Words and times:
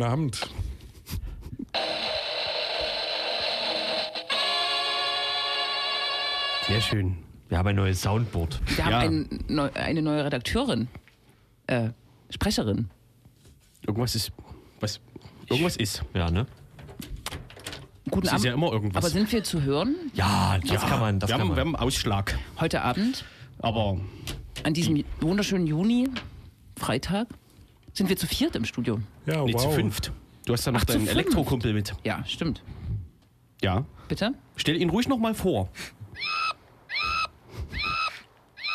Guten 0.00 0.12
Abend. 0.12 0.48
Sehr 6.66 6.80
schön. 6.80 7.16
Wir 7.48 7.58
haben 7.58 7.68
ein 7.68 7.76
neues 7.76 8.00
Soundboard. 8.02 8.60
Wir 8.76 8.84
haben 8.84 8.92
Ja. 8.92 8.98
ein, 9.00 9.44
neu, 9.48 9.70
eine 9.74 10.02
neue 10.02 10.24
Redakteurin. 10.24 10.88
Äh, 11.66 11.90
Sprecherin. 12.30 12.88
Irgendwas 13.86 14.14
ist. 14.14 14.32
Was? 14.78 15.00
Irgendwas 15.48 15.76
ist. 15.76 16.02
Ja, 16.14 16.30
ne? 16.30 16.46
Guten 18.10 18.26
Es 18.26 18.28
ist 18.28 18.32
Abend. 18.34 18.44
ja 18.44 18.52
immer 18.54 18.72
irgendwas. 18.72 19.04
Aber 19.04 19.10
sind 19.10 19.30
wir 19.32 19.42
zu 19.44 19.62
hören 19.62 19.94
Ja, 20.14 20.58
das 20.66 20.80
kann 20.86 21.00
man, 21.00 21.18
das 21.20 21.28
wir, 21.28 21.34
kann 21.34 21.40
haben, 21.40 21.48
man. 21.48 21.56
wir 21.56 21.60
haben 21.60 21.76
einen 21.76 21.84
Ausschlag. 21.86 22.38
heute 22.60 22.82
Abend, 22.82 23.24
Aber 23.58 23.98
an 24.64 24.74
diesem 24.74 25.04
wunderschönen 25.20 25.66
Juni, 25.66 26.08
Freitag? 26.76 27.28
Sind 28.00 28.08
wir 28.08 28.16
zu 28.16 28.26
viert 28.26 28.56
im 28.56 28.64
Studio? 28.64 28.98
Ja, 29.26 29.44
nee, 29.44 29.52
wow. 29.52 29.60
zu 29.60 29.70
fünft. 29.72 30.10
Du 30.46 30.54
hast 30.54 30.66
da 30.66 30.72
noch 30.72 30.80
Ach, 30.80 30.84
deinen. 30.86 31.06
Elektrokumpel 31.06 31.74
mit. 31.74 31.92
Ja, 32.02 32.24
stimmt. 32.24 32.62
Ja. 33.60 33.84
Bitte? 34.08 34.32
Stell 34.56 34.80
ihn 34.80 34.88
ruhig 34.88 35.06
noch 35.06 35.18
mal 35.18 35.34
vor. 35.34 35.68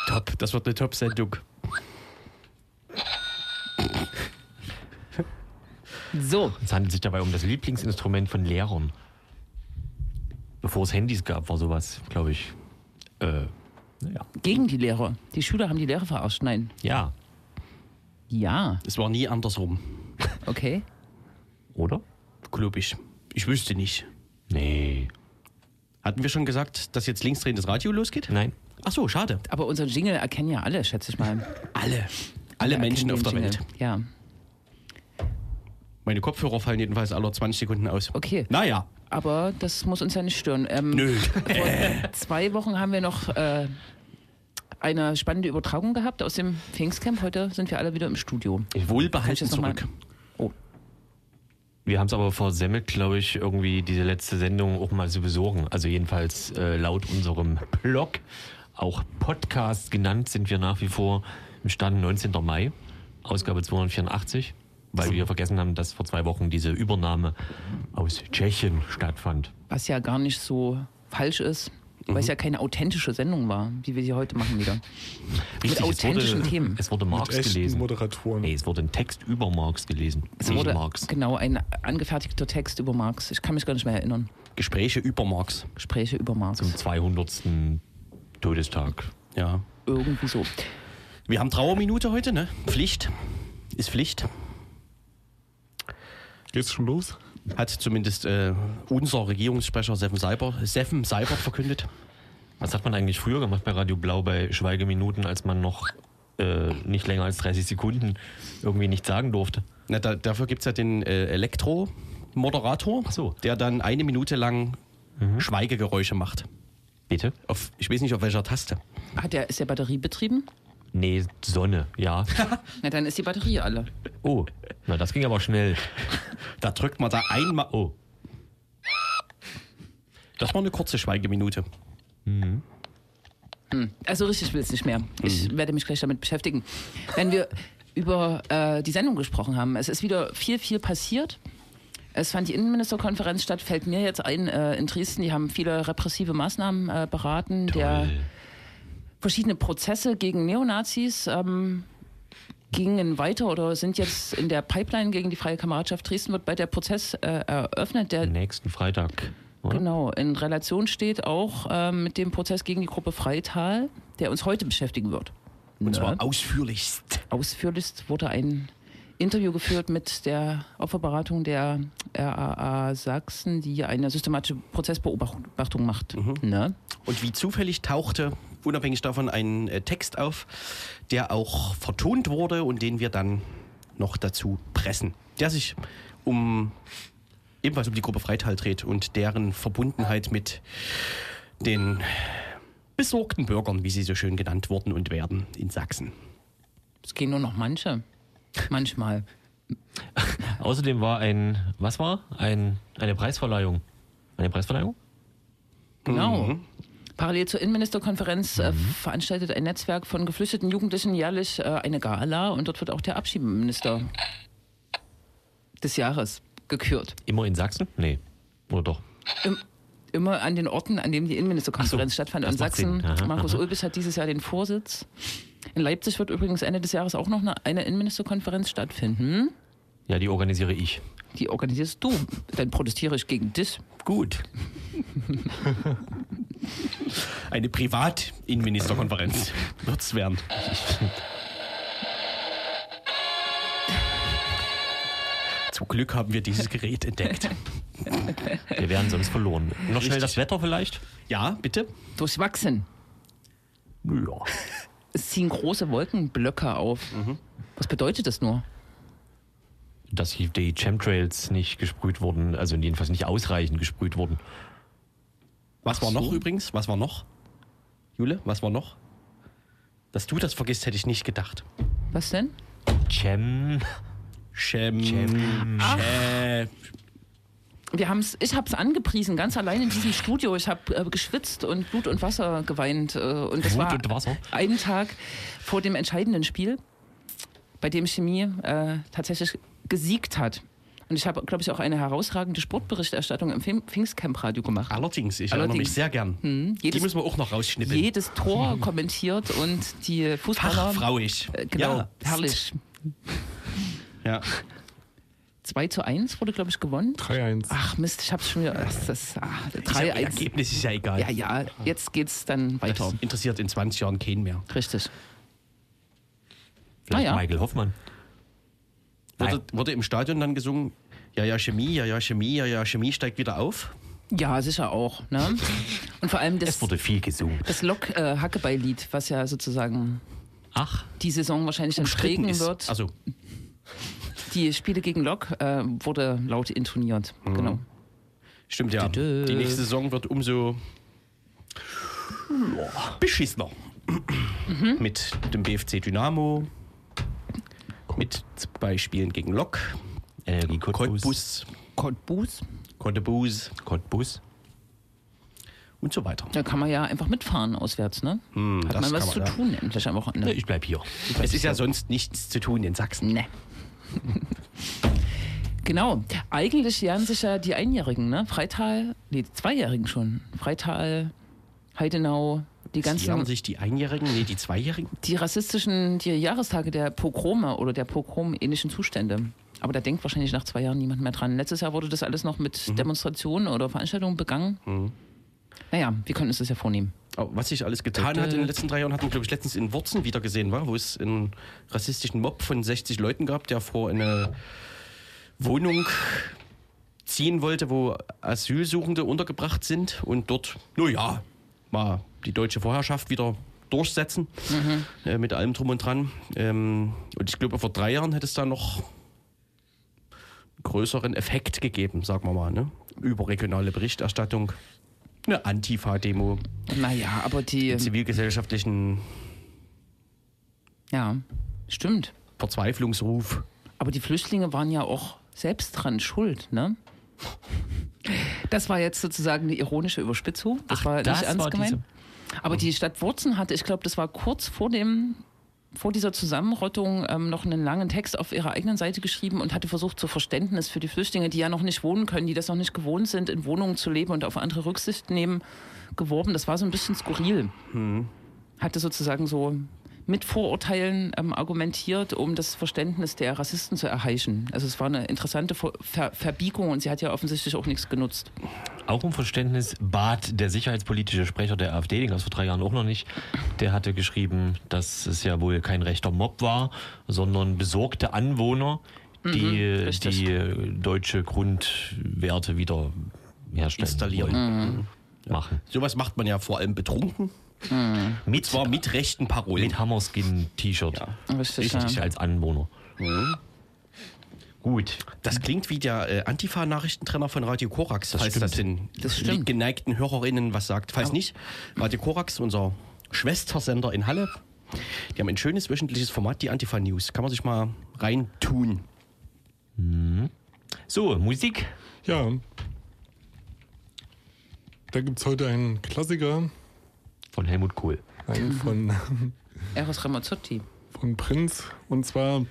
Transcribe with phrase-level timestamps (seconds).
[0.06, 1.34] Top, das wird eine Top-Sendung.
[6.20, 8.92] So, Es handelt sich dabei um das Lieblingsinstrument von Lehrern.
[10.62, 12.52] Bevor es Handys gab, war sowas, glaube ich.
[13.18, 13.46] Äh,
[14.02, 14.24] naja.
[14.44, 15.14] gegen die Lehrer.
[15.34, 16.44] Die Schüler haben die Lehrer verarscht.
[16.44, 16.70] Nein.
[16.82, 17.12] Ja,
[18.28, 19.78] Ja, Es war nie andersrum,
[20.46, 20.82] okay.
[21.74, 22.00] oder?
[22.50, 22.96] glaube ich.
[23.34, 24.06] Ich wüsste nicht.
[24.50, 25.08] Nee.
[26.02, 28.28] Hatten wir schon gesagt, dass jetzt linksdrehendes Radio losgeht?
[28.30, 28.52] Nein.
[28.84, 29.40] Ach so, schade.
[29.50, 31.46] Aber unseren Jingle erkennen ja alle, schätze ich mal.
[31.74, 32.06] Alle.
[32.58, 33.54] Alle Menschen auf der den Welt.
[33.58, 33.76] Jingle.
[33.78, 34.00] Ja,
[36.04, 38.14] Meine Kopfhörer fallen jedenfalls alle 20 Sekunden aus.
[38.14, 38.46] okay.
[38.48, 38.86] Naja.
[39.10, 40.66] Aber das muss uns ja nicht stören.
[40.70, 41.14] Ähm, Nö.
[41.16, 41.66] Vor
[42.12, 43.66] zwei Wochen haben wir noch äh,
[44.80, 47.22] eine spannende Übertragung gehabt aus dem Pfingstcamp.
[47.22, 48.60] Heute sind wir alle wieder im Studio.
[48.86, 49.86] Wohlbehalten zurück.
[50.38, 50.50] Oh,
[51.84, 55.66] Wir haben es aber versemmelt, glaube ich, irgendwie diese letzte Sendung auch mal zu besorgen.
[55.70, 58.18] Also jedenfalls äh, laut unserem Blog,
[58.74, 61.22] auch Podcast genannt, sind wir nach wie vor
[61.64, 62.32] im Stand 19.
[62.42, 62.70] Mai,
[63.22, 64.54] Ausgabe 284,
[64.92, 67.34] weil wir vergessen haben, dass vor zwei Wochen diese Übernahme
[67.92, 69.52] aus Tschechien stattfand.
[69.68, 70.78] was ja gar nicht so
[71.08, 71.72] falsch ist,
[72.06, 74.80] weil es ja keine authentische Sendung war, wie wir sie heute machen wieder.
[75.62, 76.76] Mit es authentischen wurde, Themen.
[76.78, 77.78] Es wurde Mit Marx echten gelesen.
[77.78, 78.40] Moderatoren.
[78.42, 80.22] Nee, es wurde ein Text über Marx gelesen.
[80.38, 81.06] Es wurde Marx.
[81.06, 83.30] genau ein angefertigter Text über Marx.
[83.30, 84.28] Ich kann mich gar nicht mehr erinnern.
[84.54, 85.66] Gespräche über Marx.
[85.74, 86.58] Gespräche über Marx.
[86.58, 87.42] Zum 200.
[88.40, 89.04] Todestag.
[89.34, 89.60] Ja.
[89.86, 90.44] Irgendwie so.
[91.26, 92.48] Wir haben Trauerminute heute, ne?
[92.66, 93.10] Pflicht.
[93.76, 94.28] Ist Pflicht.
[96.52, 97.18] Geht's schon los?
[97.56, 98.54] Hat zumindest äh,
[98.88, 101.86] unser Regierungssprecher Seffen Seibert, Seffen Seibert verkündet.
[102.58, 105.88] Was hat man eigentlich früher gemacht bei Radio Blau bei Schweigeminuten, als man noch
[106.38, 108.14] äh, nicht länger als 30 Sekunden
[108.62, 109.62] irgendwie nichts sagen durfte?
[109.88, 113.34] Na, da, dafür gibt es ja den äh, Elektro-Moderator, so.
[113.42, 114.76] der dann eine Minute lang
[115.38, 116.44] Schweigegeräusche macht.
[117.08, 117.32] Bitte?
[117.46, 118.78] Auf, ich weiß nicht, auf welcher Taste.
[119.16, 120.44] Hat der, ist der batteriebetrieben?
[120.96, 122.24] Nee, Sonne, ja.
[122.82, 123.84] Na, dann ist die Batterie alle.
[124.22, 124.46] Oh,
[124.86, 125.76] na das ging aber schnell.
[126.60, 127.68] Da drückt man da einmal.
[127.72, 127.92] Oh.
[130.38, 131.64] Das war eine kurze Schweigeminute.
[134.06, 135.02] Also richtig will es nicht mehr.
[135.22, 136.64] Ich werde mich gleich damit beschäftigen.
[137.14, 137.48] Wenn wir
[137.94, 141.38] über äh, die Sendung gesprochen haben, es ist wieder viel, viel passiert.
[142.14, 145.86] Es fand die Innenministerkonferenz statt, fällt mir jetzt ein, äh, in Dresden, die haben viele
[145.86, 147.66] repressive Maßnahmen äh, beraten.
[147.66, 148.08] Der
[149.26, 151.82] verschiedene Prozesse gegen Neonazis ähm,
[152.70, 156.60] gingen weiter oder sind jetzt in der Pipeline gegen die Freie Kameradschaft Dresden, wird bald
[156.60, 159.32] der Prozess äh, eröffnet, der Nächsten Freitag.
[159.64, 159.78] Oder?
[159.78, 163.88] Genau, in Relation steht auch ähm, mit dem Prozess gegen die Gruppe Freital,
[164.20, 165.32] der uns heute beschäftigen wird.
[165.80, 165.92] Und Ne?
[165.92, 167.18] zwar ausführlichst.
[167.30, 168.68] Ausführlichst wurde ein
[169.18, 171.80] Interview geführt mit der Opferberatung der
[172.16, 176.16] RAA Sachsen, die eine systematische Prozessbeobachtung macht.
[176.42, 176.76] Ne?
[177.06, 178.30] Und wie zufällig tauchte
[178.66, 180.46] unabhängig davon ein äh, Text auf,
[181.10, 183.40] der auch vertont wurde und den wir dann
[183.96, 185.14] noch dazu pressen.
[185.40, 185.76] Der sich
[186.24, 186.72] um
[187.62, 190.60] ebenfalls um die Gruppe Freital dreht und deren Verbundenheit mit
[191.60, 192.00] den
[192.96, 196.12] besorgten Bürgern, wie sie so schön genannt wurden und werden in Sachsen.
[197.04, 198.02] Es gehen nur noch manche.
[198.70, 199.24] Manchmal.
[200.58, 202.20] Außerdem war ein, was war?
[202.36, 203.80] Ein, eine Preisverleihung.
[204.36, 204.94] Eine Preisverleihung?
[206.04, 206.58] Genau.
[207.16, 212.68] Parallel zur Innenministerkonferenz äh, veranstaltet ein Netzwerk von geflüchteten Jugendlichen jährlich äh, eine Gala und
[212.68, 214.02] dort wird auch der Abschiebeminister
[215.82, 217.14] des Jahres gekürt.
[217.24, 217.88] Immer in Sachsen?
[217.96, 218.18] Nee.
[218.70, 219.02] Oder doch?
[219.44, 219.56] Im,
[220.12, 222.44] immer an den Orten, an denen die Innenministerkonferenz so, stattfand.
[222.44, 223.04] In Sachsen.
[223.04, 223.60] Aha, Markus aha.
[223.60, 225.06] Ulbis hat dieses Jahr den Vorsitz.
[225.74, 229.50] In Leipzig wird übrigens Ende des Jahres auch noch eine, eine Innenministerkonferenz stattfinden.
[230.08, 231.00] Ja, die organisiere ich.
[231.38, 232.12] Die organisierst du.
[232.56, 233.78] Dann protestiere ich gegen dich.
[234.04, 234.42] Gut.
[237.50, 239.52] Eine Privat-Innenministerkonferenz
[239.84, 240.38] wird es werden.
[245.72, 247.50] Zum Glück haben wir dieses Gerät entdeckt.
[248.78, 249.68] Wir wären sonst verloren.
[249.90, 250.20] Noch schnell Richtig.
[250.20, 251.00] das Wetter vielleicht?
[251.28, 251.86] Ja, bitte?
[252.16, 252.86] Durchwachsen.
[254.04, 254.40] Ja.
[255.12, 257.00] Es ziehen große Wolkenblöcke auf.
[257.76, 258.62] Was bedeutet das nur?
[260.12, 264.38] Dass die- die Chemtrails nicht gesprüht wurden, also jedenfalls nicht ausreichend gesprüht wurden.
[265.86, 266.34] Was war Ach noch so.
[266.34, 266.74] übrigens?
[266.74, 267.24] Was war noch?
[268.18, 268.96] Jule, was war noch?
[270.10, 271.64] Dass du das vergisst, hätte ich nicht gedacht.
[272.10, 272.50] Was denn?
[273.08, 273.78] Chem.
[274.52, 275.00] Chem.
[275.00, 275.78] Chem.
[275.78, 276.68] Chem.
[277.92, 280.56] Wir haben's, ich habe es angepriesen, ganz allein in diesem Studio.
[280.56, 283.14] Ich habe äh, geschwitzt und Blut und Wasser geweint.
[283.14, 284.36] Äh, und das Blut war und Wasser?
[284.50, 285.06] einen Tag
[285.60, 286.78] vor dem entscheidenden Spiel,
[287.80, 289.56] bei dem Chemie äh, tatsächlich
[289.88, 290.62] gesiegt hat.
[291.08, 294.90] Und ich habe, glaube ich, auch eine herausragende Sportberichterstattung im Pfing- Pfingstcamp-Radio gemacht.
[294.90, 296.36] Allerdings, ich erinnere mich sehr gern.
[296.40, 297.96] Hm, Die jedes, müssen wir auch noch rausschnippeln.
[297.98, 300.74] jedes Tor kommentiert und die Fußballer.
[300.92, 301.48] Fachfrauig.
[301.52, 302.08] Äh, genau, Ja.
[302.24, 302.72] herrlich.
[304.24, 304.40] Ja.
[305.62, 307.14] 2 zu 1 wurde, glaube ich, gewonnen.
[307.16, 307.66] 3-1.
[307.70, 308.74] Ach Mist, ich hab's schon wieder.
[308.74, 309.80] Das, das, ah, Ist ja,
[310.14, 310.14] 3-1.
[310.24, 311.20] Ergebnis ist ja egal.
[311.20, 313.12] Ja, ja, jetzt geht's dann Das weiter.
[313.20, 314.62] interessiert in 20 Jahren keinen mehr.
[314.74, 315.08] Richtig.
[317.04, 317.36] Vielleicht Ah, ja.
[317.36, 317.94] Michael Hoffmann.
[319.38, 320.92] Wurde, wurde im Stadion dann gesungen,
[321.34, 323.94] ja, ja, Chemie, ja, ja, Chemie, ja, ja, Chemie steigt wieder auf.
[324.30, 325.22] Ja, sicher auch.
[325.30, 325.54] Ne?
[326.20, 327.60] Und vor allem das, Es wurde viel gesungen.
[327.66, 330.20] das Lok-Hackebei-Lied, was ja sozusagen
[330.72, 332.88] Ach, die Saison wahrscheinlich dann prägen wird.
[332.88, 333.10] Also,
[334.54, 337.34] Die Spiele gegen Lok äh, wurde laut intoniert.
[337.44, 337.54] Mhm.
[337.54, 337.78] Genau.
[338.68, 339.08] stimmt ja.
[339.08, 339.52] Dö, dö.
[339.52, 340.76] Die nächste Saison wird umso
[343.20, 343.70] beschissener.
[344.06, 344.96] Mhm.
[345.00, 346.66] Mit dem BFC Dynamo,
[348.16, 349.78] mit zwei Spielen gegen Lok,
[350.46, 351.66] Energie Cottbus.
[351.96, 352.60] Cottbus,
[352.98, 353.70] Cottbus.
[353.84, 354.40] Cottbus
[356.00, 356.46] und so weiter.
[356.52, 358.38] Da kann man ja einfach mitfahren auswärts, ne?
[358.52, 359.44] Hm, Hat das man was kann zu ja.
[359.46, 360.52] tun endlich am Wochenende.
[360.52, 361.00] Ich bleib hier.
[361.42, 363.32] Es ist ja sonst nichts zu tun in Sachsen.
[363.32, 363.46] Ne.
[365.84, 366.22] genau.
[366.50, 368.46] Eigentlich jähren sich ja die Einjährigen, ne?
[368.46, 370.42] Freital, die Zweijährigen schon.
[370.58, 371.30] Freital,
[371.98, 372.62] Heidenau,
[372.96, 375.10] die ganzen, sich die Einjährigen, nee, die Zweijährigen?
[375.24, 379.52] die rassistischen, die Jahrestage der Pogrome oder der Pogrom-ähnlichen Zustände.
[379.80, 381.56] Aber da denkt wahrscheinlich nach zwei Jahren niemand mehr dran.
[381.56, 384.78] Letztes Jahr wurde das alles noch mit Demonstrationen oder Veranstaltungen begangen.
[385.92, 387.12] Naja, wir können uns das ja vornehmen.
[387.36, 389.76] Was sich alles getan hat in den letzten drei Jahren, hatten wir, glaube ich, letztens
[389.76, 391.52] in Wurzen wieder gesehen, war, wo es einen
[391.90, 394.54] rassistischen Mob von 60 Leuten gab, der vor eine
[395.58, 396.06] Wohnung
[397.26, 401.42] ziehen wollte, wo Asylsuchende untergebracht sind und dort, naja,
[401.90, 403.54] mal die deutsche Vorherrschaft wieder
[403.90, 404.46] durchsetzen
[405.24, 406.30] äh, mit allem drum und dran.
[406.56, 412.22] Ähm, und ich glaube, vor drei Jahren hätte es da noch einen größeren Effekt gegeben,
[412.22, 412.90] sagen wir mal, ne?
[413.20, 414.72] überregionale Berichterstattung,
[415.46, 416.58] eine Antifa-Demo,
[416.96, 419.20] Naja, aber die, den zivilgesellschaftlichen
[421.12, 421.36] ja,
[421.88, 422.32] stimmt.
[422.58, 423.62] Verzweiflungsruf.
[423.98, 426.96] Aber die Flüchtlinge waren ja auch selbst dran schuld, ne?
[428.70, 430.80] Das war jetzt sozusagen eine ironische Überspitzung.
[430.88, 431.98] Das Ach, war das nicht ernst war gemeint.
[432.62, 435.36] Aber die Stadt Wurzen hatte, ich glaube, das war kurz vor dem
[435.94, 439.88] vor dieser Zusammenrottung ähm, noch einen langen Text auf ihrer eigenen Seite geschrieben und hatte
[439.88, 442.74] versucht, zur Verständnis für die Flüchtlinge, die ja noch nicht wohnen können, die das noch
[442.74, 445.62] nicht gewohnt sind, in Wohnungen zu leben und auf andere Rücksicht nehmen,
[446.16, 446.52] geworben.
[446.52, 447.70] Das war so ein bisschen skurril.
[448.78, 449.74] Hatte sozusagen so
[450.26, 454.68] mit Vorurteilen ähm, argumentiert, um das Verständnis der Rassisten zu erheischen.
[454.72, 458.08] Also es war eine interessante Ver Ver Verbiegung und sie hat ja offensichtlich auch nichts
[458.08, 458.50] genutzt.
[459.06, 462.82] Auch um Verständnis bat der sicherheitspolitische Sprecher der AfD, den gab es vor drei Jahren
[462.82, 463.28] auch noch nicht,
[463.78, 466.90] der hatte geschrieben, dass es ja wohl kein rechter Mob war,
[467.28, 469.00] sondern besorgte Anwohner,
[469.44, 470.38] die richtig.
[470.38, 473.12] die äh, deutsche Grundwerte wieder
[473.72, 474.52] herstellen Installieren.
[474.52, 475.08] wollen.
[475.48, 475.80] Machen.
[475.88, 477.50] Sowas macht man ja vor allem betrunken.
[478.46, 479.84] Mit, Zwar mit rechten Parolen.
[479.84, 481.20] mit Hammerskin-T-Shirt.
[481.58, 482.22] Richtig, Richtig ja.
[482.22, 482.88] als Anwohner.
[484.82, 485.18] Gut.
[485.42, 488.62] Das klingt wie der äh, Antifa-Nachrichtentrenner von Radio Korax, falls stimmt.
[488.62, 489.66] das den Das stimmt.
[489.66, 491.12] geneigten Hörerinnen was sagt.
[491.12, 491.54] Falls nicht,
[491.96, 492.92] Radio Korax, unser
[493.32, 494.48] Schwestersender in Halle,
[495.36, 497.32] die haben ein schönes wöchentliches Format, die Antifa News.
[497.32, 499.00] Kann man sich mal reintun.
[501.08, 501.86] So, Musik.
[502.24, 502.52] Ja.
[505.10, 506.70] Da gibt es heute einen Klassiker,
[507.56, 508.18] Von Helmut Kohl.
[508.46, 509.10] einen von,
[509.94, 510.82] Eros Ramazzotti.
[511.18, 511.84] von Prinz.
[512.10, 512.66] Und zwar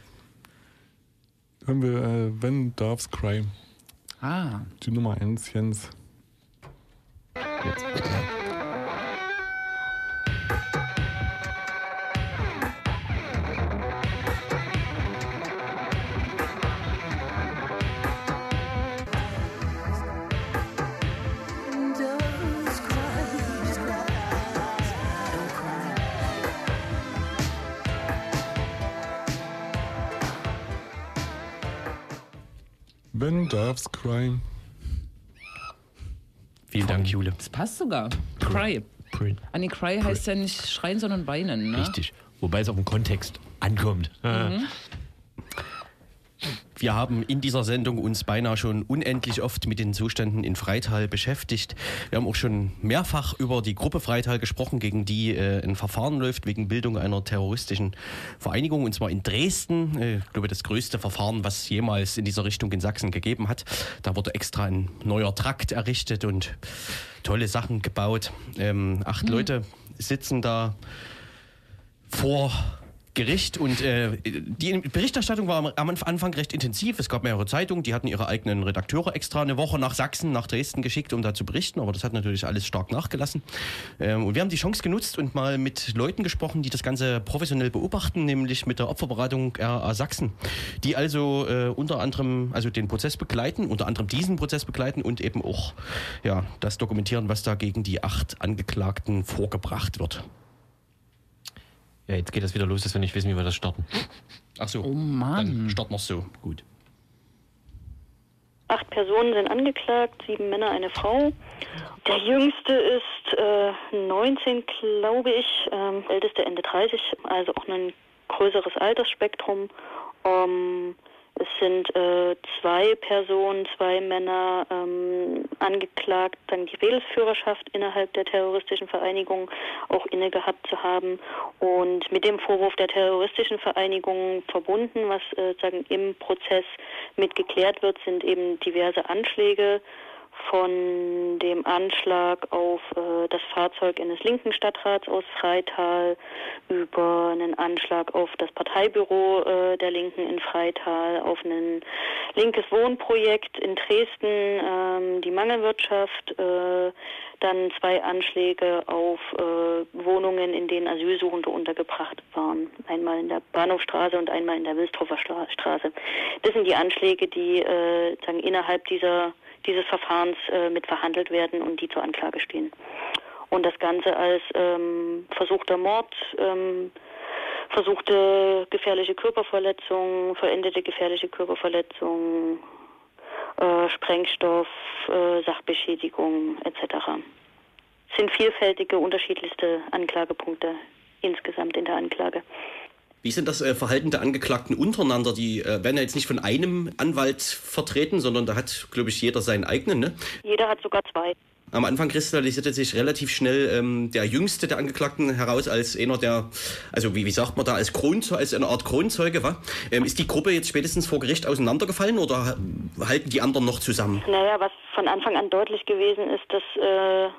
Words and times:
hören 1.65 1.81
wir 1.81 2.03
äh, 2.03 2.41
When 2.41 2.75
Doves 2.75 3.09
Cry. 3.09 3.43
Ah, 4.21 4.59
Die 4.83 4.91
Nummer 4.91 5.19
1, 5.19 5.51
Jens. 5.53 5.89
Doves 7.33 7.83
When 33.25 33.47
Doves 33.49 33.91
Cry. 33.91 34.37
Vielen 36.67 36.85
Dank, 36.85 37.07
Jule. 37.07 37.31
das 37.35 37.49
passt 37.49 37.79
sogar. 37.79 38.07
Cry. 38.39 38.83
Prin. 39.13 39.39
Ah, 39.51 39.57
nee, 39.57 39.67
Cry 39.67 39.99
heißt 39.99 40.27
ja 40.27 40.35
nicht 40.35 40.67
schreien, 40.69 40.99
sondern 40.99 41.25
weinen, 41.25 41.71
ne? 41.71 41.79
Richtig. 41.79 42.13
Wobei 42.39 42.59
es 42.59 42.69
auf 42.69 42.75
den 42.75 42.85
Kontext 42.85 43.39
ankommt. 43.61 44.11
Mhm. 44.21 44.67
Wir 46.85 46.93
haben 46.93 47.23
in 47.23 47.41
dieser 47.41 47.63
Sendung 47.63 47.97
uns 47.97 48.23
beinahe 48.23 48.57
schon 48.57 48.83
unendlich 48.83 49.41
oft 49.41 49.65
mit 49.65 49.79
den 49.79 49.95
Zuständen 49.95 50.43
in 50.43 50.55
Freital 50.55 51.07
beschäftigt. 51.07 51.73
Wir 52.11 52.17
haben 52.17 52.27
auch 52.27 52.35
schon 52.35 52.73
mehrfach 52.79 53.33
über 53.39 53.63
die 53.63 53.73
Gruppe 53.73 53.99
Freital 53.99 54.37
gesprochen, 54.37 54.77
gegen 54.77 55.03
die 55.03 55.35
äh, 55.35 55.63
ein 55.63 55.75
Verfahren 55.75 56.19
läuft 56.19 56.45
wegen 56.45 56.67
Bildung 56.67 56.99
einer 56.99 57.23
terroristischen 57.23 57.95
Vereinigung, 58.37 58.83
und 58.83 58.93
zwar 58.93 59.09
in 59.09 59.23
Dresden. 59.23 59.99
Äh, 59.99 60.17
ich 60.17 60.31
glaube, 60.31 60.47
das 60.47 60.63
größte 60.63 60.99
Verfahren, 60.99 61.43
was 61.43 61.67
jemals 61.69 62.19
in 62.19 62.25
dieser 62.25 62.45
Richtung 62.45 62.71
in 62.71 62.81
Sachsen 62.81 63.09
gegeben 63.09 63.47
hat. 63.47 63.65
Da 64.03 64.15
wurde 64.15 64.35
extra 64.35 64.65
ein 64.65 64.91
neuer 65.03 65.33
Trakt 65.33 65.71
errichtet 65.71 66.23
und 66.23 66.55
tolle 67.23 67.47
Sachen 67.47 67.81
gebaut. 67.81 68.31
Ähm, 68.59 69.01
acht 69.05 69.25
mhm. 69.25 69.31
Leute 69.31 69.61
sitzen 69.97 70.43
da 70.43 70.75
vor 72.09 72.51
Gericht 73.15 73.57
und 73.57 73.81
äh, 73.81 74.17
die 74.23 74.77
Berichterstattung 74.79 75.47
war 75.47 75.73
am 75.77 75.89
Anfang 75.89 76.33
recht 76.33 76.53
intensiv. 76.53 76.99
Es 76.99 77.09
gab 77.09 77.23
mehrere 77.23 77.45
Zeitungen, 77.45 77.81
die 77.81 77.93
hatten 77.93 78.07
ihre 78.07 78.27
eigenen 78.27 78.63
Redakteure 78.63 79.15
extra 79.15 79.41
eine 79.41 79.57
Woche 79.57 79.79
nach 79.79 79.95
Sachsen, 79.95 80.31
nach 80.31 80.47
Dresden 80.47 80.81
geschickt, 80.81 81.13
um 81.13 81.21
da 81.21 81.33
zu 81.33 81.45
berichten, 81.45 81.79
aber 81.79 81.93
das 81.93 82.03
hat 82.03 82.13
natürlich 82.13 82.45
alles 82.45 82.65
stark 82.67 82.91
nachgelassen. 82.91 83.41
Ähm, 83.99 84.25
und 84.25 84.35
wir 84.35 84.41
haben 84.41 84.49
die 84.49 84.57
Chance 84.57 84.83
genutzt 84.83 85.17
und 85.17 85.33
mal 85.33 85.57
mit 85.57 85.95
Leuten 85.95 86.23
gesprochen, 86.23 86.61
die 86.61 86.69
das 86.69 86.83
Ganze 86.83 87.21
professionell 87.21 87.71
beobachten, 87.71 88.25
nämlich 88.25 88.65
mit 88.65 88.79
der 88.79 88.89
Opferberatung 88.89 89.55
RA 89.57 89.93
Sachsen, 89.93 90.33
die 90.83 90.95
also 90.95 91.47
äh, 91.47 91.69
unter 91.69 91.99
anderem 91.99 92.51
also 92.53 92.69
den 92.69 92.87
Prozess 92.87 93.17
begleiten, 93.17 93.65
unter 93.67 93.87
anderem 93.87 94.07
diesen 94.07 94.35
Prozess 94.35 94.65
begleiten 94.65 95.01
und 95.01 95.21
eben 95.21 95.41
auch 95.41 95.73
ja, 96.23 96.45
das 96.59 96.77
dokumentieren, 96.77 97.29
was 97.29 97.43
da 97.43 97.55
gegen 97.55 97.83
die 97.83 98.03
acht 98.03 98.41
Angeklagten 98.41 99.23
vorgebracht 99.23 99.99
wird. 99.99 100.23
Ja, 102.07 102.15
jetzt 102.15 102.31
geht 102.31 102.43
das 102.43 102.53
wieder 102.53 102.65
los, 102.65 102.83
dass 102.83 102.93
wir 102.93 102.99
nicht 102.99 103.15
wissen, 103.15 103.31
wie 103.31 103.35
wir 103.35 103.43
das 103.43 103.55
starten. 103.55 103.85
Ach 104.59 104.67
so. 104.67 104.83
Oh 104.83 104.93
Mann. 104.93 105.45
Dann 105.45 105.69
starten 105.69 105.93
wir 105.93 105.99
so. 105.99 106.25
Gut. 106.41 106.63
Acht 108.67 108.89
Personen 108.89 109.33
sind 109.33 109.47
angeklagt, 109.47 110.23
sieben 110.25 110.49
Männer, 110.49 110.71
eine 110.71 110.89
Frau. 110.89 111.31
Der 112.07 112.17
jüngste 112.17 112.73
ist 112.73 113.37
äh, 113.37 113.73
19, 114.07 114.63
glaube 114.65 115.29
ich, 115.31 115.45
ähm, 115.71 116.03
älteste 116.09 116.45
Ende 116.45 116.63
30, 116.63 116.99
also 117.23 117.53
auch 117.53 117.67
ein 117.67 117.93
größeres 118.27 118.75
Altersspektrum. 118.77 119.69
Ähm, 120.23 120.95
es 121.37 121.47
sind 121.59 121.93
äh, 121.95 122.35
zwei 122.61 122.95
Personen, 122.95 123.67
zwei 123.75 123.99
Männer 123.99 124.65
ähm, 124.69 125.43
angeklagt, 125.59 126.37
dann 126.47 126.65
die 126.65 126.77
Redelsführerschaft 126.77 127.69
innerhalb 127.73 128.13
der 128.13 128.23
terroristischen 128.23 128.87
Vereinigung 128.87 129.51
auch 129.89 130.05
inne 130.07 130.31
gehabt 130.31 130.65
zu 130.67 130.81
haben 130.81 131.19
und 131.59 132.09
mit 132.09 132.23
dem 132.23 132.39
Vorwurf 132.39 132.75
der 132.77 132.87
terroristischen 132.87 133.59
Vereinigung 133.59 134.43
verbunden, 134.49 135.09
was 135.09 135.21
äh, 135.37 135.55
sagen 135.61 135.85
im 135.89 136.15
Prozess 136.15 136.63
mit 137.17 137.35
geklärt 137.35 137.81
wird, 137.81 137.97
sind 138.05 138.23
eben 138.23 138.57
diverse 138.61 139.09
Anschläge 139.09 139.81
von 140.49 141.39
dem 141.39 141.65
Anschlag 141.65 142.47
auf 142.51 142.81
äh, 142.95 143.27
das 143.29 143.41
Fahrzeug 143.53 143.99
eines 143.99 144.19
linken 144.23 144.53
Stadtrats 144.53 145.07
aus 145.07 145.23
Freital 145.39 146.17
über 146.69 147.29
einen 147.31 147.57
Anschlag 147.57 148.13
auf 148.13 148.29
das 148.37 148.51
Parteibüro 148.51 149.41
äh, 149.41 149.77
der 149.77 149.91
Linken 149.91 150.27
in 150.27 150.39
Freital, 150.39 151.21
auf 151.21 151.43
ein 151.43 151.81
linkes 152.35 152.65
Wohnprojekt 152.69 153.57
in 153.59 153.75
Dresden, 153.75 154.15
ähm, 154.23 155.21
die 155.21 155.31
Mangelwirtschaft, 155.31 156.39
äh, 156.39 156.91
dann 157.39 157.71
zwei 157.79 158.01
Anschläge 158.03 158.83
auf 158.87 159.19
äh, 159.33 160.05
Wohnungen, 160.05 160.53
in 160.53 160.67
denen 160.67 160.87
Asylsuchende 160.87 161.49
untergebracht 161.49 162.21
waren. 162.33 162.69
Einmal 162.87 163.19
in 163.19 163.29
der 163.29 163.41
Bahnhofstraße 163.51 164.17
und 164.17 164.29
einmal 164.29 164.57
in 164.57 164.63
der 164.63 164.77
Wilstroffer 164.77 165.17
Straße. 165.17 165.91
Das 166.41 166.53
sind 166.53 166.65
die 166.65 166.75
Anschläge, 166.75 167.27
die 167.27 167.61
äh, 167.61 168.15
sagen, 168.25 168.39
innerhalb 168.39 168.85
dieser 168.85 169.33
dieses 169.65 169.85
Verfahrens 169.85 170.37
äh, 170.51 170.69
mit 170.69 170.87
verhandelt 170.87 171.31
werden 171.31 171.61
und 171.61 171.81
die 171.81 171.89
zur 171.89 172.03
Anklage 172.03 172.39
stehen. 172.39 172.71
Und 173.49 173.63
das 173.63 173.77
Ganze 173.79 174.15
als 174.15 174.41
ähm, 174.53 175.27
versuchter 175.31 175.77
Mord, 175.77 176.13
ähm, 176.37 176.91
versuchte 177.69 178.67
gefährliche 178.69 179.15
Körperverletzung, 179.15 180.35
verendete 180.35 180.81
gefährliche 180.81 181.27
Körperverletzung, 181.27 182.59
äh, 183.57 183.89
Sprengstoff, 183.89 184.67
äh, 185.07 185.41
Sachbeschädigung 185.43 186.57
etc. 186.63 186.95
Es 188.09 188.17
sind 188.17 188.31
vielfältige, 188.31 188.97
unterschiedlichste 188.97 189.81
Anklagepunkte 189.91 190.75
insgesamt 191.21 191.75
in 191.77 191.85
der 191.85 191.95
Anklage. 191.95 192.43
Wie 193.25 193.31
sind 193.31 193.47
das 193.47 193.59
äh, 193.59 193.73
Verhalten 193.73 194.11
der 194.11 194.21
Angeklagten 194.21 194.75
untereinander? 194.75 195.33
Die 195.33 195.61
äh, 195.61 195.83
werden 195.83 195.95
ja 195.95 196.03
jetzt 196.03 196.13
nicht 196.13 196.27
von 196.27 196.37
einem 196.37 196.91
Anwalt 196.97 197.41
vertreten, 197.41 198.19
sondern 198.19 198.45
da 198.45 198.53
hat, 198.53 198.87
glaube 198.91 199.09
ich, 199.09 199.19
jeder 199.19 199.41
seinen 199.41 199.63
eigenen, 199.63 199.97
ne? 199.97 200.13
Jeder 200.43 200.69
hat 200.69 200.79
sogar 200.83 201.01
zwei. 201.11 201.33
Am 201.71 201.85
Anfang 201.85 202.07
kristallisierte 202.07 202.71
sich 202.71 202.93
relativ 202.93 203.31
schnell 203.31 203.71
ähm, 203.73 204.11
der 204.11 204.25
jüngste 204.25 204.67
der 204.67 204.77
Angeklagten 204.77 205.33
heraus 205.33 205.67
als 205.67 205.97
einer 205.97 206.19
der, 206.19 206.51
also 206.91 207.15
wie, 207.15 207.25
wie 207.25 207.31
sagt 207.31 207.57
man 207.57 207.65
da, 207.65 207.73
als 207.73 207.93
Kronzeuge, 207.93 208.37
als 208.37 208.53
eine 208.53 208.67
Art 208.67 208.85
Kronzeuge 208.85 209.41
war. 209.41 209.59
Ähm, 209.91 210.05
ist 210.05 210.19
die 210.19 210.27
Gruppe 210.27 210.51
jetzt 210.51 210.69
spätestens 210.69 211.07
vor 211.07 211.19
Gericht 211.19 211.47
auseinandergefallen 211.47 212.19
oder 212.19 212.57
halten 212.99 213.31
die 213.31 213.41
anderen 213.41 213.65
noch 213.65 213.79
zusammen? 213.79 214.21
Naja, 214.27 214.59
was 214.59 214.71
von 214.93 215.07
Anfang 215.07 215.35
an 215.35 215.49
deutlich 215.49 215.83
gewesen 215.87 216.29
ist, 216.29 216.43
dass 216.49 216.61
äh 216.79 217.25
äh, 217.25 217.29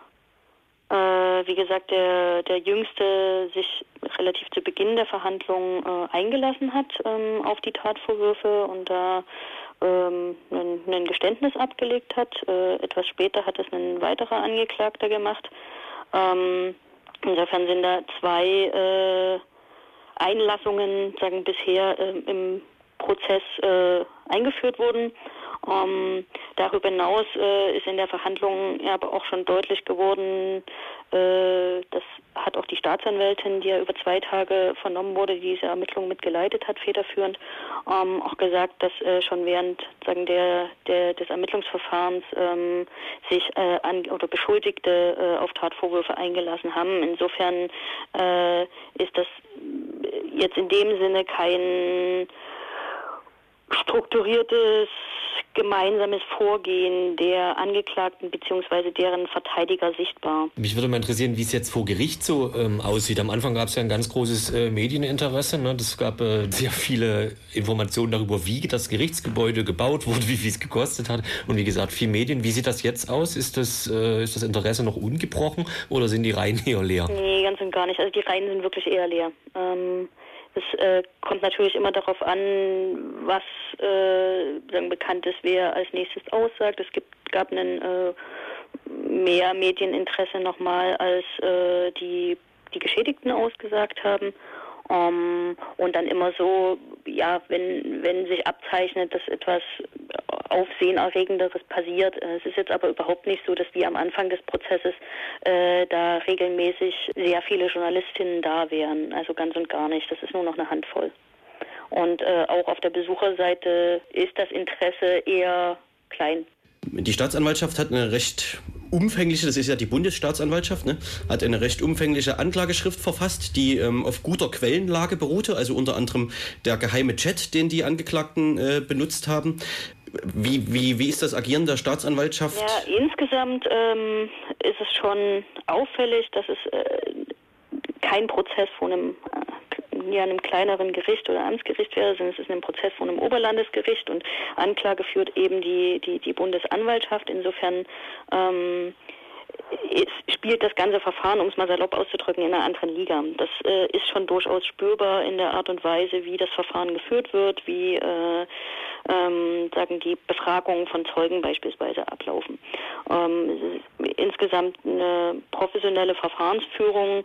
wie 0.88 1.54
gesagt, 1.54 1.90
der, 1.90 2.42
der 2.44 2.58
Jüngste 2.58 3.50
sich 3.54 3.84
relativ 4.18 4.48
zu 4.50 4.60
Beginn 4.60 4.96
der 4.96 5.06
Verhandlungen 5.06 5.84
äh, 5.84 6.16
eingelassen 6.16 6.72
hat 6.72 6.86
ähm, 7.04 7.44
auf 7.44 7.60
die 7.62 7.72
Tatvorwürfe 7.72 8.66
und 8.66 8.88
da 8.88 9.24
ähm, 9.82 10.36
ein, 10.50 11.04
Geständnis 11.06 11.54
abgelegt 11.56 12.16
hat. 12.16 12.34
Äh, 12.48 12.76
etwas 12.76 13.06
später 13.08 13.44
hat 13.44 13.58
es 13.58 13.66
ein 13.72 14.00
weiterer 14.00 14.42
Angeklagter 14.42 15.08
gemacht. 15.08 15.48
Ähm, 16.12 16.74
insofern 17.22 17.66
sind 17.66 17.82
da 17.82 18.00
zwei 18.20 18.44
äh, 18.46 19.40
Einlassungen 20.16 21.14
sagen 21.20 21.44
bisher 21.44 21.98
äh, 21.98 22.18
im 22.26 22.62
Prozess 22.98 23.42
äh, 23.62 24.04
eingeführt 24.28 24.78
worden. 24.78 25.12
Ähm, 25.68 26.24
darüber 26.56 26.88
hinaus 26.88 27.26
äh, 27.34 27.76
ist 27.76 27.86
in 27.86 27.96
der 27.96 28.06
Verhandlung 28.06 28.78
aber 28.86 29.12
auch 29.12 29.24
schon 29.24 29.44
deutlich 29.44 29.84
geworden, 29.84 30.62
äh, 31.12 31.80
das 31.90 32.02
hat 32.34 32.56
auch 32.56 32.66
die 32.66 32.76
Staatsanwältin, 32.76 33.60
die 33.60 33.68
ja 33.68 33.80
über 33.80 33.94
zwei 34.02 34.20
Tage 34.20 34.74
vernommen 34.80 35.16
wurde, 35.16 35.34
die 35.34 35.54
diese 35.54 35.66
Ermittlungen 35.66 36.08
mitgeleitet 36.08 36.66
hat, 36.68 36.78
federführend, 36.78 37.38
ähm, 37.86 38.22
auch 38.22 38.36
gesagt, 38.36 38.74
dass 38.82 38.92
äh, 39.00 39.22
schon 39.22 39.44
während 39.44 39.82
sagen 40.04 40.26
der, 40.26 40.68
der 40.86 41.14
des 41.14 41.28
Ermittlungsverfahrens 41.30 42.24
ähm, 42.36 42.86
sich 43.30 43.48
äh, 43.56 43.78
an 43.82 44.06
oder 44.06 44.26
Beschuldigte 44.26 45.16
äh, 45.18 45.42
auf 45.42 45.52
Tatvorwürfe 45.54 46.16
eingelassen 46.16 46.74
haben. 46.74 47.02
Insofern 47.02 47.68
äh, 48.18 48.62
ist 49.02 49.14
das 49.14 49.26
jetzt 50.34 50.56
in 50.56 50.68
dem 50.68 50.98
Sinne 50.98 51.24
kein 51.24 52.28
strukturiertes 53.70 54.88
gemeinsames 55.56 56.20
Vorgehen 56.36 57.16
der 57.16 57.58
Angeklagten 57.58 58.30
bzw. 58.30 58.90
deren 58.92 59.26
Verteidiger 59.26 59.92
sichtbar. 59.94 60.48
Mich 60.56 60.76
würde 60.76 60.86
mal 60.86 60.98
interessieren, 60.98 61.36
wie 61.36 61.42
es 61.42 61.52
jetzt 61.52 61.70
vor 61.70 61.84
Gericht 61.84 62.22
so 62.22 62.52
ähm, 62.54 62.80
aussieht. 62.80 63.18
Am 63.18 63.30
Anfang 63.30 63.54
gab 63.54 63.68
es 63.68 63.74
ja 63.74 63.82
ein 63.82 63.88
ganz 63.88 64.08
großes 64.08 64.50
äh, 64.50 64.70
Medieninteresse. 64.70 65.58
Ne? 65.58 65.74
Es 65.80 65.96
gab 65.96 66.20
äh, 66.20 66.50
sehr 66.50 66.70
viele 66.70 67.32
Informationen 67.54 68.12
darüber, 68.12 68.46
wie 68.46 68.60
das 68.60 68.88
Gerichtsgebäude 68.88 69.64
gebaut 69.64 70.06
wurde, 70.06 70.28
wie 70.28 70.36
viel 70.36 70.50
es 70.50 70.60
gekostet 70.60 71.08
hat. 71.08 71.22
Und 71.48 71.56
wie 71.56 71.64
gesagt, 71.64 71.90
viel 71.90 72.08
Medien. 72.08 72.44
Wie 72.44 72.50
sieht 72.50 72.66
das 72.66 72.82
jetzt 72.82 73.10
aus? 73.10 73.34
Ist 73.36 73.56
das, 73.56 73.90
äh, 73.90 74.22
ist 74.22 74.36
das 74.36 74.42
Interesse 74.42 74.84
noch 74.84 74.96
ungebrochen 74.96 75.64
oder 75.88 76.08
sind 76.08 76.22
die 76.22 76.32
Reihen 76.32 76.60
eher 76.66 76.82
leer? 76.82 77.08
Nee, 77.08 77.42
ganz 77.42 77.60
und 77.60 77.72
gar 77.72 77.86
nicht. 77.86 77.98
Also 77.98 78.12
die 78.12 78.20
Reihen 78.20 78.46
sind 78.46 78.62
wirklich 78.62 78.86
eher 78.86 79.08
leer. 79.08 79.32
Ähm 79.54 80.08
es 80.56 80.78
äh, 80.78 81.02
kommt 81.20 81.42
natürlich 81.42 81.74
immer 81.74 81.92
darauf 81.92 82.20
an, 82.22 82.38
was 83.26 83.42
äh, 83.78 84.58
sagen, 84.72 84.88
bekannt 84.88 85.26
ist, 85.26 85.38
wer 85.42 85.76
als 85.76 85.92
nächstes 85.92 86.22
aussagt. 86.32 86.80
Es 86.80 86.90
gibt, 86.92 87.08
gab 87.30 87.52
einen 87.52 87.82
äh, 87.82 88.12
mehr 89.08 89.52
Medieninteresse 89.54 90.40
nochmal, 90.40 90.96
als 90.96 91.24
äh, 91.42 91.92
die, 91.92 92.38
die 92.74 92.78
Geschädigten 92.78 93.30
ausgesagt 93.30 94.02
haben. 94.02 94.32
Ähm, 94.90 95.56
und 95.76 95.96
dann 95.96 96.06
immer 96.06 96.32
so, 96.38 96.78
ja, 97.06 97.40
wenn, 97.48 98.02
wenn 98.02 98.26
sich 98.26 98.46
abzeichnet, 98.46 99.12
dass 99.14 99.26
etwas 99.28 99.62
Aufsehenerregenderes 100.48 101.62
passiert. 101.68 102.14
Es 102.22 102.44
ist 102.44 102.56
jetzt 102.56 102.70
aber 102.70 102.88
überhaupt 102.88 103.26
nicht 103.26 103.42
so, 103.46 103.54
dass 103.54 103.66
wie 103.72 103.84
am 103.84 103.96
Anfang 103.96 104.30
des 104.30 104.40
Prozesses 104.42 104.94
äh, 105.42 105.86
da 105.86 106.18
regelmäßig 106.18 106.94
sehr 107.14 107.42
viele 107.42 107.66
Journalistinnen 107.66 108.42
da 108.42 108.70
wären. 108.70 109.12
Also 109.12 109.34
ganz 109.34 109.56
und 109.56 109.68
gar 109.68 109.88
nicht. 109.88 110.10
Das 110.10 110.22
ist 110.22 110.32
nur 110.32 110.44
noch 110.44 110.56
eine 110.56 110.68
Handvoll. 110.68 111.10
Und 111.90 112.22
äh, 112.22 112.44
auch 112.48 112.66
auf 112.68 112.80
der 112.80 112.90
Besucherseite 112.90 114.00
ist 114.12 114.36
das 114.36 114.50
Interesse 114.50 115.22
eher 115.26 115.76
klein. 116.10 116.46
Die 116.82 117.12
Staatsanwaltschaft 117.12 117.78
hat 117.78 117.90
eine 117.90 118.12
recht 118.12 118.60
umfängliche, 118.96 119.46
das 119.46 119.56
ist 119.56 119.68
ja 119.68 119.76
die 119.76 119.86
Bundesstaatsanwaltschaft, 119.86 120.86
ne, 120.86 120.96
hat 121.28 121.42
eine 121.42 121.60
recht 121.60 121.82
umfängliche 121.82 122.38
Anklageschrift 122.38 122.98
verfasst, 122.98 123.56
die 123.56 123.76
ähm, 123.76 124.06
auf 124.06 124.22
guter 124.22 124.50
Quellenlage 124.50 125.16
beruhte, 125.16 125.56
also 125.56 125.74
unter 125.74 125.96
anderem 125.96 126.30
der 126.64 126.78
geheime 126.78 127.14
Chat, 127.16 127.52
den 127.54 127.68
die 127.68 127.84
Angeklagten 127.84 128.58
äh, 128.58 128.80
benutzt 128.80 129.28
haben. 129.28 129.58
Wie, 130.24 130.72
wie, 130.72 130.98
wie 130.98 131.08
ist 131.08 131.22
das 131.22 131.34
Agieren 131.34 131.66
der 131.66 131.76
Staatsanwaltschaft? 131.76 132.58
Ja, 132.58 132.94
insgesamt 132.98 133.66
ähm, 133.70 134.30
ist 134.62 134.80
es 134.80 134.96
schon 134.96 135.44
auffällig, 135.66 136.26
dass 136.32 136.46
es 136.48 136.58
äh, 136.72 137.12
kein 138.00 138.26
Prozess 138.26 138.68
von 138.78 138.92
einem, 138.92 139.16
äh, 140.00 140.14
ja, 140.14 140.22
einem 140.22 140.40
kleineren 140.40 140.92
Gericht 140.92 141.28
oder 141.28 141.44
Amtsgericht 141.44 141.94
wäre, 141.96 142.14
sondern 142.16 142.34
es 142.34 142.38
ist 142.38 142.50
ein 142.50 142.60
Prozess 142.60 142.92
von 142.94 143.08
einem 143.08 143.18
Oberlandesgericht 143.18 144.08
und 144.10 144.22
Anklage 144.56 145.04
führt 145.04 145.36
eben 145.36 145.60
die, 145.60 146.00
die, 146.00 146.18
die 146.18 146.32
Bundesanwaltschaft. 146.32 147.30
Insofern 147.30 147.84
ähm, 148.32 148.94
spielt 150.28 150.62
das 150.62 150.74
ganze 150.74 151.00
Verfahren, 151.00 151.40
um 151.40 151.48
es 151.48 151.56
mal 151.56 151.66
salopp 151.66 151.96
auszudrücken, 151.96 152.44
in 152.44 152.54
einer 152.54 152.64
anderen 152.64 152.90
Liga. 152.94 153.22
Das 153.36 153.48
äh, 153.64 153.86
ist 153.86 154.08
schon 154.08 154.26
durchaus 154.26 154.64
spürbar 154.66 155.24
in 155.24 155.38
der 155.38 155.54
Art 155.54 155.68
und 155.68 155.82
Weise, 155.82 156.24
wie 156.24 156.36
das 156.36 156.50
Verfahren 156.50 156.94
geführt 156.94 157.32
wird, 157.32 157.66
wie 157.66 157.96
äh, 157.96 158.46
ähm, 159.08 159.70
sagen 159.74 160.00
die 160.00 160.16
Befragungen 160.26 160.86
von 160.86 161.04
Zeugen 161.06 161.42
beispielsweise 161.42 162.06
ablaufen. 162.08 162.58
Ähm, 163.10 163.80
insgesamt 164.16 164.76
eine 164.84 165.40
professionelle 165.50 166.14
Verfahrensführung, 166.14 167.24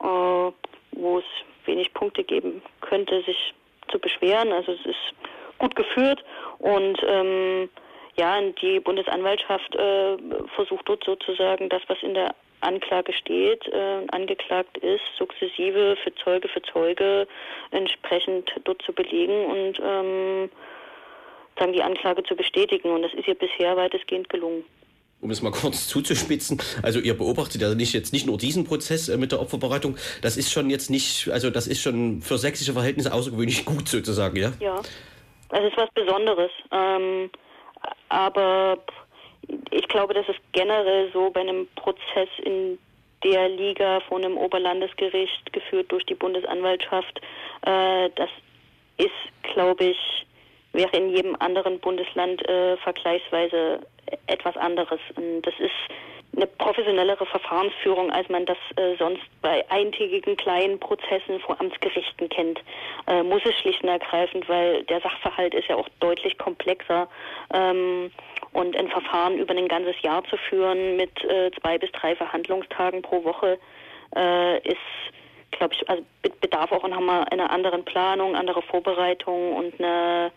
äh, 0.00 0.52
wo 0.92 1.18
es 1.18 1.24
wenig 1.66 1.92
Punkte 1.94 2.24
geben 2.24 2.62
könnte, 2.80 3.22
sich 3.22 3.54
zu 3.90 3.98
beschweren. 3.98 4.52
Also 4.52 4.72
es 4.72 4.86
ist 4.86 5.14
gut 5.58 5.74
geführt 5.76 6.24
und 6.58 6.98
ähm, 7.06 7.68
ja, 8.16 8.40
die 8.40 8.80
Bundesanwaltschaft 8.80 9.74
äh, 9.76 10.16
versucht 10.54 10.88
dort 10.88 11.04
sozusagen 11.04 11.68
das, 11.68 11.82
was 11.86 12.02
in 12.02 12.14
der 12.14 12.34
Anklage 12.60 13.12
steht, 13.12 13.66
äh, 13.68 14.06
angeklagt 14.12 14.78
ist, 14.78 15.02
sukzessive 15.18 15.96
für 16.02 16.14
Zeuge 16.16 16.48
für 16.48 16.62
Zeuge 16.62 17.26
entsprechend 17.70 18.52
dort 18.64 18.82
zu 18.82 18.92
belegen 18.92 19.46
und 19.46 19.80
ähm, 19.80 20.50
sagen 21.58 21.72
die 21.72 21.82
Anklage 21.82 22.22
zu 22.22 22.36
bestätigen. 22.36 22.90
Und 22.90 23.02
das 23.02 23.14
ist 23.14 23.26
ihr 23.26 23.34
bisher 23.34 23.76
weitestgehend 23.76 24.28
gelungen 24.28 24.64
um 25.22 25.30
es 25.30 25.40
mal 25.40 25.52
kurz 25.62 25.88
zuzuspitzen, 25.88 26.60
also 26.82 26.98
ihr 27.00 27.16
beobachtet 27.16 27.62
ja 27.62 27.74
nicht 27.74 27.94
jetzt 27.94 28.12
nicht 28.12 28.26
nur 28.26 28.36
diesen 28.36 28.64
Prozess 28.64 29.08
äh, 29.08 29.16
mit 29.16 29.32
der 29.32 29.40
Opferbereitung, 29.40 29.96
das 30.20 30.36
ist 30.36 30.52
schon 30.52 30.68
jetzt 30.68 30.90
nicht, 30.90 31.30
also 31.30 31.48
das 31.48 31.66
ist 31.66 31.80
schon 31.80 32.20
für 32.20 32.36
sächsische 32.36 32.74
Verhältnisse 32.74 33.12
außergewöhnlich 33.12 33.64
gut 33.64 33.88
sozusagen, 33.88 34.36
ja? 34.36 34.52
Ja, 34.60 34.82
das 35.48 35.64
ist 35.64 35.76
was 35.76 35.88
Besonderes. 35.94 36.50
Ähm, 36.70 37.30
aber 38.08 38.78
ich 39.70 39.88
glaube, 39.88 40.14
das 40.14 40.28
ist 40.28 40.38
generell 40.52 41.10
so 41.12 41.30
bei 41.30 41.40
einem 41.40 41.66
Prozess 41.76 42.28
in 42.44 42.78
der 43.24 43.48
Liga 43.48 44.00
von 44.08 44.24
einem 44.24 44.36
Oberlandesgericht 44.36 45.52
geführt 45.52 45.90
durch 45.92 46.04
die 46.06 46.14
Bundesanwaltschaft. 46.14 47.20
Äh, 47.62 48.10
das 48.16 48.30
ist, 48.98 49.54
glaube 49.54 49.84
ich, 49.84 50.26
wäre 50.72 50.96
in 50.96 51.10
jedem 51.10 51.36
anderen 51.40 51.78
Bundesland 51.80 52.46
äh, 52.48 52.76
vergleichsweise 52.78 53.80
etwas 54.26 54.56
anderes. 54.56 55.00
Und 55.16 55.42
das 55.42 55.54
ist 55.58 55.70
eine 56.34 56.46
professionellere 56.46 57.26
Verfahrensführung, 57.26 58.10
als 58.10 58.28
man 58.30 58.46
das 58.46 58.56
äh, 58.76 58.96
sonst 58.98 59.22
bei 59.42 59.64
eintägigen 59.70 60.36
kleinen 60.36 60.80
Prozessen 60.80 61.40
vor 61.40 61.60
Amtsgerichten 61.60 62.28
kennt. 62.30 62.60
Äh, 63.06 63.22
muss 63.22 63.42
es 63.44 63.54
schlicht 63.56 63.82
und 63.82 63.90
ergreifend, 63.90 64.48
weil 64.48 64.82
der 64.84 65.00
Sachverhalt 65.00 65.52
ist 65.54 65.68
ja 65.68 65.76
auch 65.76 65.88
deutlich 66.00 66.38
komplexer. 66.38 67.06
Ähm, 67.52 68.10
und 68.52 68.76
ein 68.76 68.88
Verfahren 68.88 69.38
über 69.38 69.54
ein 69.54 69.68
ganzes 69.68 70.00
Jahr 70.02 70.24
zu 70.24 70.36
führen 70.36 70.96
mit 70.96 71.24
äh, 71.24 71.50
zwei 71.60 71.78
bis 71.78 71.90
drei 71.92 72.14
Verhandlungstagen 72.14 73.02
pro 73.02 73.24
Woche 73.24 73.58
äh, 74.14 74.58
ist, 74.58 74.76
glaube 75.52 75.74
ich, 75.74 75.88
also 75.88 76.02
bedarf 76.40 76.72
auch 76.72 76.86
nochmal 76.86 77.24
einer 77.30 77.50
anderen 77.50 77.84
Planung, 77.84 78.36
anderer 78.36 78.62
Vorbereitung 78.62 79.54
und 79.56 79.78
eine, 79.78 80.32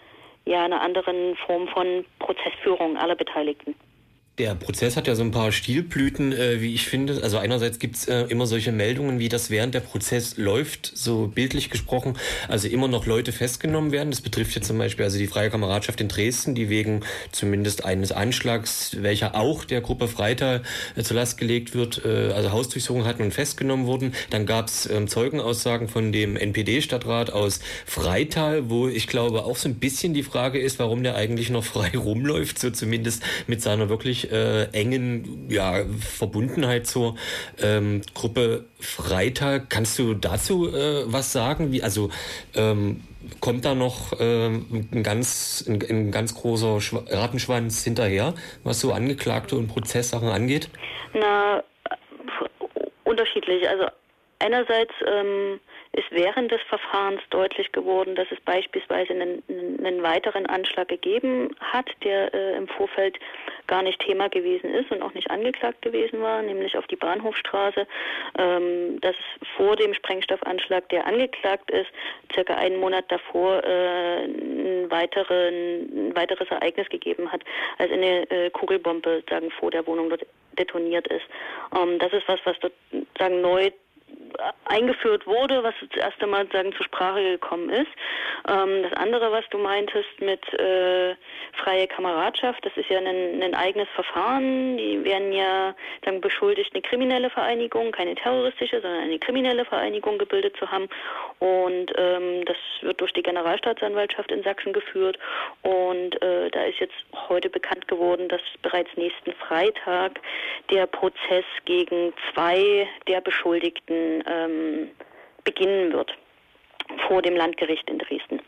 ja, 0.46 0.64
einer 0.64 0.82
anderen 0.82 1.36
Form 1.46 1.68
von 1.68 2.06
Prozessführung 2.20 2.98
aller 2.98 3.16
Beteiligten. 3.16 3.76
Der 4.38 4.54
Prozess 4.54 4.98
hat 4.98 5.08
ja 5.08 5.16
so 5.16 5.24
ein 5.24 5.32
paar 5.32 5.54
Stilblüten, 5.54 6.34
äh, 6.34 6.60
wie 6.60 6.74
ich 6.74 6.88
finde. 6.88 7.24
Also 7.24 7.38
einerseits 7.38 7.80
gibt's 7.80 8.06
äh, 8.10 8.24
immer 8.24 8.48
solche 8.48 8.74
Meldungen, 8.74 9.18
wie 9.18 9.30
das 9.30 9.50
während 9.50 9.74
der 9.74 9.80
Prozess 9.80 10.36
läuft, 10.36 10.92
so 10.94 11.28
bildlich 11.28 11.70
gesprochen, 11.70 12.18
also 12.50 12.68
immer 12.68 12.90
noch 12.90 13.06
Leute 13.06 13.32
festgenommen 13.32 13.94
werden. 13.94 14.12
Das 14.12 14.20
betrifft 14.20 14.54
jetzt 14.54 14.68
zum 14.68 14.78
Beispiel 14.78 15.06
also 15.06 15.18
die 15.18 15.28
Freie 15.28 15.50
Kameradschaft 15.50 16.02
in 16.02 16.10
Dresden, 16.10 16.54
die 16.54 16.68
wegen 16.68 17.00
zumindest 17.32 17.86
eines 17.86 18.12
Anschlags, 18.12 18.98
welcher 19.00 19.36
auch 19.36 19.64
der 19.64 19.80
Gruppe 19.80 20.10
Freital 20.10 20.64
äh, 20.98 21.04
zur 21.04 21.16
Last 21.16 21.38
gelegt 21.38 21.74
wird, 21.74 22.04
äh, 22.04 22.34
also 22.34 22.52
Hausdurchsuchung 22.52 23.06
hatten 23.06 23.24
und 23.24 23.34
festgenommen 23.34 23.86
wurden. 23.86 24.14
Dann 24.32 24.46
gab's 24.46 24.86
ähm, 24.86 25.08
Zeugenaussagen 25.08 25.88
von 25.88 26.12
dem 26.12 26.36
NPD-Stadtrat 26.36 27.30
aus 27.30 27.62
Freital, 27.86 28.70
wo 28.70 28.90
ich 28.90 29.08
glaube 29.08 29.46
auch 29.46 29.56
so 29.56 29.70
ein 29.70 29.76
bisschen 29.76 30.14
die 30.14 30.24
Frage 30.24 30.60
ist, 30.60 30.78
warum 30.80 31.04
der 31.04 31.16
eigentlich 31.16 31.52
noch 31.52 31.64
frei 31.64 31.92
rumläuft, 31.96 32.60
so 32.60 32.70
zumindest 32.70 33.24
mit 33.48 33.62
seiner 33.62 33.88
wirklich 33.88 34.25
äh, 34.32 34.66
engen 34.72 35.50
ja, 35.50 35.84
Verbundenheit 36.00 36.88
zur 36.88 37.16
ähm, 37.62 38.02
Gruppe 38.14 38.66
Freitag. 38.80 39.70
Kannst 39.70 39.98
du 40.00 40.14
dazu 40.14 40.68
äh, 40.68 41.04
was 41.06 41.32
sagen? 41.32 41.72
Wie, 41.72 41.84
also 41.84 42.10
ähm, 42.56 43.02
kommt 43.40 43.66
da 43.66 43.76
noch 43.76 44.14
ähm, 44.20 44.88
ein, 44.92 45.04
ganz, 45.04 45.66
ein, 45.68 45.82
ein 45.90 46.12
ganz 46.12 46.36
großer 46.36 46.82
Schw 46.82 47.00
Rattenschwanz 47.10 47.84
hinterher, 47.84 48.34
was 48.64 48.80
so 48.82 48.92
Angeklagte 48.92 49.56
und 49.56 49.68
Prozesssachen 49.68 50.30
angeht? 50.30 50.70
Na, 51.14 51.64
unterschiedlich. 53.04 53.68
Also 53.68 53.86
einerseits 54.40 54.94
ähm, 55.06 55.60
ist 55.96 56.12
während 56.12 56.52
des 56.52 56.62
Verfahrens 56.64 57.22
deutlich 57.30 57.72
geworden, 57.72 58.16
dass 58.16 58.28
es 58.32 58.40
beispielsweise 58.42 59.14
einen, 59.14 59.44
einen 59.84 60.04
weiteren 60.04 60.46
Anschlag 60.46 60.90
gegeben 60.90 61.56
hat, 61.60 61.90
der 62.04 62.34
äh, 62.34 62.58
im 62.58 62.68
Vorfeld 62.68 63.18
gar 63.68 63.82
nicht 63.82 64.00
Thema 64.02 64.28
gewesen 64.28 64.74
ist 64.74 64.92
und 64.92 65.02
auch 65.02 65.14
nicht 65.14 65.32
angeklagt 65.32 65.82
gewesen 65.82 66.22
war, 66.22 66.42
nämlich 66.42 66.78
auf 66.78 66.86
die 66.88 66.98
Bahnhofstraße, 66.98 67.88
ähm, 68.38 69.00
dass 69.02 69.16
vor 69.56 69.76
dem 69.76 69.94
Sprengstoffanschlag, 69.94 70.90
der 70.90 71.08
angeklagt 71.08 71.72
ist, 71.72 71.90
circa 72.34 72.56
einen 72.56 72.80
Monat 72.80 73.06
davor 73.10 73.64
äh, 73.64 74.26
ein, 74.26 74.92
weiteren, 74.92 76.10
ein 76.10 76.16
weiteres 76.16 76.50
Ereignis 76.50 76.90
gegeben 76.90 77.32
hat, 77.32 77.44
als 77.78 77.92
eine 77.92 78.30
äh, 78.30 78.50
Kugelbombe 78.50 79.24
sagen 79.30 79.50
vor 79.52 79.72
der 79.72 79.88
Wohnung 79.88 80.10
dort 80.10 80.26
detoniert 80.60 81.08
ist. 81.08 81.26
Ähm, 81.76 82.00
das 82.00 82.12
ist 82.12 82.28
was, 82.28 82.40
was 82.44 82.60
dort 82.60 82.74
sagen 83.18 83.42
neu 83.42 83.72
eingeführt 84.66 85.26
wurde, 85.28 85.64
was 85.64 85.74
das 85.90 85.98
erste 85.98 86.28
Mal 86.28 86.48
sagen 86.52 86.74
zur 86.74 86.86
Sprache 86.86 87.22
gekommen 87.22 87.70
ist. 87.70 87.92
Ähm, 88.48 88.84
das 88.84 88.94
andere, 88.94 89.32
was 89.32 89.44
du 89.50 89.58
meintest 89.58 90.20
mit 90.20 90.42
äh, 90.54 91.16
freie 91.54 91.88
Kameradschaft, 91.88 92.66
das 92.66 92.76
ist 92.76 92.90
ja 92.90 93.00
ein, 93.00 93.42
ein 93.42 93.56
eigenes 93.56 93.88
Verfahren. 93.96 94.78
Die 94.78 95.04
werden 95.04 95.32
ja 95.32 95.76
sagen 96.04 96.22
beschuldigt, 96.22 96.72
eine 96.74 96.82
kriminelle 96.82 97.30
Vereinigung, 97.30 97.92
keine 97.92 98.16
terroristische, 98.16 98.82
sondern 98.82 99.02
eine 99.02 99.20
kriminelle 99.20 99.66
Vereinigung 99.66 100.18
gebildet 100.18 100.56
zu 100.58 100.70
haben. 100.70 100.88
Und 101.40 101.92
ähm, 101.98 102.46
das 102.46 102.58
wird 102.82 103.02
durch 103.02 103.14
die 103.14 103.24
Generalstaatsanwaltschaft 103.24 104.32
in 104.32 104.44
Sachsen 104.44 104.74
geführt. 104.74 105.18
Und 105.62 106.22
äh, 106.22 106.50
da 106.50 106.64
ist 106.64 106.80
jetzt 106.80 106.96
heute 107.30 107.50
bekannt 107.50 107.88
geworden, 107.88 108.28
dass 108.30 108.42
bereits 108.62 108.90
nächsten 108.96 109.34
Freitag 109.34 110.20
der 110.70 110.88
Prozess 110.88 111.46
gegen 111.66 112.14
zwei 112.34 112.88
der 113.08 113.22
Beschuldigten 113.22 114.25
ähm, 114.28 114.92
beginnen 115.44 115.94
wird 115.94 116.12
vor 117.08 117.22
dem 117.22 117.36
Landgericht 117.36 117.90
in 117.90 118.00
Dresden. 118.00 118.42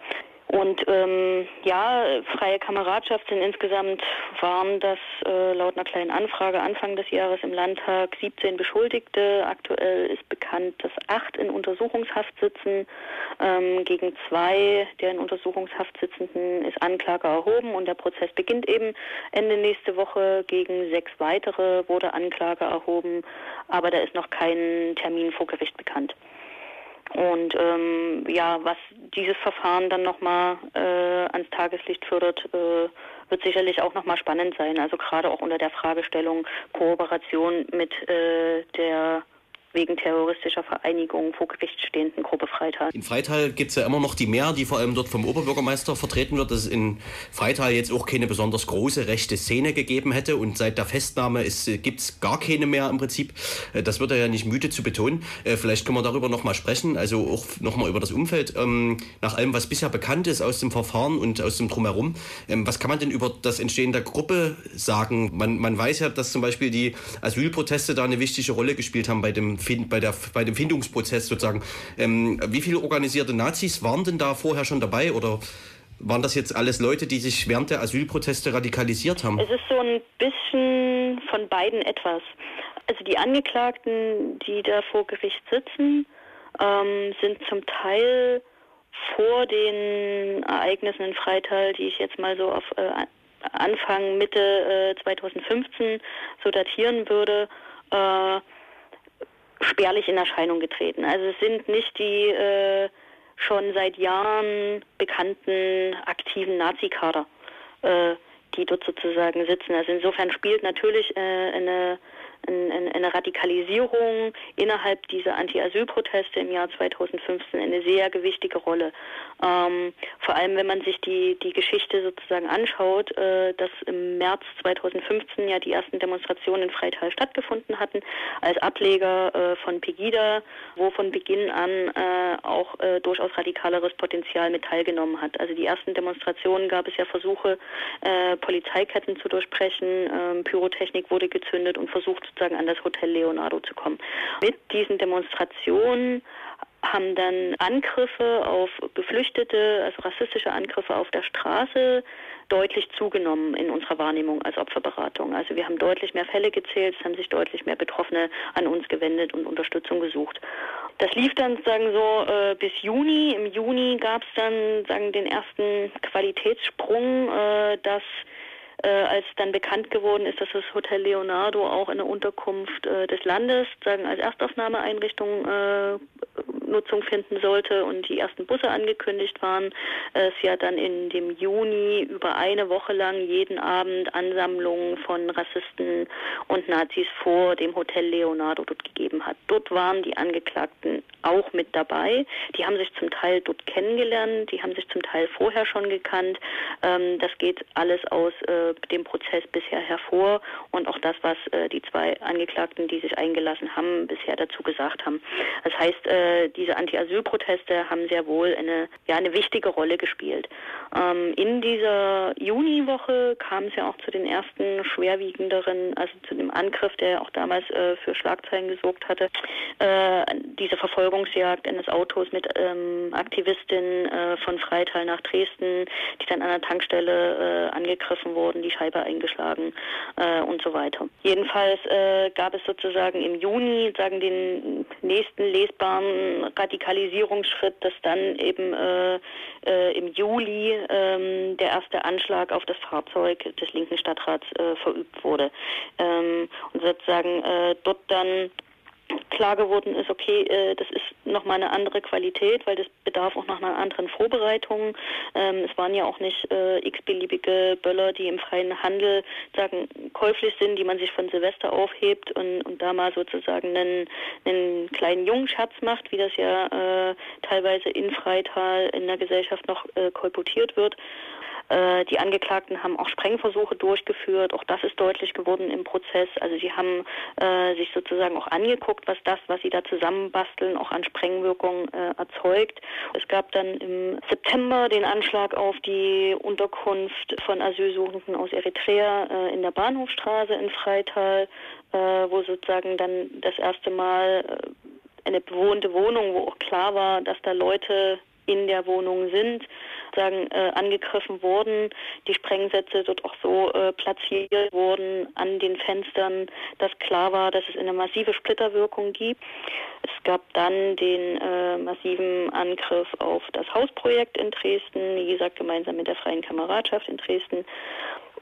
Und 0.50 0.82
ähm, 0.88 1.46
ja, 1.64 2.06
freie 2.38 2.58
Kameradschaft 2.58 3.28
sind 3.28 3.42
insgesamt 3.42 4.02
waren 4.40 4.80
das 4.80 4.98
äh, 5.26 5.54
laut 5.54 5.76
einer 5.76 5.84
kleinen 5.84 6.10
Anfrage 6.10 6.62
Anfang 6.62 6.96
des 6.96 7.10
Jahres 7.12 7.40
im 7.44 7.52
Landtag 7.52 8.16
17 8.22 8.56
Beschuldigte. 8.56 9.46
Aktuell 9.46 10.06
ist 10.06 10.28
bekannt, 10.30 10.76
dass 10.82 10.92
acht 11.08 11.36
in 11.36 11.50
Untersuchungshaft 11.50 12.34
sitzen. 12.40 12.88
Ähm, 13.42 13.84
gegen 13.84 14.16
zwei 14.30 14.88
der 15.02 15.12
in 15.12 15.20
Untersuchungshaft 15.20 16.00
sitzenden 16.00 16.64
ist 16.64 16.82
Anklage 16.82 17.28
erhoben 17.28 17.76
und 17.76 17.86
der 17.86 17.96
Prozess 17.96 18.32
beginnt 18.34 18.70
eben 18.70 18.94
Ende 19.34 19.58
nächste 19.58 19.98
Woche. 19.98 20.46
Gegen 20.48 20.90
sechs 20.92 21.12
weitere 21.18 21.88
wurde 21.90 22.14
Anklage 22.14 22.64
erhoben, 22.64 23.24
aber 23.68 23.92
da 23.92 23.98
ist 23.98 24.16
noch 24.16 24.30
kein 24.30 24.96
Termin 24.96 25.34
vor 25.34 25.46
Gericht 25.46 25.76
bekannt. 25.76 26.16
Und 27.14 27.56
ähm, 27.58 28.26
ja, 28.28 28.60
was 28.64 28.78
dieses 29.16 29.38
Verfahren 29.38 29.90
dann 29.90 30.04
nochmal 30.04 30.58
äh, 30.74 31.28
ans 31.32 31.50
Tageslicht 31.52 32.06
fördert, 32.06 32.44
äh, 32.54 32.90
wird 33.30 33.44
sicherlich 33.44 33.82
auch 33.82 33.94
nochmal 33.94 34.18
spannend 34.18 34.56
sein. 34.58 34.80
Also 34.80 34.98
gerade 34.98 35.30
auch 35.30 35.42
unter 35.42 35.58
der 35.58 35.70
Fragestellung 35.70 36.46
Kooperation 36.74 37.66
mit 37.72 37.94
äh, 38.10 38.64
der 38.78 39.24
wegen 39.78 39.96
terroristischer 39.96 40.64
Vereinigung 40.64 41.34
vor 41.36 41.48
Gericht 41.48 41.80
stehenden 41.88 42.24
Gruppe 42.24 42.48
Freital. 42.48 42.90
In 42.94 43.04
Freital 43.04 43.52
gibt 43.52 43.70
es 43.70 43.76
ja 43.76 43.86
immer 43.86 44.00
noch 44.00 44.16
die 44.16 44.26
Mehr, 44.26 44.52
die 44.52 44.66
vor 44.66 44.80
allem 44.80 44.96
dort 44.96 45.08
vom 45.08 45.24
Oberbürgermeister 45.24 45.96
vertreten 45.96 46.36
wird, 46.36 46.50
dass 46.50 46.62
es 46.62 46.68
in 46.68 46.98
Freital 47.32 47.72
jetzt 47.72 47.92
auch 47.92 48.08
keine 48.08 48.26
besonders 48.26 48.66
große 48.66 49.08
rechte 49.08 49.38
Szene 49.38 49.74
gegeben 49.74 50.12
hätte 50.12 50.36
und 50.36 50.58
seit 50.58 50.80
der 50.80 50.86
Festnahme 50.86 51.44
gibt 51.44 52.00
es 52.00 52.20
gar 52.20 52.40
keine 52.40 52.66
mehr 52.66 52.90
im 52.90 52.98
Prinzip. 52.98 53.34
Äh, 53.74 53.84
das 53.84 54.00
wird 54.00 54.10
er 54.10 54.18
ja 54.18 54.28
nicht 54.28 54.46
müde 54.46 54.70
zu 54.72 54.82
betonen. 54.82 55.24
Äh, 55.44 55.58
vielleicht 55.58 55.86
können 55.86 55.98
wir 55.98 56.02
darüber 56.02 56.28
nochmal 56.28 56.56
sprechen, 56.56 56.98
also 56.98 57.28
auch 57.28 57.46
nochmal 57.60 57.90
über 57.90 58.00
das 58.00 58.12
Umfeld. 58.12 58.56
Ähm, 58.58 58.98
nach 59.22 59.38
allem, 59.38 59.54
was 59.54 59.68
bisher 59.68 59.90
bekannt 59.90 60.26
ist 60.26 60.42
aus 60.42 60.60
dem 60.60 60.72
Verfahren 60.72 61.20
und 61.20 61.40
aus 61.40 61.58
dem 61.58 61.68
Drumherum, 61.68 62.16
ähm, 62.50 62.66
was 62.66 62.80
kann 62.80 62.90
man 62.90 62.98
denn 62.98 63.12
über 63.12 63.32
das 63.44 63.60
Entstehen 63.60 63.92
der 63.92 64.02
Gruppe 64.02 64.58
sagen? 64.74 65.38
Man, 65.38 65.60
man 65.60 65.78
weiß 65.78 66.00
ja, 66.00 66.10
dass 66.10 66.32
zum 66.32 66.42
Beispiel 66.42 66.72
die 66.72 66.96
Asylproteste 67.22 67.94
da 67.94 68.06
eine 68.06 68.20
wichtige 68.20 68.54
Rolle 68.54 68.74
gespielt 68.74 69.08
haben 69.08 69.22
bei 69.22 69.32
dem, 69.32 69.60
bei 69.90 70.00
der, 70.00 70.14
bei 70.34 70.44
dem 70.44 70.56
Findungsprozess 70.56 71.28
sozusagen. 71.28 71.62
Ähm, 71.98 72.40
wie 72.48 72.62
viele 72.62 72.80
organisierte 72.80 73.34
Nazis 73.34 73.84
waren 73.84 74.04
denn 74.04 74.18
da 74.18 74.34
vorher 74.34 74.66
schon 74.66 74.80
dabei 74.80 75.12
oder 75.12 75.40
waren 76.00 76.22
das 76.22 76.36
jetzt 76.36 76.56
alles 76.56 76.80
Leute, 76.80 77.08
die 77.08 77.20
sich 77.20 77.48
während 77.48 77.70
der 77.70 77.82
Asylproteste 77.82 78.54
radikalisiert 78.54 79.24
haben? 79.24 79.40
Es 79.40 79.50
ist 79.50 79.64
so 79.70 79.80
ein 79.80 80.02
bisschen 80.20 81.22
von 81.30 81.48
beiden 81.50 81.82
etwas. 81.82 82.22
Also 82.88 83.04
die 83.04 83.18
Angeklagten, 83.18 84.40
die 84.40 84.62
da 84.64 84.82
vor 84.92 85.06
Gericht 85.08 85.42
sitzen, 85.52 86.06
ähm, 86.60 87.14
sind 87.22 87.38
zum 87.50 87.66
Teil 87.66 88.42
vor 89.16 89.46
den 89.46 90.44
Ereignissen 90.44 91.02
in 91.02 91.14
Freital, 91.14 91.74
die 91.74 91.88
ich 91.88 92.00
jetzt 92.00 92.18
mal 92.18 92.38
so 92.38 92.52
auf 92.52 92.64
äh, 92.78 93.06
Anfang, 93.52 94.18
Mitte 94.18 94.96
äh, 94.98 95.04
2015 95.04 96.00
so 96.44 96.52
datieren 96.52 97.08
würde, 97.10 97.48
äh, 97.92 98.40
spärlich 99.62 100.08
in 100.08 100.18
Erscheinung 100.18 100.60
getreten. 100.60 101.06
Also 101.06 101.26
es 101.26 101.40
sind 101.40 101.68
nicht 101.68 101.98
die 101.98 102.30
äh, 102.30 102.90
schon 103.36 103.74
seit 103.74 103.98
Jahren 103.98 104.84
bekannten 104.98 105.96
aktiven 106.06 106.58
Nazi-Kader, 106.58 107.26
äh, 107.84 108.16
die 108.56 108.66
dort 108.66 108.84
sozusagen 108.84 109.46
sitzen. 109.46 109.74
Also 109.74 109.92
insofern 109.92 110.32
spielt 110.32 110.64
natürlich 110.64 111.16
äh, 111.16 111.52
eine 111.52 112.00
eine 112.48 113.14
Radikalisierung 113.14 114.34
innerhalb 114.56 115.08
dieser 115.10 115.36
Anti-Asyl-Proteste 115.36 116.40
im 116.40 116.52
Jahr 116.52 116.70
2015 116.78 117.60
eine 117.60 117.82
sehr 117.84 118.10
gewichtige 118.10 118.58
Rolle. 118.58 118.94
Ähm, 119.44 119.94
vor 120.20 120.36
allem, 120.36 120.56
wenn 120.56 120.68
man 120.68 120.82
sich 120.82 121.00
die, 121.02 121.38
die 121.44 121.54
Geschichte 121.54 122.02
sozusagen 122.02 122.48
anschaut, 122.48 123.16
äh, 123.18 123.54
dass 123.54 123.70
im 123.86 124.18
März 124.18 124.42
2015 124.62 125.48
ja 125.48 125.60
die 125.60 125.74
ersten 125.74 126.00
Demonstrationen 126.00 126.64
in 126.64 126.70
Freital 126.72 127.12
stattgefunden 127.12 127.80
hatten, 127.80 128.00
als 128.42 128.58
Ableger 128.60 129.34
äh, 129.36 129.56
von 129.58 129.80
Pegida, 129.82 130.42
wo 130.76 130.90
von 130.92 131.12
Beginn 131.12 131.52
an 131.52 131.70
äh, 131.70 132.38
auch 132.44 132.80
äh, 132.80 133.00
durchaus 133.02 133.32
radikaleres 133.38 133.94
Potenzial 133.94 134.50
mit 134.50 134.64
teilgenommen 134.64 135.22
hat. 135.22 135.40
Also 135.40 135.54
die 135.54 135.66
ersten 135.66 135.94
Demonstrationen 135.94 136.70
gab 136.70 136.88
es 136.88 136.98
ja 136.98 137.06
Versuche, 137.06 137.58
äh, 138.02 138.38
Polizeiketten 138.38 139.20
zu 139.20 139.30
durchbrechen, 139.30 139.88
ähm, 139.88 140.44
Pyrotechnik 140.44 141.12
wurde 141.12 141.28
gezündet 141.28 141.78
und 141.78 141.90
versucht 141.90 142.28
sozusagen 142.38 142.56
an 142.56 142.68
das 142.68 142.84
Hotel 142.84 143.10
Leonardo 143.10 143.60
zu 143.60 143.74
kommen. 143.74 143.98
Mit 144.42 144.56
diesen 144.72 144.98
Demonstrationen 144.98 146.22
haben 146.84 147.16
dann 147.16 147.56
Angriffe 147.58 148.46
auf 148.46 148.70
Geflüchtete, 148.94 149.82
also 149.84 150.02
rassistische 150.04 150.52
Angriffe 150.52 150.96
auf 150.96 151.10
der 151.12 151.24
Straße 151.24 152.04
deutlich 152.50 152.88
zugenommen 152.98 153.56
in 153.56 153.70
unserer 153.70 153.98
Wahrnehmung 153.98 154.42
als 154.44 154.58
Opferberatung. 154.58 155.36
Also 155.36 155.56
wir 155.56 155.66
haben 155.66 155.78
deutlich 155.80 156.14
mehr 156.14 156.26
Fälle 156.26 156.50
gezählt, 156.50 156.96
es 156.98 157.04
haben 157.04 157.16
sich 157.16 157.28
deutlich 157.28 157.66
mehr 157.66 157.76
Betroffene 157.76 158.30
an 158.54 158.68
uns 158.68 158.88
gewendet 158.88 159.34
und 159.34 159.46
Unterstützung 159.46 160.00
gesucht. 160.00 160.40
Das 161.00 161.12
lief 161.14 161.34
dann 161.36 161.62
sagen 161.64 161.92
so 161.92 162.32
äh, 162.32 162.56
bis 162.56 162.72
Juni. 162.82 163.34
Im 163.34 163.48
Juni 163.48 163.98
gab 164.00 164.22
es 164.22 164.30
dann 164.36 164.86
sagen 164.88 165.12
den 165.12 165.26
ersten 165.26 165.92
Qualitätssprung, 166.04 167.30
äh, 167.30 167.78
dass 167.84 168.04
äh, 168.84 168.90
als 168.90 169.26
dann 169.38 169.52
bekannt 169.52 169.90
geworden 169.92 170.26
ist, 170.26 170.40
dass 170.40 170.50
das 170.54 170.64
Hotel 170.74 171.02
Leonardo 171.02 171.68
auch 171.68 171.90
eine 171.90 172.06
Unterkunft 172.06 172.86
äh, 172.86 173.08
des 173.08 173.24
Landes, 173.26 173.68
sagen 173.84 174.06
als 174.06 174.20
Erstaufnahmeeinrichtung 174.20 175.46
äh, 175.46 175.98
Nutzung 176.68 177.02
finden 177.04 177.40
sollte 177.42 177.86
und 177.86 178.08
die 178.10 178.20
ersten 178.20 178.46
Busse 178.46 178.70
angekündigt 178.70 179.42
waren, 179.42 179.74
es 180.14 180.34
ja 180.42 180.58
dann 180.58 180.78
in 180.78 181.10
dem 181.10 181.32
Juni 181.38 182.04
über 182.04 182.36
eine 182.36 182.70
Woche 182.70 182.94
lang 182.94 183.22
jeden 183.22 183.58
Abend 183.58 184.14
Ansammlungen 184.14 184.98
von 184.98 185.30
Rassisten 185.30 186.08
und 186.48 186.68
Nazis 186.68 187.08
vor 187.24 187.56
dem 187.56 187.76
Hotel 187.76 188.06
Leonardo 188.06 188.64
dort 188.66 188.84
gegeben 188.84 189.26
hat. 189.26 189.38
Dort 189.48 189.72
waren 189.72 190.04
die 190.04 190.16
Angeklagten 190.18 191.04
auch 191.22 191.52
mit 191.54 191.68
dabei. 191.72 192.26
Die 192.58 192.66
haben 192.66 192.78
sich 192.78 192.94
zum 193.00 193.10
Teil 193.10 193.42
dort 193.42 193.66
kennengelernt, 193.66 194.52
die 194.52 194.62
haben 194.62 194.76
sich 194.76 194.88
zum 194.90 195.02
Teil 195.02 195.28
vorher 195.38 195.66
schon 195.66 195.90
gekannt. 195.90 196.40
Ähm, 196.84 197.20
das 197.20 197.32
geht 197.38 197.66
alles 197.74 198.04
aus 198.12 198.34
äh, 198.48 198.67
dem 198.92 199.04
Prozess 199.04 199.44
bisher 199.52 199.80
hervor 199.80 200.42
und 200.72 200.88
auch 200.88 200.98
das, 201.00 201.16
was 201.22 201.38
äh, 201.52 201.70
die 201.70 201.82
zwei 201.84 202.20
Angeklagten, 202.22 202.88
die 202.88 203.00
sich 203.00 203.18
eingelassen 203.18 203.76
haben, 203.76 204.08
bisher 204.08 204.36
dazu 204.36 204.64
gesagt 204.64 205.06
haben. 205.06 205.22
Das 205.64 205.74
heißt, 205.78 206.08
äh, 206.08 206.50
diese 206.50 206.78
Anti-Asyl-Proteste 206.78 207.90
haben 207.90 208.08
sehr 208.10 208.26
wohl 208.26 208.56
eine, 208.56 208.90
ja, 209.08 209.16
eine 209.16 209.34
wichtige 209.34 209.70
Rolle 209.70 209.98
gespielt. 209.98 210.48
Ähm, 210.96 211.34
in 211.36 211.62
dieser 211.62 212.34
Juniwoche 212.40 213.36
kam 213.38 213.66
es 213.66 213.76
ja 213.76 213.90
auch 213.90 213.98
zu 213.98 214.12
den 214.12 214.26
ersten 214.26 214.84
schwerwiegenderen, 214.86 215.96
also 215.98 216.14
zu 216.28 216.36
dem 216.36 216.52
Angriff, 216.52 216.96
der 216.98 217.22
auch 217.22 217.30
damals 217.32 217.70
äh, 217.70 217.96
für 217.98 218.16
Schlagzeilen 218.16 218.68
gesorgt 218.68 219.08
hatte. 219.08 219.30
Äh, 219.80 220.26
diese 220.60 220.78
Verfolgungsjagd 220.78 221.68
eines 221.68 221.88
Autos 221.88 222.32
mit 222.32 222.48
ähm, 222.56 223.14
Aktivistinnen 223.14 224.06
äh, 224.06 224.38
von 224.38 224.60
Freital 224.60 225.06
nach 225.06 225.22
Dresden, 225.22 225.86
die 226.22 226.26
dann 226.28 226.42
an 226.42 226.50
der 226.50 226.62
Tankstelle 226.62 227.70
äh, 227.72 227.76
angegriffen 227.76 228.36
wurden, 228.36 228.57
die 228.62 228.72
Scheibe 228.72 229.00
eingeschlagen 229.00 229.74
äh, 230.16 230.42
und 230.42 230.62
so 230.62 230.74
weiter. 230.74 231.08
Jedenfalls 231.24 231.80
äh, 231.86 232.30
gab 232.32 232.54
es 232.54 232.62
sozusagen 232.66 233.22
im 233.22 233.40
Juni 233.40 233.94
sagen 233.98 234.20
den 234.20 234.86
nächsten 235.02 235.44
lesbaren 235.44 236.52
Radikalisierungsschritt, 236.58 237.76
dass 237.82 237.94
dann 238.04 238.36
eben 238.38 238.74
äh, 238.74 239.20
äh, 239.66 239.98
im 239.98 240.14
Juli 240.14 240.72
äh, 240.72 241.56
der 241.56 241.70
erste 241.70 242.04
Anschlag 242.06 242.52
auf 242.52 242.66
das 242.66 242.78
Fahrzeug 242.90 243.44
des 243.58 243.74
linken 243.74 243.98
Stadtrats 243.98 244.46
äh, 244.60 244.76
verübt 244.78 245.24
wurde. 245.24 245.52
Ähm, 246.00 246.50
und 246.74 246.82
sozusagen 246.82 247.44
äh, 247.44 247.76
dort 247.84 248.00
dann 248.08 248.50
klar 249.30 249.56
geworden 249.56 249.96
ist, 249.96 250.10
okay, 250.10 250.44
äh, 250.44 250.76
das 250.76 250.90
ist 250.92 251.04
nochmal 251.26 251.58
eine 251.62 251.72
andere 251.72 252.02
Qualität, 252.02 252.66
weil 252.66 252.76
das 252.76 252.88
bedarf 253.04 253.36
auch 253.36 253.46
nach 253.48 253.62
einer 253.62 253.78
anderen 253.78 254.10
Vorbereitung. 254.10 254.98
Ähm, 255.36 255.66
es 255.70 255.78
waren 255.78 255.94
ja 255.94 256.06
auch 256.06 256.20
nicht 256.20 256.52
äh, 256.52 256.80
x-beliebige 256.80 257.78
Böller, 257.82 258.14
die 258.14 258.28
im 258.28 258.40
freien 258.40 258.82
Handel 258.82 259.24
sagen 259.56 259.88
käuflich 260.14 260.54
sind, 260.60 260.78
die 260.78 260.84
man 260.84 260.98
sich 260.98 261.12
von 261.12 261.30
Silvester 261.30 261.72
aufhebt 261.72 262.32
und, 262.32 262.64
und 262.64 262.82
da 262.82 262.94
mal 262.94 263.14
sozusagen 263.14 263.76
einen, 263.76 264.10
einen 264.46 264.90
kleinen 264.92 265.26
Jungschatz 265.26 265.74
macht, 265.82 266.12
wie 266.12 266.18
das 266.18 266.36
ja 266.36 267.12
äh, 267.12 267.16
teilweise 267.44 267.90
in 267.90 268.12
Freital 268.12 268.90
in 268.94 269.08
der 269.08 269.18
Gesellschaft 269.18 269.68
noch 269.68 269.86
äh, 269.96 270.12
kolportiert 270.12 270.76
wird. 270.76 270.96
Äh, 271.70 272.06
die 272.06 272.20
Angeklagten 272.20 272.82
haben 272.82 272.98
auch 272.98 273.10
Sprengversuche 273.10 273.76
durchgeführt. 273.76 274.54
Auch 274.54 274.64
das 274.64 274.84
ist 274.84 275.00
deutlich 275.00 275.34
geworden 275.34 275.70
im 275.70 275.84
Prozess. 275.84 276.30
Also 276.40 276.58
sie 276.58 276.72
haben 276.72 277.06
äh, 277.42 277.76
sich 277.76 277.90
sozusagen 277.94 278.38
auch 278.38 278.48
angeguckt, 278.48 279.08
was 279.08 279.18
das, 279.26 279.40
was 279.48 279.62
sie 279.62 279.70
da 279.70 279.84
zusammenbasteln, 279.84 280.78
auch 280.78 280.92
an 280.92 281.04
Sprengwirkung 281.04 281.90
äh, 281.90 282.14
erzeugt. 282.18 282.80
Es 283.14 283.28
gab 283.28 283.52
dann 283.52 283.66
im 283.78 284.20
September 284.30 284.90
den 284.90 285.04
Anschlag 285.04 285.56
auf 285.56 285.76
die 285.86 286.36
Unterkunft 286.40 287.36
von 287.46 287.62
Asylsuchenden 287.62 288.36
aus 288.36 288.52
Eritrea 288.54 289.26
äh, 289.26 289.54
in 289.54 289.62
der 289.62 289.72
Bahnhofstraße 289.72 290.54
in 290.54 290.70
Freital, 290.70 291.48
äh, 291.92 291.98
wo 291.98 292.44
sozusagen 292.44 292.98
dann 292.98 293.30
das 293.42 293.58
erste 293.60 293.90
Mal 293.90 294.46
äh, 294.48 295.28
eine 295.28 295.42
bewohnte 295.42 295.92
Wohnung, 295.92 296.34
wo 296.34 296.48
auch 296.48 296.60
klar 296.60 296.96
war, 296.96 297.22
dass 297.22 297.38
da 297.44 297.52
Leute 297.52 298.20
in 298.48 298.68
der 298.68 298.86
Wohnung 298.86 299.30
sind, 299.30 299.64
sagen, 300.16 300.48
äh, 300.52 300.72
angegriffen 300.76 301.42
wurden, 301.42 301.90
die 302.28 302.34
Sprengsätze 302.34 303.04
dort 303.04 303.24
auch 303.26 303.34
so 303.42 303.72
äh, 303.74 303.92
platziert 303.94 304.72
wurden 304.72 305.28
an 305.36 305.60
den 305.60 305.78
Fenstern, 305.78 306.48
dass 306.80 306.92
klar 307.00 307.32
war, 307.32 307.52
dass 307.52 307.64
es 307.70 307.78
eine 307.78 307.94
massive 307.94 308.34
Splitterwirkung 308.34 309.14
gibt. 309.14 309.42
Es 310.04 310.24
gab 310.24 310.42
dann 310.54 310.96
den 310.96 311.38
äh, 311.38 311.78
massiven 311.78 312.52
Angriff 312.54 313.08
auf 313.20 313.44
das 313.54 313.66
Hausprojekt 313.74 314.38
in 314.38 314.52
Dresden, 314.52 315.16
wie 315.16 315.32
gesagt, 315.32 315.58
gemeinsam 315.58 315.96
mit 315.96 316.08
der 316.08 316.16
Freien 316.16 316.42
Kameradschaft 316.42 317.08
in 317.08 317.18
Dresden. 317.18 317.66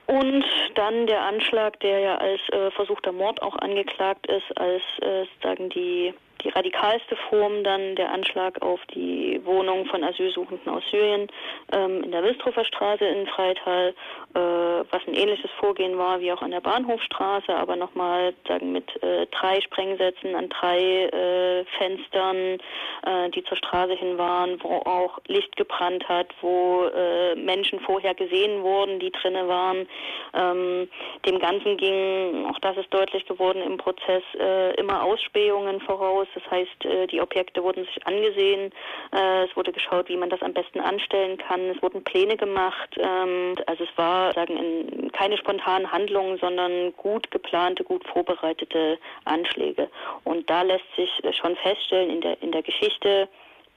Und 0.07 0.45
dann 0.75 1.07
der 1.07 1.21
Anschlag, 1.21 1.79
der 1.79 1.99
ja 1.99 2.15
als 2.17 2.41
äh, 2.51 2.69
versuchter 2.71 3.11
Mord 3.11 3.41
auch 3.41 3.55
angeklagt 3.57 4.27
ist, 4.27 4.55
als 4.57 4.83
äh, 5.01 5.25
sagen 5.41 5.69
die 5.69 6.13
die 6.45 6.49
radikalste 6.49 7.15
Form 7.29 7.63
dann 7.63 7.95
der 7.95 8.11
Anschlag 8.11 8.61
auf 8.61 8.79
die 8.93 9.41
Wohnung 9.43 9.85
von 9.87 10.03
Asylsuchenden 10.03 10.71
aus 10.71 10.83
Syrien 10.91 11.27
ähm, 11.73 12.03
in 12.03 12.11
der 12.11 12.23
Wilstrofer 12.23 12.63
Straße 12.63 13.03
in 13.03 13.27
Freital, 13.27 13.93
äh, 14.35 14.39
was 14.39 15.01
ein 15.07 15.15
ähnliches 15.15 15.49
Vorgehen 15.59 15.97
war 15.97 16.19
wie 16.19 16.31
auch 16.31 16.41
an 16.41 16.51
der 16.51 16.61
Bahnhofstraße, 16.61 17.53
aber 17.53 17.75
nochmal 17.75 18.33
sagen 18.47 18.71
mit 18.71 19.03
äh, 19.03 19.25
drei 19.31 19.59
Sprengsätzen 19.61 20.35
an 20.35 20.49
drei 20.49 21.05
äh, 21.05 21.65
Fenstern, 21.77 22.59
äh, 23.05 23.29
die 23.31 23.43
zur 23.43 23.57
Straße 23.57 23.93
hin 23.93 24.17
waren, 24.17 24.61
wo 24.61 24.77
auch 24.85 25.19
Licht 25.27 25.55
gebrannt 25.55 26.07
hat, 26.07 26.27
wo 26.41 26.85
äh, 26.85 27.35
Menschen 27.35 27.79
vorher 27.79 28.13
gesehen 28.13 28.61
wurden, 28.61 28.99
die 28.99 29.11
drinnen 29.11 29.47
waren. 29.47 29.87
Ähm, 30.33 30.89
dem 31.25 31.39
Ganzen 31.39 31.77
ging, 31.77 32.45
auch 32.49 32.59
das 32.59 32.77
ist 32.77 32.93
deutlich 32.93 33.25
geworden 33.25 33.61
im 33.63 33.77
Prozess, 33.77 34.23
äh, 34.39 34.75
immer 34.75 35.03
Ausspähungen 35.03 35.81
voraus. 35.81 36.27
Das 36.35 36.43
heißt, 36.51 36.85
äh, 36.85 37.07
die 37.07 37.21
Objekte 37.21 37.63
wurden 37.63 37.85
sich 37.85 38.05
angesehen, 38.05 38.71
äh, 39.13 39.45
es 39.45 39.55
wurde 39.55 39.71
geschaut, 39.71 40.09
wie 40.09 40.17
man 40.17 40.29
das 40.29 40.41
am 40.41 40.53
besten 40.53 40.79
anstellen 40.79 41.37
kann, 41.37 41.61
es 41.69 41.81
wurden 41.81 42.03
Pläne 42.03 42.37
gemacht. 42.37 42.95
Ähm, 42.97 43.55
also 43.65 43.83
es 43.85 43.97
war 43.97 44.33
sagen 44.33 44.57
in, 44.57 45.11
keine 45.11 45.37
spontanen 45.37 45.91
Handlungen, 45.91 46.37
sondern 46.37 46.93
gut 46.97 47.31
geplante, 47.31 47.83
gut 47.83 48.05
vorbereitete 48.07 48.99
Anschläge. 49.23 49.89
Und 50.23 50.49
da 50.49 50.61
lässt 50.61 50.85
sich 50.95 51.09
schon 51.31 51.55
feststellen 51.55 52.09
in 52.09 52.21
der 52.21 52.41
in 52.41 52.51
der 52.51 52.61
Geschichte 52.61 53.27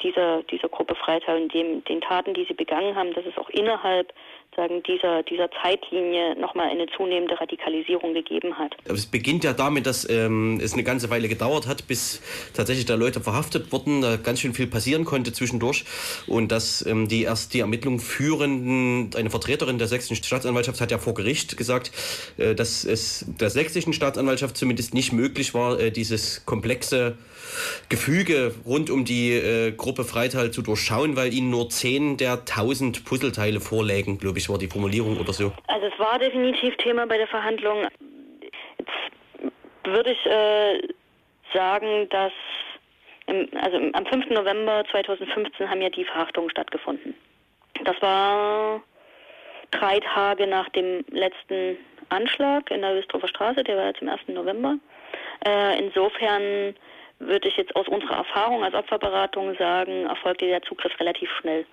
dieser, 0.03 0.43
dieser 0.45 0.69
Gruppe 0.69 0.95
Freital 0.95 1.43
und 1.43 1.55
dem, 1.55 1.85
den 1.85 2.01
Taten, 2.01 2.35
die 2.35 2.45
sie 2.45 2.55
begangen 2.55 2.95
haben, 2.95 3.13
dass 3.15 3.27
es 3.27 3.37
auch 3.39 3.49
innerhalb 3.51 4.13
sagen, 4.59 4.83
dieser, 4.83 5.23
dieser 5.23 5.49
Zeitlinie 5.63 6.37
nochmal 6.39 6.69
eine 6.69 6.87
zunehmende 6.97 7.41
Radikalisierung 7.41 8.13
gegeben 8.13 8.59
hat. 8.59 8.75
Es 8.85 9.07
beginnt 9.07 9.45
ja 9.45 9.53
damit, 9.53 9.87
dass 9.87 10.09
ähm, 10.11 10.61
es 10.63 10.75
eine 10.75 10.83
ganze 10.83 11.11
Weile 11.11 11.29
gedauert 11.29 11.67
hat, 11.69 11.87
bis 11.87 12.21
tatsächlich 12.55 12.85
da 12.85 12.97
Leute 12.97 13.21
verhaftet 13.21 13.71
wurden, 13.73 14.03
da 14.03 14.17
ganz 14.17 14.41
schön 14.41 14.55
viel 14.55 14.67
passieren 14.67 15.05
konnte 15.05 15.33
zwischendurch 15.33 15.85
und 16.27 16.51
dass 16.51 16.85
ähm, 16.85 17.09
die 17.09 17.23
erst 17.23 17.55
die 17.55 17.61
Ermittlungen 17.61 18.01
führenden, 18.01 19.11
eine 19.17 19.31
Vertreterin 19.31 19.79
der 19.79 19.87
sächsischen 19.87 20.25
Staatsanwaltschaft 20.25 20.81
hat 20.81 20.91
ja 20.91 20.99
vor 20.99 21.15
Gericht 21.15 21.57
gesagt, 21.57 21.93
äh, 22.37 22.55
dass 22.55 22.85
es 22.85 23.25
der 23.41 23.51
sächsischen 23.51 23.93
Staatsanwaltschaft 23.93 24.57
zumindest 24.57 24.93
nicht 24.93 25.13
möglich 25.13 25.55
war, 25.55 25.79
äh, 25.79 25.93
dieses 25.93 26.45
komplexe 26.45 27.17
Gefüge 27.89 28.55
rund 28.67 28.91
um 28.91 29.05
die 29.05 29.33
äh, 29.33 29.73
Gruppe 29.73 30.05
Freital 30.05 30.51
zu 30.51 30.63
durchschauen, 30.63 31.17
weil 31.17 31.33
ihnen 31.33 31.51
nur 31.51 31.71
zehn 31.71 32.17
der 32.17 32.45
tausend 32.45 33.05
Puzzleteile 33.05 33.61
vorlägen, 33.61 34.19
glaube 34.19 34.39
ich, 34.39 34.48
war 34.49 34.59
die 34.59 34.69
Formulierung 34.69 35.19
oder 35.19 35.33
so. 35.33 35.53
Also 35.67 35.87
es 35.87 35.99
war 35.99 36.19
definitiv 36.19 36.77
Thema 36.77 37.07
bei 37.07 37.19
der 37.19 37.27
Verhandlung. 37.27 37.87
Jetzt 38.79 39.53
würde 39.85 40.13
ich 40.13 40.27
äh, 40.27 40.81
sagen, 41.53 42.09
dass 42.11 42.33
im, 43.27 43.49
also 43.61 43.77
am 43.93 44.07
5. 44.07 44.31
November 44.31 44.85
2015 44.91 45.69
haben 45.69 45.83
ja 45.83 45.91
die 45.91 46.05
Verhaftungen 46.05 46.51
stattgefunden. 46.51 47.15
Das 47.85 48.01
war 48.01 48.83
drei 49.71 50.01
Tage 50.01 50.47
nach 50.47 50.69
dem 50.71 51.05
letzten 51.11 51.77
Anschlag 52.09 52.71
in 52.71 52.81
der 52.81 52.95
Wilstrofer 52.95 53.29
Straße, 53.29 53.63
der 53.63 53.77
war 53.77 53.85
ja 53.85 53.95
zum 53.95 54.09
1. 54.09 54.21
November. 54.29 54.77
Äh, 55.47 55.79
insofern 55.79 56.75
würde 57.19 57.49
ich 57.49 57.57
jetzt 57.57 57.75
aus 57.77 57.89
unserer 57.89 58.19
Erfahrung 58.19 58.65
als 58.65 58.75
Opferberatung 58.75 59.57
sagen, 59.57 60.07
erfolgte 60.07 60.47
der 60.47 60.63
Zugriff 60.63 60.99
relativ 61.01 61.31
schnell. 61.41 61.67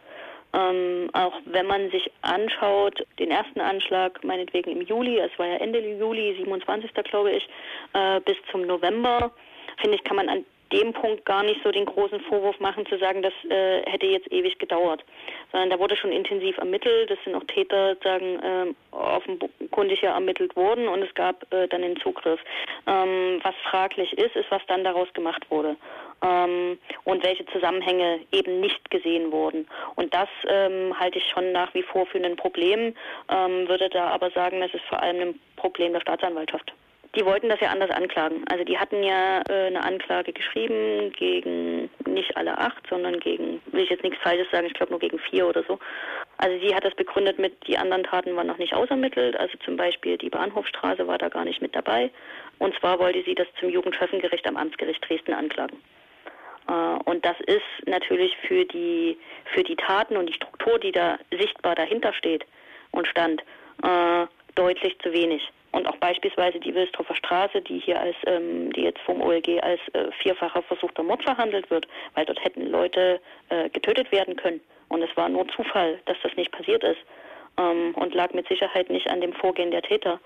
Ähm, 0.55 1.09
auch 1.11 1.33
wenn 1.45 1.67
man 1.67 1.89
sich 1.91 2.09
anschaut, 2.21 3.05
den 3.19 3.29
ersten 3.29 3.59
Anschlag, 3.59 4.23
meinetwegen 4.23 4.71
im 4.71 4.81
Juli, 4.81 5.19
es 5.19 5.37
war 5.37 5.47
ja 5.47 5.57
Ende 5.57 5.79
Juli, 5.79 6.35
27. 6.37 6.93
glaube 7.03 7.31
ich, 7.31 7.47
äh, 7.93 8.21
bis 8.21 8.37
zum 8.51 8.61
November, 8.61 9.31
finde 9.81 9.97
ich, 9.97 10.03
kann 10.05 10.15
man 10.15 10.29
an 10.29 10.45
dem 10.71 10.93
Punkt 10.93 11.25
gar 11.25 11.43
nicht 11.43 11.61
so 11.63 11.71
den 11.71 11.85
großen 11.85 12.19
Vorwurf 12.21 12.59
machen, 12.59 12.85
zu 12.85 12.97
sagen, 12.97 13.21
das 13.21 13.33
äh, 13.49 13.83
hätte 13.89 14.07
jetzt 14.07 14.31
ewig 14.31 14.57
gedauert. 14.57 15.03
Sondern 15.51 15.69
da 15.69 15.79
wurde 15.79 15.95
schon 15.95 16.11
intensiv 16.11 16.57
ermittelt, 16.57 17.11
es 17.11 17.19
sind 17.23 17.35
auch 17.35 17.43
Täter 17.43 17.95
sagen, 18.03 18.39
äh, 18.39 18.95
offenkundig 18.95 20.01
ja 20.01 20.13
ermittelt 20.13 20.55
worden 20.55 20.87
und 20.87 21.01
es 21.03 21.13
gab 21.13 21.51
äh, 21.53 21.67
dann 21.67 21.81
den 21.81 21.97
Zugriff. 21.97 22.39
Ähm, 22.87 23.39
was 23.43 23.55
fraglich 23.69 24.13
ist, 24.17 24.35
ist, 24.35 24.49
was 24.49 24.61
dann 24.67 24.83
daraus 24.83 25.11
gemacht 25.13 25.43
wurde. 25.49 25.75
Ähm, 26.23 26.79
und 27.03 27.23
welche 27.23 27.45
Zusammenhänge 27.47 28.19
eben 28.31 28.59
nicht 28.59 28.89
gesehen 28.89 29.31
wurden. 29.31 29.67
Und 29.95 30.13
das 30.13 30.29
ähm, 30.47 30.97
halte 30.99 31.19
ich 31.19 31.29
schon 31.29 31.51
nach 31.51 31.73
wie 31.73 31.83
vor 31.83 32.05
für 32.05 32.17
ein 32.17 32.35
Problem, 32.35 32.95
ähm, 33.29 33.67
würde 33.67 33.89
da 33.89 34.07
aber 34.07 34.31
sagen, 34.31 34.61
das 34.61 34.73
ist 34.73 34.85
vor 34.85 35.01
allem 35.01 35.29
ein 35.29 35.39
Problem 35.55 35.93
der 35.93 36.01
Staatsanwaltschaft 36.01 36.73
die 37.15 37.25
wollten 37.25 37.49
das 37.49 37.59
ja 37.59 37.69
anders 37.69 37.91
anklagen. 37.91 38.43
Also 38.51 38.63
die 38.63 38.77
hatten 38.77 39.01
ja 39.03 39.41
äh, 39.49 39.67
eine 39.67 39.83
Anklage 39.83 40.33
geschrieben 40.33 41.11
gegen 41.13 41.89
nicht 42.05 42.35
alle 42.35 42.57
acht, 42.57 42.85
sondern 42.89 43.19
gegen, 43.19 43.61
will 43.67 43.83
ich 43.83 43.89
jetzt 43.89 44.03
nichts 44.03 44.19
Falsches 44.21 44.49
sagen, 44.51 44.67
ich 44.67 44.73
glaube 44.73 44.91
nur 44.91 44.99
gegen 44.99 45.19
vier 45.19 45.47
oder 45.47 45.63
so. 45.63 45.79
Also 46.37 46.59
sie 46.59 46.75
hat 46.75 46.83
das 46.83 46.95
begründet 46.95 47.39
mit, 47.39 47.67
die 47.67 47.77
anderen 47.77 48.03
Taten 48.03 48.35
waren 48.35 48.47
noch 48.47 48.57
nicht 48.57 48.73
ausermittelt, 48.73 49.37
also 49.37 49.57
zum 49.63 49.77
Beispiel 49.77 50.17
die 50.17 50.29
Bahnhofstraße 50.29 51.07
war 51.07 51.17
da 51.17 51.29
gar 51.29 51.45
nicht 51.45 51.61
mit 51.61 51.75
dabei. 51.75 52.09
Und 52.59 52.77
zwar 52.79 52.99
wollte 52.99 53.23
sie 53.23 53.35
das 53.35 53.47
zum 53.59 53.69
Jugendschöffengericht 53.69 54.45
am 54.47 54.57
Amtsgericht 54.57 55.07
Dresden 55.07 55.33
anklagen. 55.33 55.77
Äh, 56.67 56.71
und 57.05 57.25
das 57.25 57.39
ist 57.47 57.87
natürlich 57.87 58.35
für 58.47 58.65
die, 58.65 59.17
für 59.53 59.63
die 59.63 59.75
Taten 59.75 60.17
und 60.17 60.27
die 60.27 60.33
Struktur, 60.33 60.79
die 60.79 60.91
da 60.91 61.17
sichtbar 61.31 61.75
dahinter 61.75 62.13
steht 62.13 62.45
und 62.91 63.07
stand, 63.07 63.41
äh, 63.83 64.25
deutlich 64.55 64.97
zu 64.99 65.11
wenig 65.11 65.51
und 65.75 65.87
auch 65.87 65.97
beispielsweise 65.97 66.57
die 66.57 66.73
Wilstroffer 66.73 67.15
Straße, 67.15 67.61
die 67.61 67.79
hier 67.79 67.99
als, 67.99 68.15
ähm, 68.27 68.71
die 68.71 68.83
jetzt 68.83 69.01
vom 69.01 69.21
OLG 69.21 69.61
als 69.61 69.81
äh, 69.91 70.09
vierfacher 70.21 70.63
versuchter 70.63 71.03
Mord 71.03 71.21
verhandelt 71.23 71.69
wird, 71.69 71.85
weil 72.13 72.25
dort 72.25 72.41
hätten 72.41 72.67
Leute 72.67 73.19
äh, 73.49 73.69
getötet 73.69 74.09
werden 74.13 74.37
können. 74.37 74.61
Und 74.87 75.01
es 75.01 75.09
war 75.17 75.27
nur 75.27 75.45
Zufall, 75.49 75.99
dass 76.05 76.15
das 76.23 76.33
nicht 76.37 76.53
passiert 76.53 76.81
ist 76.85 76.99
ähm, 77.57 77.93
und 77.95 78.15
lag 78.15 78.31
mit 78.31 78.47
Sicherheit 78.47 78.89
nicht 78.89 79.09
an 79.09 79.19
dem 79.19 79.33
Vorgehen 79.33 79.71
der 79.71 79.81
Täter. 79.81 80.21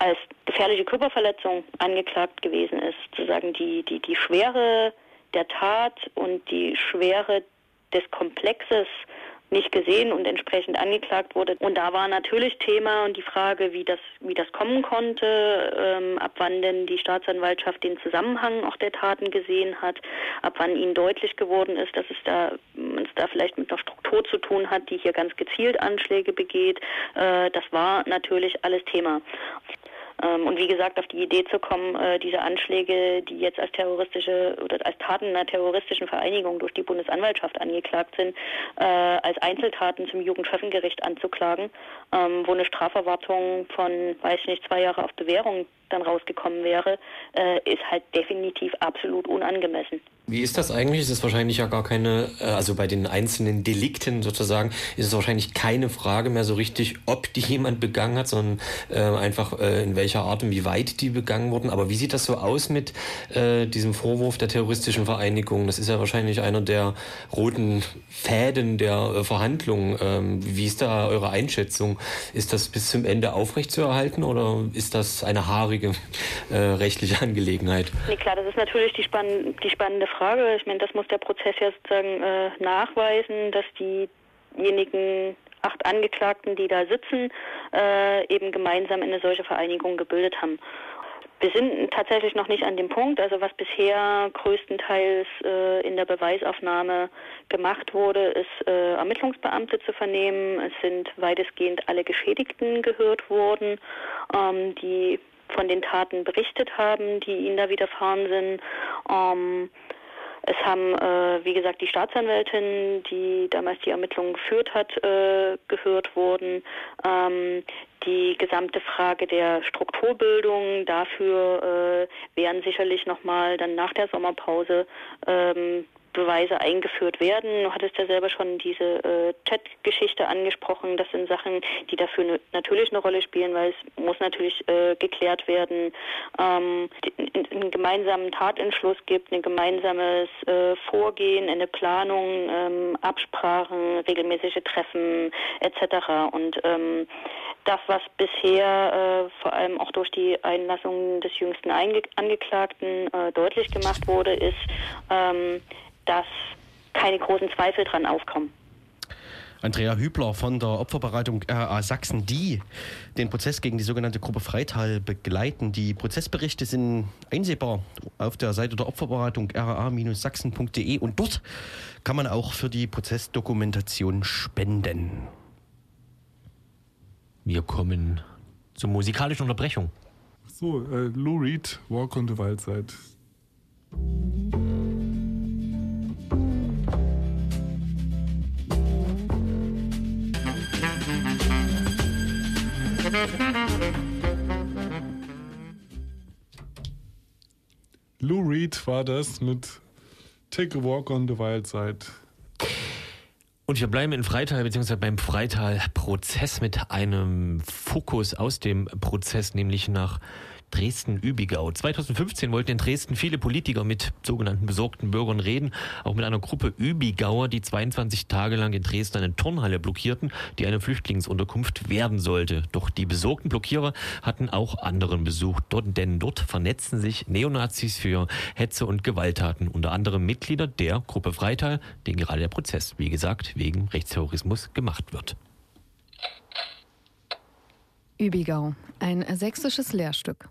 Als 0.00 0.18
gefährliche 0.44 0.84
Körperverletzung 0.84 1.64
angeklagt 1.78 2.42
gewesen 2.42 2.78
ist, 2.80 2.98
sozusagen 3.10 3.54
die, 3.54 3.84
die, 3.84 4.00
die 4.00 4.16
Schwere 4.16 4.92
der 5.34 5.48
Tat 5.48 5.98
und 6.14 6.48
die 6.50 6.76
Schwere 6.76 7.42
des 7.92 8.02
Komplexes 8.10 8.86
nicht 9.50 9.70
gesehen 9.72 10.12
und 10.12 10.26
entsprechend 10.26 10.78
angeklagt 10.78 11.34
wurde. 11.34 11.56
Und 11.60 11.76
da 11.76 11.92
war 11.92 12.08
natürlich 12.08 12.58
Thema 12.58 13.04
und 13.04 13.16
die 13.16 13.22
Frage, 13.22 13.72
wie 13.72 13.84
das, 13.84 14.00
wie 14.20 14.34
das 14.34 14.50
kommen 14.52 14.82
konnte, 14.82 15.72
ähm, 15.78 16.18
ab 16.18 16.32
wann 16.38 16.60
denn 16.60 16.86
die 16.86 16.98
Staatsanwaltschaft 16.98 17.82
den 17.84 17.98
Zusammenhang 18.00 18.64
auch 18.64 18.76
der 18.76 18.90
Taten 18.90 19.30
gesehen 19.30 19.80
hat, 19.80 20.00
ab 20.42 20.54
wann 20.58 20.76
ihnen 20.76 20.94
deutlich 20.94 21.36
geworden 21.36 21.76
ist, 21.76 21.96
dass 21.96 22.04
es 22.10 22.16
da, 22.24 22.52
es 22.76 23.08
da 23.14 23.28
vielleicht 23.28 23.56
mit 23.56 23.70
einer 23.70 23.78
Struktur 23.78 24.24
zu 24.24 24.38
tun 24.38 24.68
hat, 24.68 24.90
die 24.90 24.98
hier 24.98 25.12
ganz 25.12 25.34
gezielt 25.36 25.80
Anschläge 25.80 26.32
begeht. 26.32 26.80
Äh, 27.14 27.50
das 27.50 27.64
war 27.70 28.06
natürlich 28.08 28.64
alles 28.64 28.84
Thema. 28.86 29.20
Ähm, 30.22 30.46
und 30.46 30.58
wie 30.58 30.68
gesagt, 30.68 30.98
auf 30.98 31.06
die 31.08 31.22
Idee 31.22 31.44
zu 31.50 31.58
kommen, 31.58 31.96
äh, 31.96 32.18
diese 32.18 32.40
Anschläge, 32.40 33.22
die 33.22 33.38
jetzt 33.38 33.58
als 33.58 33.72
terroristische 33.72 34.56
oder 34.62 34.78
als 34.84 34.96
Taten 34.98 35.26
einer 35.26 35.46
terroristischen 35.46 36.06
Vereinigung 36.06 36.58
durch 36.58 36.72
die 36.74 36.82
Bundesanwaltschaft 36.82 37.60
angeklagt 37.60 38.14
sind, 38.16 38.36
äh, 38.76 38.84
als 38.84 39.36
Einzeltaten 39.38 40.08
zum 40.08 40.20
Jugendschöffengericht 40.22 41.04
anzuklagen, 41.04 41.70
ähm, 42.12 42.46
wo 42.46 42.52
eine 42.52 42.64
Straferwartung 42.64 43.66
von, 43.74 44.16
weiß 44.22 44.38
ich 44.40 44.46
nicht, 44.46 44.66
zwei 44.66 44.82
Jahre 44.82 45.04
auf 45.04 45.12
Bewährung 45.14 45.66
dann 45.90 46.02
rausgekommen 46.02 46.64
wäre, 46.64 46.98
äh, 47.36 47.58
ist 47.70 47.82
halt 47.90 48.02
definitiv 48.14 48.72
absolut 48.80 49.26
unangemessen. 49.28 50.00
Wie 50.26 50.40
ist 50.40 50.56
das 50.56 50.70
eigentlich? 50.70 51.02
Es 51.02 51.10
ist 51.10 51.22
wahrscheinlich 51.22 51.58
ja 51.58 51.66
gar 51.66 51.84
keine, 51.84 52.30
äh, 52.40 52.44
also 52.44 52.74
bei 52.74 52.86
den 52.86 53.06
einzelnen 53.06 53.62
Delikten 53.62 54.22
sozusagen, 54.22 54.70
ist 54.96 55.08
es 55.08 55.12
wahrscheinlich 55.12 55.52
keine 55.52 55.90
Frage 55.90 56.30
mehr 56.30 56.44
so 56.44 56.54
richtig, 56.54 56.94
ob 57.04 57.30
die 57.34 57.40
jemand 57.40 57.78
begangen 57.78 58.16
hat, 58.16 58.28
sondern 58.28 58.58
äh, 58.88 59.00
einfach 59.00 59.60
äh, 59.60 59.82
in 59.82 59.96
welcher 59.96 60.22
Art 60.22 60.42
und 60.42 60.50
wie 60.50 60.64
weit 60.64 61.02
die 61.02 61.10
begangen 61.10 61.50
wurden. 61.50 61.68
Aber 61.68 61.90
wie 61.90 61.94
sieht 61.94 62.14
das 62.14 62.24
so 62.24 62.38
aus 62.38 62.70
mit 62.70 62.94
äh, 63.34 63.66
diesem 63.66 63.92
Vorwurf 63.92 64.38
der 64.38 64.48
terroristischen 64.48 65.04
Vereinigung? 65.04 65.66
Das 65.66 65.78
ist 65.78 65.90
ja 65.90 65.98
wahrscheinlich 65.98 66.40
einer 66.40 66.62
der 66.62 66.94
roten 67.36 67.82
Fäden 68.08 68.78
der 68.78 69.16
äh, 69.16 69.24
Verhandlungen. 69.24 69.98
Ähm, 70.00 70.40
wie 70.42 70.64
ist 70.64 70.80
da 70.80 71.06
eure 71.06 71.28
Einschätzung? 71.28 71.98
Ist 72.32 72.54
das 72.54 72.70
bis 72.70 72.88
zum 72.88 73.04
Ende 73.04 73.34
aufrechtzuerhalten 73.34 74.24
oder 74.24 74.64
ist 74.72 74.94
das 74.94 75.22
eine 75.22 75.48
haarige 75.48 75.92
äh, 76.50 76.56
rechtliche 76.56 77.20
Angelegenheit? 77.20 77.92
Nee, 78.08 78.16
klar, 78.16 78.36
das 78.36 78.46
ist 78.46 78.56
natürlich 78.56 78.94
die, 78.94 79.02
spann 79.02 79.26
die 79.62 79.68
spannende 79.68 80.06
Frage. 80.06 80.13
Ich 80.56 80.66
meine, 80.66 80.78
das 80.78 80.94
muss 80.94 81.06
der 81.08 81.18
Prozess 81.18 81.54
ja 81.60 81.70
sozusagen 81.72 82.22
äh, 82.22 82.50
nachweisen, 82.58 83.50
dass 83.52 83.64
diejenigen 83.78 85.36
acht 85.62 85.84
Angeklagten, 85.84 86.56
die 86.56 86.68
da 86.68 86.86
sitzen, 86.86 87.30
äh, 87.74 88.26
eben 88.32 88.52
gemeinsam 88.52 89.02
eine 89.02 89.20
solche 89.20 89.44
Vereinigung 89.44 89.96
gebildet 89.96 90.40
haben. 90.40 90.58
Wir 91.40 91.50
sind 91.50 91.90
tatsächlich 91.90 92.34
noch 92.34 92.48
nicht 92.48 92.62
an 92.62 92.76
dem 92.76 92.88
Punkt, 92.88 93.20
also 93.20 93.40
was 93.40 93.52
bisher 93.54 94.30
größtenteils 94.32 95.26
äh, 95.44 95.86
in 95.86 95.96
der 95.96 96.06
Beweisaufnahme 96.06 97.10
gemacht 97.48 97.92
wurde, 97.92 98.28
ist 98.28 98.66
äh, 98.66 98.94
Ermittlungsbeamte 98.94 99.78
zu 99.80 99.92
vernehmen. 99.92 100.60
Es 100.60 100.72
sind 100.80 101.10
weitestgehend 101.16 101.86
alle 101.88 102.04
Geschädigten 102.04 102.82
gehört 102.82 103.28
worden, 103.28 103.78
ähm, 104.34 104.74
die 104.76 105.18
von 105.48 105.68
den 105.68 105.82
Taten 105.82 106.24
berichtet 106.24 106.70
haben, 106.78 107.20
die 107.20 107.36
ihnen 107.36 107.56
da 107.56 107.68
widerfahren 107.68 108.28
sind. 108.28 108.62
Ähm, 109.10 109.70
es 110.46 110.56
haben, 110.64 110.94
äh, 110.94 111.44
wie 111.44 111.54
gesagt, 111.54 111.80
die 111.80 111.86
Staatsanwältin, 111.86 113.02
die 113.10 113.48
damals 113.50 113.78
die 113.80 113.90
Ermittlungen 113.90 114.34
geführt 114.34 114.72
hat, 114.74 114.92
äh, 115.02 115.56
gehört 115.68 116.14
worden. 116.16 116.62
Ähm, 117.04 117.64
die 118.06 118.36
gesamte 118.38 118.80
Frage 118.80 119.26
der 119.26 119.62
Strukturbildung 119.62 120.84
dafür 120.84 122.08
äh, 122.36 122.40
werden 122.40 122.62
sicherlich 122.62 123.06
nochmal 123.06 123.56
dann 123.56 123.74
nach 123.74 123.92
der 123.94 124.08
Sommerpause 124.08 124.86
ähm, 125.26 125.86
Beweise 126.14 126.60
eingeführt 126.60 127.20
werden. 127.20 127.64
Du 127.64 127.72
hattest 127.72 127.98
ja 127.98 128.06
selber 128.06 128.30
schon 128.30 128.58
diese 128.58 129.04
äh, 129.04 129.34
Chat-Geschichte 129.48 130.26
angesprochen. 130.26 130.96
Das 130.96 131.10
sind 131.10 131.28
Sachen, 131.28 131.60
die 131.90 131.96
dafür 131.96 132.40
natürlich 132.52 132.90
eine 132.90 133.00
Rolle 133.00 133.20
spielen, 133.20 133.52
weil 133.52 133.70
es 133.70 134.02
muss 134.02 134.18
natürlich 134.20 134.66
äh, 134.68 134.96
geklärt 134.96 135.46
werden. 135.46 135.92
Ähm, 136.38 136.88
einen 137.18 137.70
gemeinsamen 137.70 138.32
Tatentschluss 138.32 138.96
gibt, 139.06 139.32
ein 139.32 139.42
gemeinsames 139.42 140.28
äh, 140.46 140.74
Vorgehen, 140.90 141.48
eine 141.50 141.66
Planung, 141.66 142.48
ähm, 142.48 142.96
Absprachen, 143.02 143.98
regelmäßige 144.08 144.62
Treffen 144.64 145.30
etc. 145.60 146.32
Und 146.32 146.58
ähm, 146.64 147.06
das, 147.64 147.80
was 147.86 148.02
bisher 148.16 149.26
äh, 149.26 149.42
vor 149.42 149.52
allem 149.52 149.80
auch 149.80 149.90
durch 149.92 150.10
die 150.10 150.42
Einlassung 150.44 151.20
des 151.20 151.38
jüngsten 151.38 151.70
Einge 151.70 152.02
Angeklagten 152.16 153.12
äh, 153.12 153.32
deutlich 153.32 153.70
gemacht 153.70 154.06
wurde, 154.06 154.34
ist, 154.34 154.56
ähm, 155.10 155.60
dass 156.06 156.26
keine 156.92 157.18
großen 157.18 157.48
Zweifel 157.54 157.84
dran 157.84 158.06
aufkommen. 158.06 158.50
Andrea 159.64 159.96
Hübler 159.96 160.34
von 160.34 160.58
der 160.60 160.68
Opferberatung 160.68 161.42
RA 161.48 161.82
Sachsen, 161.82 162.26
die 162.26 162.60
den 163.16 163.30
Prozess 163.30 163.62
gegen 163.62 163.78
die 163.78 163.84
sogenannte 163.84 164.20
Gruppe 164.20 164.40
Freital 164.40 165.00
begleiten. 165.00 165.72
Die 165.72 165.94
Prozessberichte 165.94 166.66
sind 166.66 167.08
einsehbar 167.30 167.80
auf 168.18 168.36
der 168.36 168.52
Seite 168.52 168.76
der 168.76 168.86
Opferberatung 168.86 169.50
raa-sachsen.de 169.54 170.98
und 170.98 171.18
dort 171.18 171.40
kann 172.04 172.14
man 172.14 172.26
auch 172.26 172.52
für 172.52 172.68
die 172.68 172.86
Prozessdokumentation 172.86 174.22
spenden. 174.22 175.28
Wir 177.46 177.62
kommen 177.62 178.20
zur 178.74 178.90
musikalischen 178.90 179.44
Unterbrechung. 179.44 179.90
So, 180.46 180.84
äh, 180.92 181.10
Lou 181.14 181.38
Reed, 181.38 181.78
Walk 181.88 182.16
on 182.16 182.28
the 182.28 182.36
Wild 182.36 182.60
Side. 182.60 182.92
Lou 198.18 198.40
Reed 198.40 198.86
war 198.86 199.04
das 199.04 199.40
mit 199.40 199.68
Take 200.50 200.78
a 200.78 200.82
Walk 200.82 201.10
on 201.10 201.28
the 201.28 201.38
Wild 201.38 201.66
Side. 201.66 201.98
Und 203.66 203.80
wir 203.80 203.86
bleiben 203.86 204.12
in 204.12 204.24
Freital, 204.24 204.64
beziehungsweise 204.64 204.96
beim 204.96 205.18
Freital-Prozess 205.18 206.60
mit 206.60 206.90
einem 206.90 207.60
Fokus 207.60 208.34
aus 208.34 208.60
dem 208.60 208.86
Prozess, 209.00 209.54
nämlich 209.54 209.88
nach 209.88 210.18
Dresden-Übigau. 210.74 211.70
2015 211.70 212.50
wollten 212.50 212.72
in 212.72 212.78
Dresden 212.78 213.14
viele 213.14 213.38
Politiker 213.38 213.84
mit 213.84 214.12
sogenannten 214.24 214.66
besorgten 214.66 215.12
Bürgern 215.12 215.38
reden, 215.38 215.72
auch 216.02 216.14
mit 216.14 216.24
einer 216.24 216.40
Gruppe 216.40 216.74
Übigauer, 216.76 217.46
die 217.46 217.60
22 217.60 218.26
Tage 218.26 218.56
lang 218.56 218.72
in 218.72 218.82
Dresden 218.82 219.18
eine 219.18 219.36
Turnhalle 219.36 219.78
blockierten, 219.78 220.32
die 220.58 220.66
eine 220.66 220.80
Flüchtlingsunterkunft 220.80 221.88
werden 221.88 222.18
sollte. 222.18 222.64
Doch 222.72 222.90
die 222.90 223.06
besorgten 223.06 223.50
Blockierer 223.50 223.92
hatten 224.22 224.48
auch 224.48 224.78
anderen 224.78 225.22
besucht, 225.22 225.62
dort, 225.68 225.96
denn 225.96 226.18
dort 226.18 226.40
vernetzen 226.40 227.00
sich 227.00 227.28
Neonazis 227.28 227.96
für 227.96 228.26
Hetze 228.56 228.86
und 228.86 229.04
Gewalttaten, 229.04 229.68
unter 229.68 229.92
anderem 229.92 230.26
Mitglieder 230.26 230.66
der 230.66 231.04
Gruppe 231.06 231.32
Freital, 231.32 231.80
denen 232.06 232.16
gerade 232.16 232.40
der 232.40 232.48
Prozess, 232.48 232.94
wie 232.98 233.10
gesagt, 233.10 233.52
wegen 233.56 233.86
Rechtsterrorismus 233.88 234.72
gemacht 234.74 235.12
wird. 235.12 235.36
Übigau, 238.18 238.74
ein 238.98 239.24
sächsisches 239.36 239.92
Lehrstück. 239.92 240.48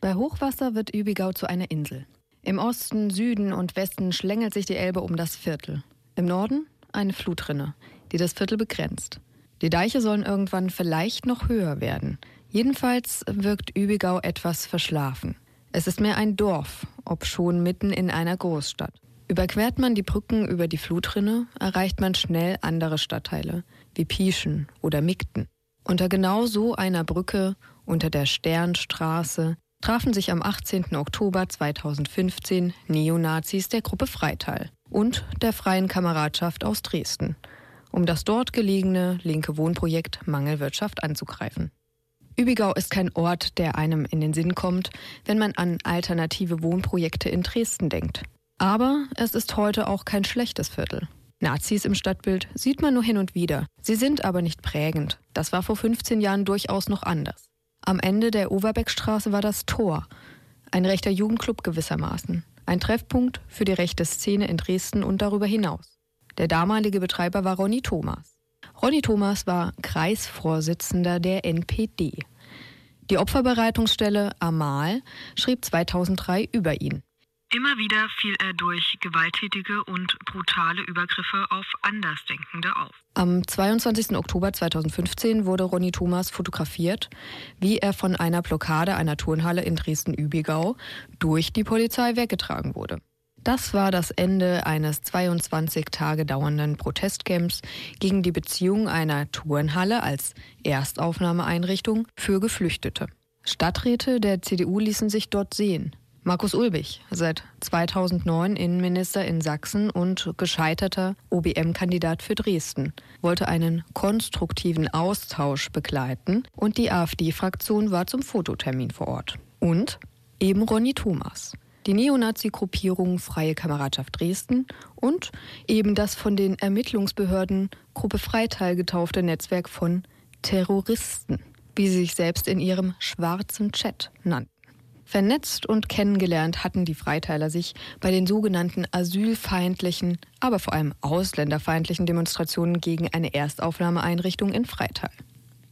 Bei 0.00 0.14
Hochwasser 0.14 0.76
wird 0.76 0.94
Übigau 0.94 1.32
zu 1.32 1.48
einer 1.48 1.72
Insel. 1.72 2.06
Im 2.42 2.60
Osten, 2.60 3.10
Süden 3.10 3.52
und 3.52 3.74
Westen 3.74 4.12
schlängelt 4.12 4.54
sich 4.54 4.64
die 4.64 4.76
Elbe 4.76 5.00
um 5.00 5.16
das 5.16 5.34
Viertel. 5.34 5.82
Im 6.14 6.26
Norden 6.26 6.66
eine 6.92 7.12
Flutrinne, 7.12 7.74
die 8.12 8.16
das 8.16 8.32
Viertel 8.32 8.56
begrenzt. 8.56 9.20
Die 9.60 9.70
Deiche 9.70 10.00
sollen 10.00 10.22
irgendwann 10.22 10.70
vielleicht 10.70 11.26
noch 11.26 11.48
höher 11.48 11.80
werden. 11.80 12.18
Jedenfalls 12.48 13.24
wirkt 13.28 13.76
Übigau 13.76 14.20
etwas 14.20 14.66
verschlafen. 14.66 15.36
Es 15.72 15.88
ist 15.88 16.00
mehr 16.00 16.16
ein 16.16 16.36
Dorf, 16.36 16.86
ob 17.04 17.26
schon 17.26 17.62
mitten 17.62 17.92
in 17.92 18.10
einer 18.10 18.36
Großstadt. 18.36 18.94
Überquert 19.26 19.78
man 19.78 19.96
die 19.96 20.02
Brücken 20.02 20.46
über 20.46 20.68
die 20.68 20.78
Flutrinne, 20.78 21.48
erreicht 21.58 22.00
man 22.00 22.14
schnell 22.14 22.56
andere 22.62 22.98
Stadtteile, 22.98 23.64
wie 23.94 24.04
Pieschen 24.04 24.68
oder 24.80 25.02
Migten. 25.02 25.48
Unter 25.82 26.08
genau 26.08 26.46
so 26.46 26.74
einer 26.76 27.02
Brücke, 27.02 27.56
unter 27.84 28.10
der 28.10 28.26
Sternstraße, 28.26 29.56
trafen 29.80 30.12
sich 30.12 30.30
am 30.30 30.42
18. 30.42 30.96
Oktober 30.96 31.48
2015 31.48 32.72
Neonazis 32.88 33.68
der 33.68 33.82
Gruppe 33.82 34.06
Freital 34.06 34.70
und 34.90 35.24
der 35.40 35.52
Freien 35.52 35.88
Kameradschaft 35.88 36.64
aus 36.64 36.82
Dresden, 36.82 37.36
um 37.90 38.06
das 38.06 38.24
dort 38.24 38.52
gelegene 38.52 39.18
linke 39.22 39.56
Wohnprojekt 39.56 40.26
Mangelwirtschaft 40.26 41.02
anzugreifen. 41.02 41.70
Übigau 42.36 42.72
ist 42.74 42.90
kein 42.90 43.12
Ort, 43.14 43.58
der 43.58 43.76
einem 43.76 44.04
in 44.04 44.20
den 44.20 44.32
Sinn 44.32 44.54
kommt, 44.54 44.90
wenn 45.24 45.38
man 45.38 45.52
an 45.56 45.78
alternative 45.82 46.62
Wohnprojekte 46.62 47.28
in 47.28 47.42
Dresden 47.42 47.88
denkt. 47.88 48.22
Aber 48.58 49.06
es 49.16 49.34
ist 49.34 49.56
heute 49.56 49.88
auch 49.88 50.04
kein 50.04 50.24
schlechtes 50.24 50.68
Viertel. 50.68 51.08
Nazis 51.40 51.84
im 51.84 51.94
Stadtbild 51.94 52.48
sieht 52.54 52.82
man 52.82 52.94
nur 52.94 53.02
hin 53.02 53.16
und 53.16 53.34
wieder. 53.34 53.66
Sie 53.80 53.94
sind 53.94 54.24
aber 54.24 54.42
nicht 54.42 54.62
prägend. 54.62 55.18
Das 55.34 55.52
war 55.52 55.62
vor 55.62 55.76
15 55.76 56.20
Jahren 56.20 56.44
durchaus 56.44 56.88
noch 56.88 57.02
anders. 57.04 57.47
Am 57.84 58.00
Ende 58.00 58.30
der 58.30 58.52
Overbeckstraße 58.52 59.32
war 59.32 59.40
das 59.40 59.66
Tor, 59.66 60.06
ein 60.70 60.84
rechter 60.84 61.10
Jugendclub 61.10 61.62
gewissermaßen, 61.62 62.44
ein 62.66 62.80
Treffpunkt 62.80 63.40
für 63.48 63.64
die 63.64 63.72
rechte 63.72 64.04
Szene 64.04 64.48
in 64.48 64.56
Dresden 64.56 65.02
und 65.02 65.22
darüber 65.22 65.46
hinaus. 65.46 65.98
Der 66.36 66.48
damalige 66.48 67.00
Betreiber 67.00 67.44
war 67.44 67.56
Ronny 67.56 67.80
Thomas. 67.80 68.38
Ronny 68.80 69.02
Thomas 69.02 69.46
war 69.46 69.72
Kreisvorsitzender 69.82 71.18
der 71.18 71.44
NPD. 71.44 72.12
Die 73.10 73.18
Opferbereitungsstelle 73.18 74.32
Amal 74.38 75.00
schrieb 75.34 75.64
2003 75.64 76.48
über 76.52 76.80
ihn. 76.80 77.02
Immer 77.50 77.78
wieder 77.78 78.08
fiel 78.10 78.34
er 78.40 78.52
durch 78.52 78.98
gewalttätige 79.00 79.82
und 79.84 80.18
brutale 80.26 80.82
Übergriffe 80.82 81.46
auf 81.48 81.64
Andersdenkende 81.80 82.76
auf. 82.76 82.94
Am 83.14 83.46
22. 83.46 84.14
Oktober 84.18 84.52
2015 84.52 85.46
wurde 85.46 85.64
Ronny 85.64 85.90
Thomas 85.90 86.28
fotografiert, 86.28 87.08
wie 87.58 87.78
er 87.78 87.94
von 87.94 88.14
einer 88.16 88.42
Blockade 88.42 88.96
einer 88.96 89.16
Turnhalle 89.16 89.62
in 89.62 89.76
Dresden-Übigau 89.76 90.76
durch 91.20 91.50
die 91.54 91.64
Polizei 91.64 92.16
weggetragen 92.16 92.74
wurde. 92.74 93.00
Das 93.42 93.72
war 93.72 93.90
das 93.90 94.10
Ende 94.10 94.66
eines 94.66 95.00
22 95.00 95.86
Tage 95.86 96.26
dauernden 96.26 96.76
Protestcamps 96.76 97.62
gegen 97.98 98.22
die 98.22 98.32
Beziehung 98.32 98.88
einer 98.88 99.32
Turnhalle 99.32 100.02
als 100.02 100.34
Erstaufnahmeeinrichtung 100.64 102.08
für 102.14 102.40
Geflüchtete. 102.40 103.06
Stadträte 103.42 104.20
der 104.20 104.42
CDU 104.42 104.80
ließen 104.80 105.08
sich 105.08 105.30
dort 105.30 105.54
sehen. 105.54 105.96
Markus 106.28 106.52
Ulbich, 106.54 107.00
seit 107.10 107.42
2009 107.60 108.54
Innenminister 108.54 109.24
in 109.24 109.40
Sachsen 109.40 109.88
und 109.88 110.34
gescheiterter 110.36 111.16
OBM-Kandidat 111.30 112.22
für 112.22 112.34
Dresden, 112.34 112.92
wollte 113.22 113.48
einen 113.48 113.82
konstruktiven 113.94 114.88
Austausch 114.88 115.70
begleiten 115.70 116.42
und 116.54 116.76
die 116.76 116.90
AfD-Fraktion 116.90 117.92
war 117.92 118.06
zum 118.06 118.20
Fototermin 118.20 118.90
vor 118.90 119.08
Ort. 119.08 119.36
Und 119.58 119.98
eben 120.38 120.64
Ronny 120.64 120.92
Thomas, 120.92 121.54
die 121.86 121.94
Neonazi-Gruppierung 121.94 123.18
Freie 123.18 123.54
Kameradschaft 123.54 124.20
Dresden 124.20 124.66
und 124.96 125.32
eben 125.66 125.94
das 125.94 126.14
von 126.14 126.36
den 126.36 126.58
Ermittlungsbehörden 126.58 127.70
Gruppe 127.94 128.18
Freital 128.18 128.76
getaufte 128.76 129.22
Netzwerk 129.22 129.70
von 129.70 130.02
Terroristen, 130.42 131.42
wie 131.74 131.88
sie 131.88 132.00
sich 132.00 132.14
selbst 132.14 132.48
in 132.48 132.60
ihrem 132.60 132.92
schwarzen 132.98 133.72
Chat 133.72 134.10
nannten. 134.24 134.57
Vernetzt 135.08 135.64
und 135.64 135.88
kennengelernt 135.88 136.64
hatten 136.64 136.84
die 136.84 136.94
Freiteiler 136.94 137.48
sich 137.48 137.72
bei 137.98 138.10
den 138.10 138.26
sogenannten 138.26 138.84
asylfeindlichen, 138.90 140.18
aber 140.38 140.58
vor 140.58 140.74
allem 140.74 140.92
ausländerfeindlichen 141.00 142.04
Demonstrationen 142.04 142.82
gegen 142.82 143.08
eine 143.14 143.32
Erstaufnahmeeinrichtung 143.32 144.52
in 144.52 144.66
Freital. 144.66 145.08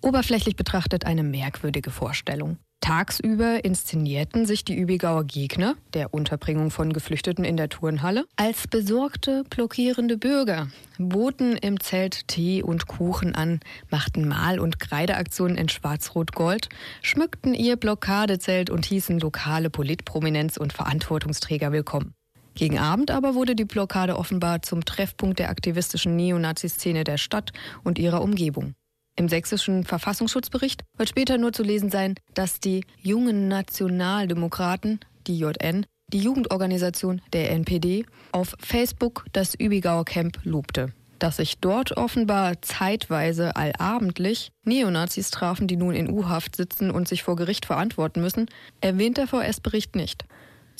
Oberflächlich 0.00 0.56
betrachtet 0.56 1.04
eine 1.04 1.22
merkwürdige 1.22 1.90
Vorstellung. 1.90 2.56
Tagsüber 2.86 3.64
inszenierten 3.64 4.46
sich 4.46 4.64
die 4.64 4.76
Übigauer 4.76 5.24
Gegner 5.24 5.74
der 5.92 6.14
Unterbringung 6.14 6.70
von 6.70 6.92
Geflüchteten 6.92 7.44
in 7.44 7.56
der 7.56 7.68
Turnhalle 7.68 8.26
als 8.36 8.68
besorgte, 8.68 9.42
blockierende 9.50 10.16
Bürger, 10.16 10.68
boten 10.96 11.56
im 11.56 11.80
Zelt 11.80 12.28
Tee 12.28 12.62
und 12.62 12.86
Kuchen 12.86 13.34
an, 13.34 13.58
machten 13.90 14.28
Mal- 14.28 14.60
und 14.60 14.78
Kreideaktionen 14.78 15.56
in 15.56 15.68
Schwarz-Rot-Gold, 15.68 16.68
schmückten 17.02 17.54
ihr 17.54 17.74
Blockadezelt 17.74 18.70
und 18.70 18.86
hießen 18.86 19.18
lokale 19.18 19.68
Politprominenz 19.68 20.56
und 20.56 20.72
Verantwortungsträger 20.72 21.72
willkommen. 21.72 22.14
Gegen 22.54 22.78
Abend 22.78 23.10
aber 23.10 23.34
wurde 23.34 23.56
die 23.56 23.64
Blockade 23.64 24.16
offenbar 24.16 24.62
zum 24.62 24.84
Treffpunkt 24.84 25.40
der 25.40 25.50
aktivistischen 25.50 26.14
Neonazi-Szene 26.14 27.02
der 27.02 27.18
Stadt 27.18 27.52
und 27.82 27.98
ihrer 27.98 28.22
Umgebung. 28.22 28.74
Im 29.18 29.30
sächsischen 29.30 29.84
Verfassungsschutzbericht 29.84 30.84
wird 30.98 31.08
später 31.08 31.38
nur 31.38 31.54
zu 31.54 31.62
lesen 31.62 31.90
sein, 31.90 32.16
dass 32.34 32.60
die 32.60 32.84
jungen 33.00 33.48
Nationaldemokraten, 33.48 35.00
die 35.26 35.38
JN, 35.38 35.86
die 36.12 36.18
Jugendorganisation 36.18 37.22
der 37.32 37.50
NPD, 37.50 38.04
auf 38.32 38.54
Facebook 38.60 39.24
das 39.32 39.54
Übigauer 39.54 40.04
Camp 40.04 40.38
lobte. 40.44 40.92
Dass 41.18 41.38
sich 41.38 41.58
dort 41.60 41.96
offenbar 41.96 42.60
zeitweise 42.60 43.56
allabendlich 43.56 44.50
Neonazis 44.64 45.30
trafen, 45.30 45.66
die 45.66 45.76
nun 45.76 45.94
in 45.94 46.10
U-Haft 46.10 46.56
sitzen 46.56 46.90
und 46.90 47.08
sich 47.08 47.22
vor 47.22 47.36
Gericht 47.36 47.64
verantworten 47.64 48.20
müssen, 48.20 48.46
erwähnt 48.82 49.16
der 49.16 49.26
VS-Bericht 49.26 49.96
nicht. 49.96 50.26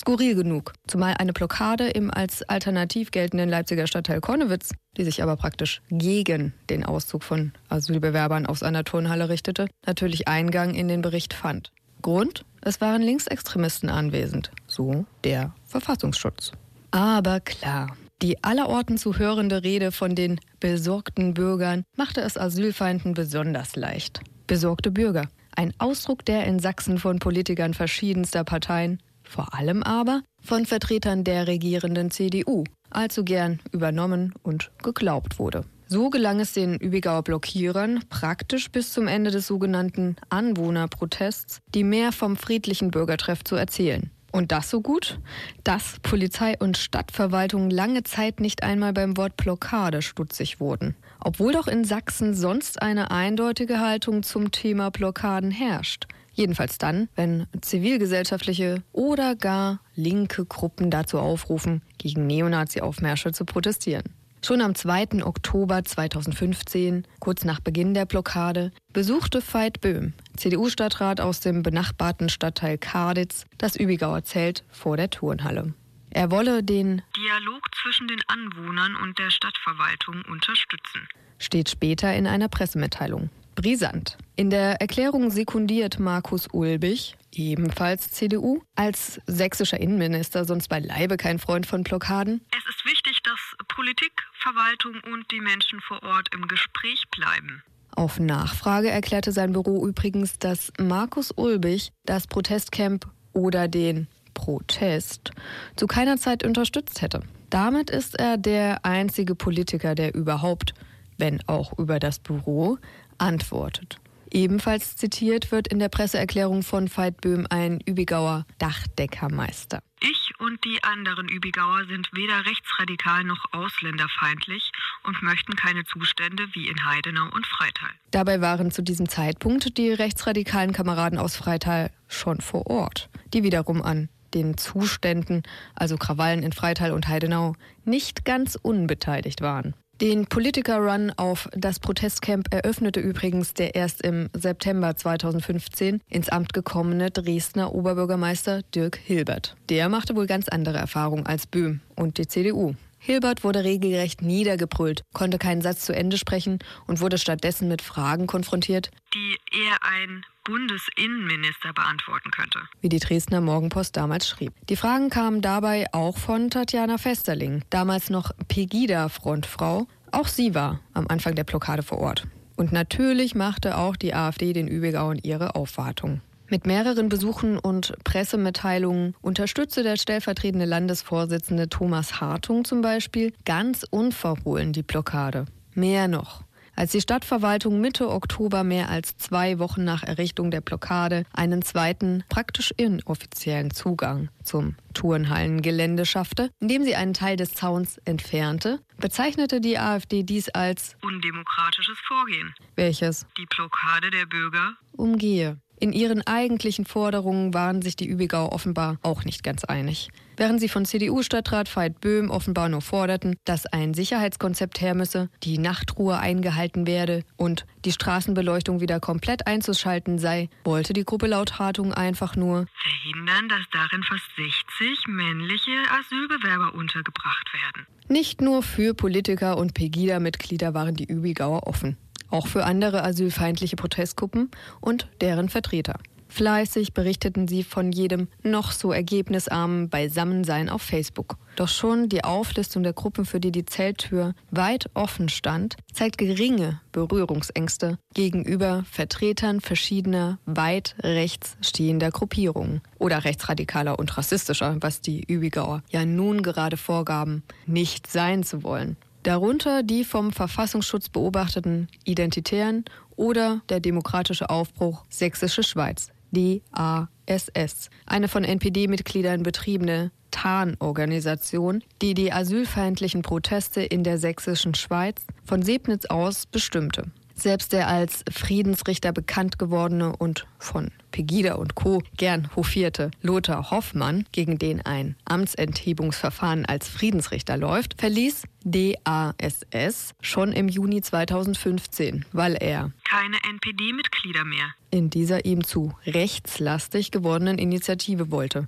Skurril 0.07 0.35
genug, 0.35 0.71
zumal 0.87 1.15
eine 1.19 1.33
Blockade 1.33 1.89
im 1.89 2.09
als 2.09 2.41
alternativ 2.41 3.11
geltenden 3.11 3.49
Leipziger 3.49 3.87
Stadtteil 3.87 4.21
Konnewitz, 4.21 4.71
die 4.95 5.03
sich 5.03 5.21
aber 5.21 5.35
praktisch 5.35 5.81
gegen 5.89 6.53
den 6.69 6.85
Auszug 6.85 7.25
von 7.25 7.51
Asylbewerbern 7.67 8.45
aus 8.45 8.63
einer 8.63 8.85
Turnhalle 8.85 9.27
richtete, 9.27 9.67
natürlich 9.85 10.29
Eingang 10.29 10.75
in 10.75 10.87
den 10.87 11.01
Bericht 11.01 11.33
fand. 11.33 11.73
Grund? 12.01 12.45
Es 12.61 12.79
waren 12.79 13.01
Linksextremisten 13.01 13.89
anwesend, 13.89 14.51
so 14.65 15.05
der 15.25 15.53
Verfassungsschutz. 15.65 16.53
Aber 16.91 17.41
klar, 17.41 17.97
die 18.21 18.41
allerorten 18.45 18.97
zu 18.97 19.17
hörende 19.17 19.63
Rede 19.63 19.91
von 19.91 20.15
den 20.15 20.39
besorgten 20.61 21.33
Bürgern 21.33 21.83
machte 21.97 22.21
es 22.21 22.37
Asylfeinden 22.37 23.13
besonders 23.13 23.75
leicht. 23.75 24.21
Besorgte 24.47 24.89
Bürger, 24.89 25.27
ein 25.53 25.73
Ausdruck, 25.79 26.23
der 26.23 26.45
in 26.45 26.59
Sachsen 26.59 26.97
von 26.97 27.19
Politikern 27.19 27.73
verschiedenster 27.73 28.45
Parteien 28.45 29.01
vor 29.27 29.53
allem 29.53 29.83
aber 29.83 30.21
von 30.41 30.65
Vertretern 30.65 31.23
der 31.23 31.47
regierenden 31.47 32.11
CDU 32.11 32.63
allzu 32.89 33.23
gern 33.23 33.59
übernommen 33.71 34.33
und 34.43 34.71
geglaubt 34.81 35.39
wurde. 35.39 35.65
So 35.89 36.09
gelang 36.09 36.41
es 36.41 36.53
den 36.53 36.75
Übigauer 36.75 37.23
Blockierern 37.23 38.03
praktisch 38.09 38.69
bis 38.71 38.91
zum 38.91 39.07
Ende 39.07 39.31
des 39.31 39.47
sogenannten 39.47 40.17
Anwohnerprotests, 40.29 41.59
die 41.73 41.85
mehr 41.85 42.11
vom 42.11 42.35
friedlichen 42.35 42.91
Bürgertreff 42.91 43.43
zu 43.43 43.55
erzählen. 43.55 44.11
Und 44.33 44.51
das 44.51 44.69
so 44.69 44.81
gut, 44.81 45.19
dass 45.63 45.99
Polizei 46.03 46.55
und 46.59 46.77
Stadtverwaltung 46.77 47.69
lange 47.69 48.03
Zeit 48.03 48.41
nicht 48.41 48.63
einmal 48.63 48.91
beim 48.91 49.15
Wort 49.15 49.37
Blockade 49.37 50.01
stutzig 50.01 50.59
wurden. 50.59 50.95
Obwohl 51.19 51.53
doch 51.53 51.67
in 51.67 51.85
Sachsen 51.85 52.33
sonst 52.33 52.81
eine 52.81 53.09
eindeutige 53.09 53.79
Haltung 53.79 54.23
zum 54.23 54.51
Thema 54.51 54.91
Blockaden 54.91 55.51
herrscht. 55.51 56.07
Jedenfalls 56.37 56.77
dann, 56.77 57.09
wenn 57.15 57.47
zivilgesellschaftliche 57.61 58.83
oder 58.93 59.35
gar 59.35 59.79
linke 59.95 60.45
Gruppen 60.45 60.91
dazu 60.91 61.17
aufrufen, 61.17 61.81
gegen 61.97 62.27
Neonazi-Aufmärsche 62.27 63.31
zu 63.31 63.43
protestieren. 63.43 64.03
Schon 64.45 64.61
am 64.61 64.75
2. 64.75 65.23
Oktober 65.25 65.83
2015, 65.83 67.07
kurz 67.19 67.43
nach 67.43 67.59
Beginn 67.59 67.95
der 67.95 68.05
Blockade, 68.05 68.71
besuchte 68.93 69.41
Veit 69.41 69.81
Böhm, 69.81 70.13
CDU-Stadtrat 70.37 71.21
aus 71.21 71.39
dem 71.39 71.63
benachbarten 71.63 72.29
Stadtteil 72.29 72.77
Karditz, 72.77 73.45
das 73.57 73.75
Übigauer 73.75 74.23
Zelt 74.23 74.63
vor 74.69 74.95
der 74.95 75.09
Turnhalle. 75.09 75.73
Er 76.11 76.29
wolle 76.29 76.61
den 76.61 77.01
Dialog 77.17 77.63
zwischen 77.81 78.07
den 78.07 78.21
Anwohnern 78.27 78.95
und 78.97 79.17
der 79.17 79.31
Stadtverwaltung 79.31 80.21
unterstützen. 80.29 81.07
Steht 81.39 81.69
später 81.69 82.15
in 82.15 82.27
einer 82.27 82.47
Pressemitteilung. 82.47 83.31
Brisant. 83.57 84.17
In 84.35 84.51
der 84.51 84.79
Erklärung 84.81 85.31
sekundiert 85.31 85.99
Markus 85.99 86.47
Ulbich, 86.53 87.15
ebenfalls 87.33 88.11
CDU, 88.11 88.61
als 88.75 89.19
sächsischer 89.25 89.79
Innenminister 89.79 90.45
sonst 90.45 90.67
beileibe 90.67 91.17
kein 91.17 91.39
Freund 91.39 91.65
von 91.65 91.81
Blockaden. 91.81 92.41
Es 92.51 92.69
ist 92.69 92.85
wichtig, 92.85 93.23
dass 93.23 93.39
Politik, 93.67 94.11
Verwaltung 94.43 95.01
und 95.11 95.25
die 95.31 95.41
Menschen 95.41 95.81
vor 95.81 96.03
Ort 96.03 96.29
im 96.35 96.47
Gespräch 96.47 97.03
bleiben. 97.09 97.63
Auf 97.95 98.19
Nachfrage 98.19 98.91
erklärte 98.91 99.31
sein 99.31 99.53
Büro 99.53 99.87
übrigens, 99.87 100.37
dass 100.37 100.71
Markus 100.79 101.31
Ulbich 101.35 101.91
das 102.05 102.27
Protestcamp 102.27 103.07
oder 103.33 103.67
den 103.67 104.07
Protest 104.35 105.31
zu 105.75 105.87
keiner 105.87 106.17
Zeit 106.17 106.45
unterstützt 106.45 107.01
hätte. 107.01 107.23
Damit 107.49 107.89
ist 107.89 108.19
er 108.19 108.37
der 108.37 108.85
einzige 108.85 109.33
Politiker, 109.33 109.95
der 109.95 110.13
überhaupt, 110.13 110.75
wenn 111.17 111.41
auch 111.47 111.75
über 111.79 111.97
das 111.99 112.19
Büro, 112.19 112.77
antwortet. 113.17 113.99
Ebenfalls 114.31 114.95
zitiert 114.95 115.51
wird 115.51 115.67
in 115.67 115.79
der 115.79 115.89
Presseerklärung 115.89 116.63
von 116.63 116.89
Veit 116.89 117.21
Böhm 117.21 117.47
ein 117.49 117.79
Übigauer 117.85 118.45
Dachdeckermeister. 118.57 119.79
Ich 120.01 120.33
und 120.39 120.63
die 120.63 120.83
anderen 120.83 121.27
Übigauer 121.27 121.85
sind 121.87 122.09
weder 122.13 122.45
rechtsradikal 122.45 123.23
noch 123.23 123.43
ausländerfeindlich 123.51 124.71
und 125.03 125.21
möchten 125.23 125.55
keine 125.55 125.85
Zustände 125.85 126.43
wie 126.53 126.67
in 126.67 126.85
Heidenau 126.85 127.29
und 127.33 127.47
Freital. 127.47 127.89
Dabei 128.11 128.41
waren 128.41 128.69
zu 128.69 128.83
diesem 128.83 129.09
Zeitpunkt 129.09 129.77
die 129.77 129.91
rechtsradikalen 129.91 130.73
Kameraden 130.73 131.17
aus 131.17 131.35
Freital 131.35 131.91
schon 132.07 132.41
vor 132.41 132.67
Ort, 132.67 133.09
die 133.33 133.43
wiederum 133.43 133.81
an 133.81 134.09
den 134.33 134.57
Zuständen, 134.57 135.43
also 135.73 135.97
Krawallen 135.97 136.43
in 136.43 136.51
Freital 136.51 136.91
und 136.91 137.07
Heidenau, 137.07 137.55
nicht 137.85 138.25
ganz 138.25 138.55
unbeteiligt 138.55 139.41
waren. 139.41 139.73
Den 139.99 140.27
Politiker-Run 140.27 141.11
auf 141.17 141.49
das 141.53 141.79
Protestcamp 141.79 142.53
eröffnete 142.53 142.99
übrigens 142.99 143.55
der 143.55 143.73
erst 143.73 144.03
im 144.03 144.29
September 144.31 144.95
2015 144.95 146.01
ins 146.07 146.29
Amt 146.29 146.53
gekommene 146.53 147.09
Dresdner 147.09 147.73
Oberbürgermeister 147.73 148.61
Dirk 148.75 148.97
Hilbert. 148.97 149.55
Der 149.69 149.89
machte 149.89 150.15
wohl 150.15 150.27
ganz 150.27 150.49
andere 150.49 150.77
Erfahrungen 150.77 151.25
als 151.25 151.47
Böhm 151.47 151.79
und 151.95 152.19
die 152.19 152.27
CDU. 152.27 152.75
Hilbert 153.07 153.45
wurde 153.45 153.63
regelrecht 153.63 154.21
niedergebrüllt, 154.21 155.03
konnte 155.13 155.37
keinen 155.37 155.61
Satz 155.61 155.85
zu 155.85 155.95
Ende 155.95 156.17
sprechen 156.17 156.59
und 156.87 156.99
wurde 156.99 157.17
stattdessen 157.17 157.69
mit 157.69 157.81
Fragen 157.81 158.27
konfrontiert, 158.27 158.91
die 159.13 159.37
eher 159.57 159.77
ein 159.81 160.25
Bundesinnenminister 160.43 161.71
beantworten 161.71 162.31
könnte. 162.31 162.59
Wie 162.81 162.89
die 162.89 162.99
Dresdner 162.99 163.39
Morgenpost 163.39 163.95
damals 163.95 164.27
schrieb. 164.27 164.51
Die 164.67 164.75
Fragen 164.75 165.09
kamen 165.09 165.41
dabei 165.41 165.85
auch 165.93 166.17
von 166.17 166.49
Tatjana 166.49 166.97
Festerling, 166.97 167.63
damals 167.69 168.09
noch 168.09 168.31
Pegida-Frontfrau. 168.49 169.87
Auch 170.11 170.27
sie 170.27 170.53
war 170.53 170.81
am 170.93 171.07
Anfang 171.07 171.33
der 171.33 171.45
Blockade 171.45 171.83
vor 171.83 171.99
Ort. 171.99 172.27
Und 172.57 172.73
natürlich 172.73 173.35
machte 173.35 173.77
auch 173.77 173.95
die 173.95 174.15
AfD 174.15 174.51
den 174.51 174.67
Übigauern 174.67 175.19
ihre 175.23 175.55
Aufwartung. 175.55 176.19
Mit 176.49 176.65
mehreren 176.65 177.09
Besuchen 177.09 177.57
und 177.57 177.93
Pressemitteilungen 178.05 179.15
unterstützte 179.21 179.83
der 179.83 179.97
stellvertretende 179.97 180.65
Landesvorsitzende 180.65 181.67
Thomas 181.67 182.21
Hartung 182.21 182.63
zum 182.63 182.81
Beispiel 182.81 183.33
ganz 183.43 183.85
unverhohlen 183.89 184.71
die 184.71 184.83
Blockade. 184.83 185.45
Mehr 185.73 186.07
noch. 186.07 186.43
Als 186.73 186.91
die 186.91 187.01
Stadtverwaltung 187.01 187.81
Mitte 187.81 188.09
Oktober 188.09 188.63
mehr 188.63 188.89
als 188.89 189.17
zwei 189.17 189.57
Wochen 189.57 189.83
nach 189.83 190.03
Errichtung 190.03 190.51
der 190.51 190.61
Blockade 190.61 191.25
einen 191.33 191.63
zweiten, 191.63 192.23
praktisch 192.29 192.71
inoffiziellen 192.77 193.71
Zugang 193.71 194.29
zum 194.43 194.75
Turnhallengelände 194.93 196.05
schaffte, 196.05 196.51
indem 196.59 196.83
sie 196.83 196.95
einen 196.95 197.15
Teil 197.15 197.35
des 197.35 197.55
Zauns 197.55 197.97
entfernte, 198.05 198.79
bezeichnete 198.97 199.59
die 199.59 199.79
AfD 199.79 200.21
dies 200.21 200.49
als 200.49 200.95
undemokratisches 201.01 201.97
Vorgehen, 202.07 202.53
welches 202.75 203.25
die 203.37 203.47
Blockade 203.47 204.11
der 204.11 204.27
Bürger 204.27 204.77
umgehe. 204.91 205.57
In 205.79 205.93
ihren 205.93 206.25
eigentlichen 206.25 206.85
Forderungen 206.85 207.53
waren 207.53 207.83
sich 207.83 207.95
die 207.95 208.07
Übigauer 208.07 208.51
offenbar 208.51 208.97
auch 209.03 209.23
nicht 209.25 209.43
ganz 209.43 209.63
einig. 209.63 210.09
Während 210.35 210.59
sie 210.59 210.69
von 210.69 210.85
CDU-Stadtrat 210.85 211.75
Veit 211.75 212.01
Böhm 212.01 212.31
offenbar 212.31 212.67
nur 212.69 212.81
forderten, 212.81 213.35
dass 213.45 213.67
ein 213.67 213.93
Sicherheitskonzept 213.93 214.81
her 214.81 214.95
müsse, 214.95 215.29
die 215.43 215.59
Nachtruhe 215.59 216.17
eingehalten 216.17 216.87
werde 216.87 217.23
und 217.37 217.65
die 217.85 217.91
Straßenbeleuchtung 217.91 218.81
wieder 218.81 218.99
komplett 218.99 219.45
einzuschalten 219.45 220.17
sei, 220.17 220.49
wollte 220.63 220.93
die 220.93 221.05
Gruppe 221.05 221.27
laut 221.27 221.59
Hartung 221.59 221.93
einfach 221.93 222.35
nur 222.35 222.65
verhindern, 222.81 223.49
dass 223.49 223.65
darin 223.71 224.03
fast 224.03 224.25
60 224.35 225.07
männliche 225.07 225.77
Asylbewerber 225.91 226.73
untergebracht 226.73 227.51
werden. 227.53 227.87
Nicht 228.09 228.41
nur 228.41 228.63
für 228.63 228.93
Politiker 228.93 229.57
und 229.57 229.73
Pegida-Mitglieder 229.73 230.73
waren 230.73 230.95
die 230.95 231.05
Übigauer 231.05 231.67
offen 231.67 231.97
auch 232.29 232.47
für 232.47 232.63
andere 232.63 233.03
asylfeindliche 233.03 233.75
Protestgruppen 233.75 234.51
und 234.81 235.07
deren 235.21 235.49
Vertreter. 235.49 235.95
Fleißig 236.29 236.93
berichteten 236.93 237.47
sie 237.47 237.63
von 237.63 237.91
jedem 237.91 238.27
noch 238.43 238.71
so 238.71 238.91
ergebnisarmen 238.91 239.89
Beisammensein 239.89 240.69
auf 240.69 240.81
Facebook. 240.81 241.37
Doch 241.55 241.67
schon 241.67 242.09
die 242.09 242.23
Auflistung 242.23 242.83
der 242.83 242.93
Gruppen, 242.93 243.25
für 243.25 243.39
die 243.39 243.51
die 243.51 243.65
Zelttür 243.65 244.35
weit 244.51 244.89
offen 244.93 245.29
stand, 245.29 245.77
zeigt 245.91 246.17
geringe 246.17 246.79
Berührungsängste 246.91 247.97
gegenüber 248.13 248.83
Vertretern 248.91 249.61
verschiedener 249.61 250.37
weit 250.45 250.95
rechts 251.01 251.57
stehender 251.61 252.11
Gruppierungen 252.11 252.81
oder 252.99 253.23
rechtsradikaler 253.23 253.97
und 253.97 254.17
rassistischer, 254.17 254.77
was 254.81 255.01
die 255.01 255.23
Übigauer 255.23 255.81
ja 255.89 256.05
nun 256.05 256.43
gerade 256.43 256.77
vorgaben, 256.77 257.43
nicht 257.65 258.11
sein 258.11 258.43
zu 258.43 258.63
wollen. 258.63 258.97
Darunter 259.27 259.83
die 259.83 260.05
vom 260.05 260.31
Verfassungsschutz 260.31 261.09
beobachteten 261.09 261.89
Identitären 262.05 262.85
oder 263.17 263.61
der 263.67 263.81
Demokratische 263.81 264.49
Aufbruch 264.49 265.03
Sächsische 265.09 265.63
Schweiz, 265.63 266.13
DASS, 266.31 267.89
eine 268.05 268.29
von 268.29 268.45
NPD-Mitgliedern 268.45 269.43
betriebene 269.43 270.11
Tarnorganisation, 270.31 271.83
die 272.01 272.13
die 272.13 272.31
asylfeindlichen 272.31 273.21
Proteste 273.21 273.81
in 273.81 274.05
der 274.05 274.17
sächsischen 274.17 274.75
Schweiz 274.75 275.25
von 275.43 275.61
Sebnitz 275.61 276.05
aus 276.05 276.45
bestimmte. 276.45 277.11
Selbst 277.39 277.71
der 277.71 277.87
als 277.87 278.23
Friedensrichter 278.31 279.11
bekannt 279.11 279.59
gewordene 279.59 280.15
und 280.15 280.47
von 280.57 280.89
Pegida 281.11 281.53
und 281.53 281.75
Co. 281.75 282.01
gern 282.17 282.49
hofierte 282.55 283.11
Lothar 283.21 283.69
Hoffmann, 283.69 284.25
gegen 284.31 284.57
den 284.57 284.83
ein 284.83 285.15
Amtsenthebungsverfahren 285.25 286.65
als 286.65 286.87
Friedensrichter 286.89 287.55
läuft, 287.55 287.93
verließ 287.99 288.41
DASS 288.63 290.15
schon 290.19 290.51
im 290.51 290.67
Juni 290.67 291.01
2015, 291.01 292.25
weil 292.33 292.55
er 292.55 292.91
Keine 293.07 293.37
NPD-Mitglieder 293.47 294.43
mehr. 294.43 294.73
in 294.89 295.11
dieser 295.11 295.45
ihm 295.45 295.63
zu 295.63 295.93
rechtslastig 296.07 297.11
gewordenen 297.11 297.59
Initiative 297.59 298.31
wollte. 298.31 298.67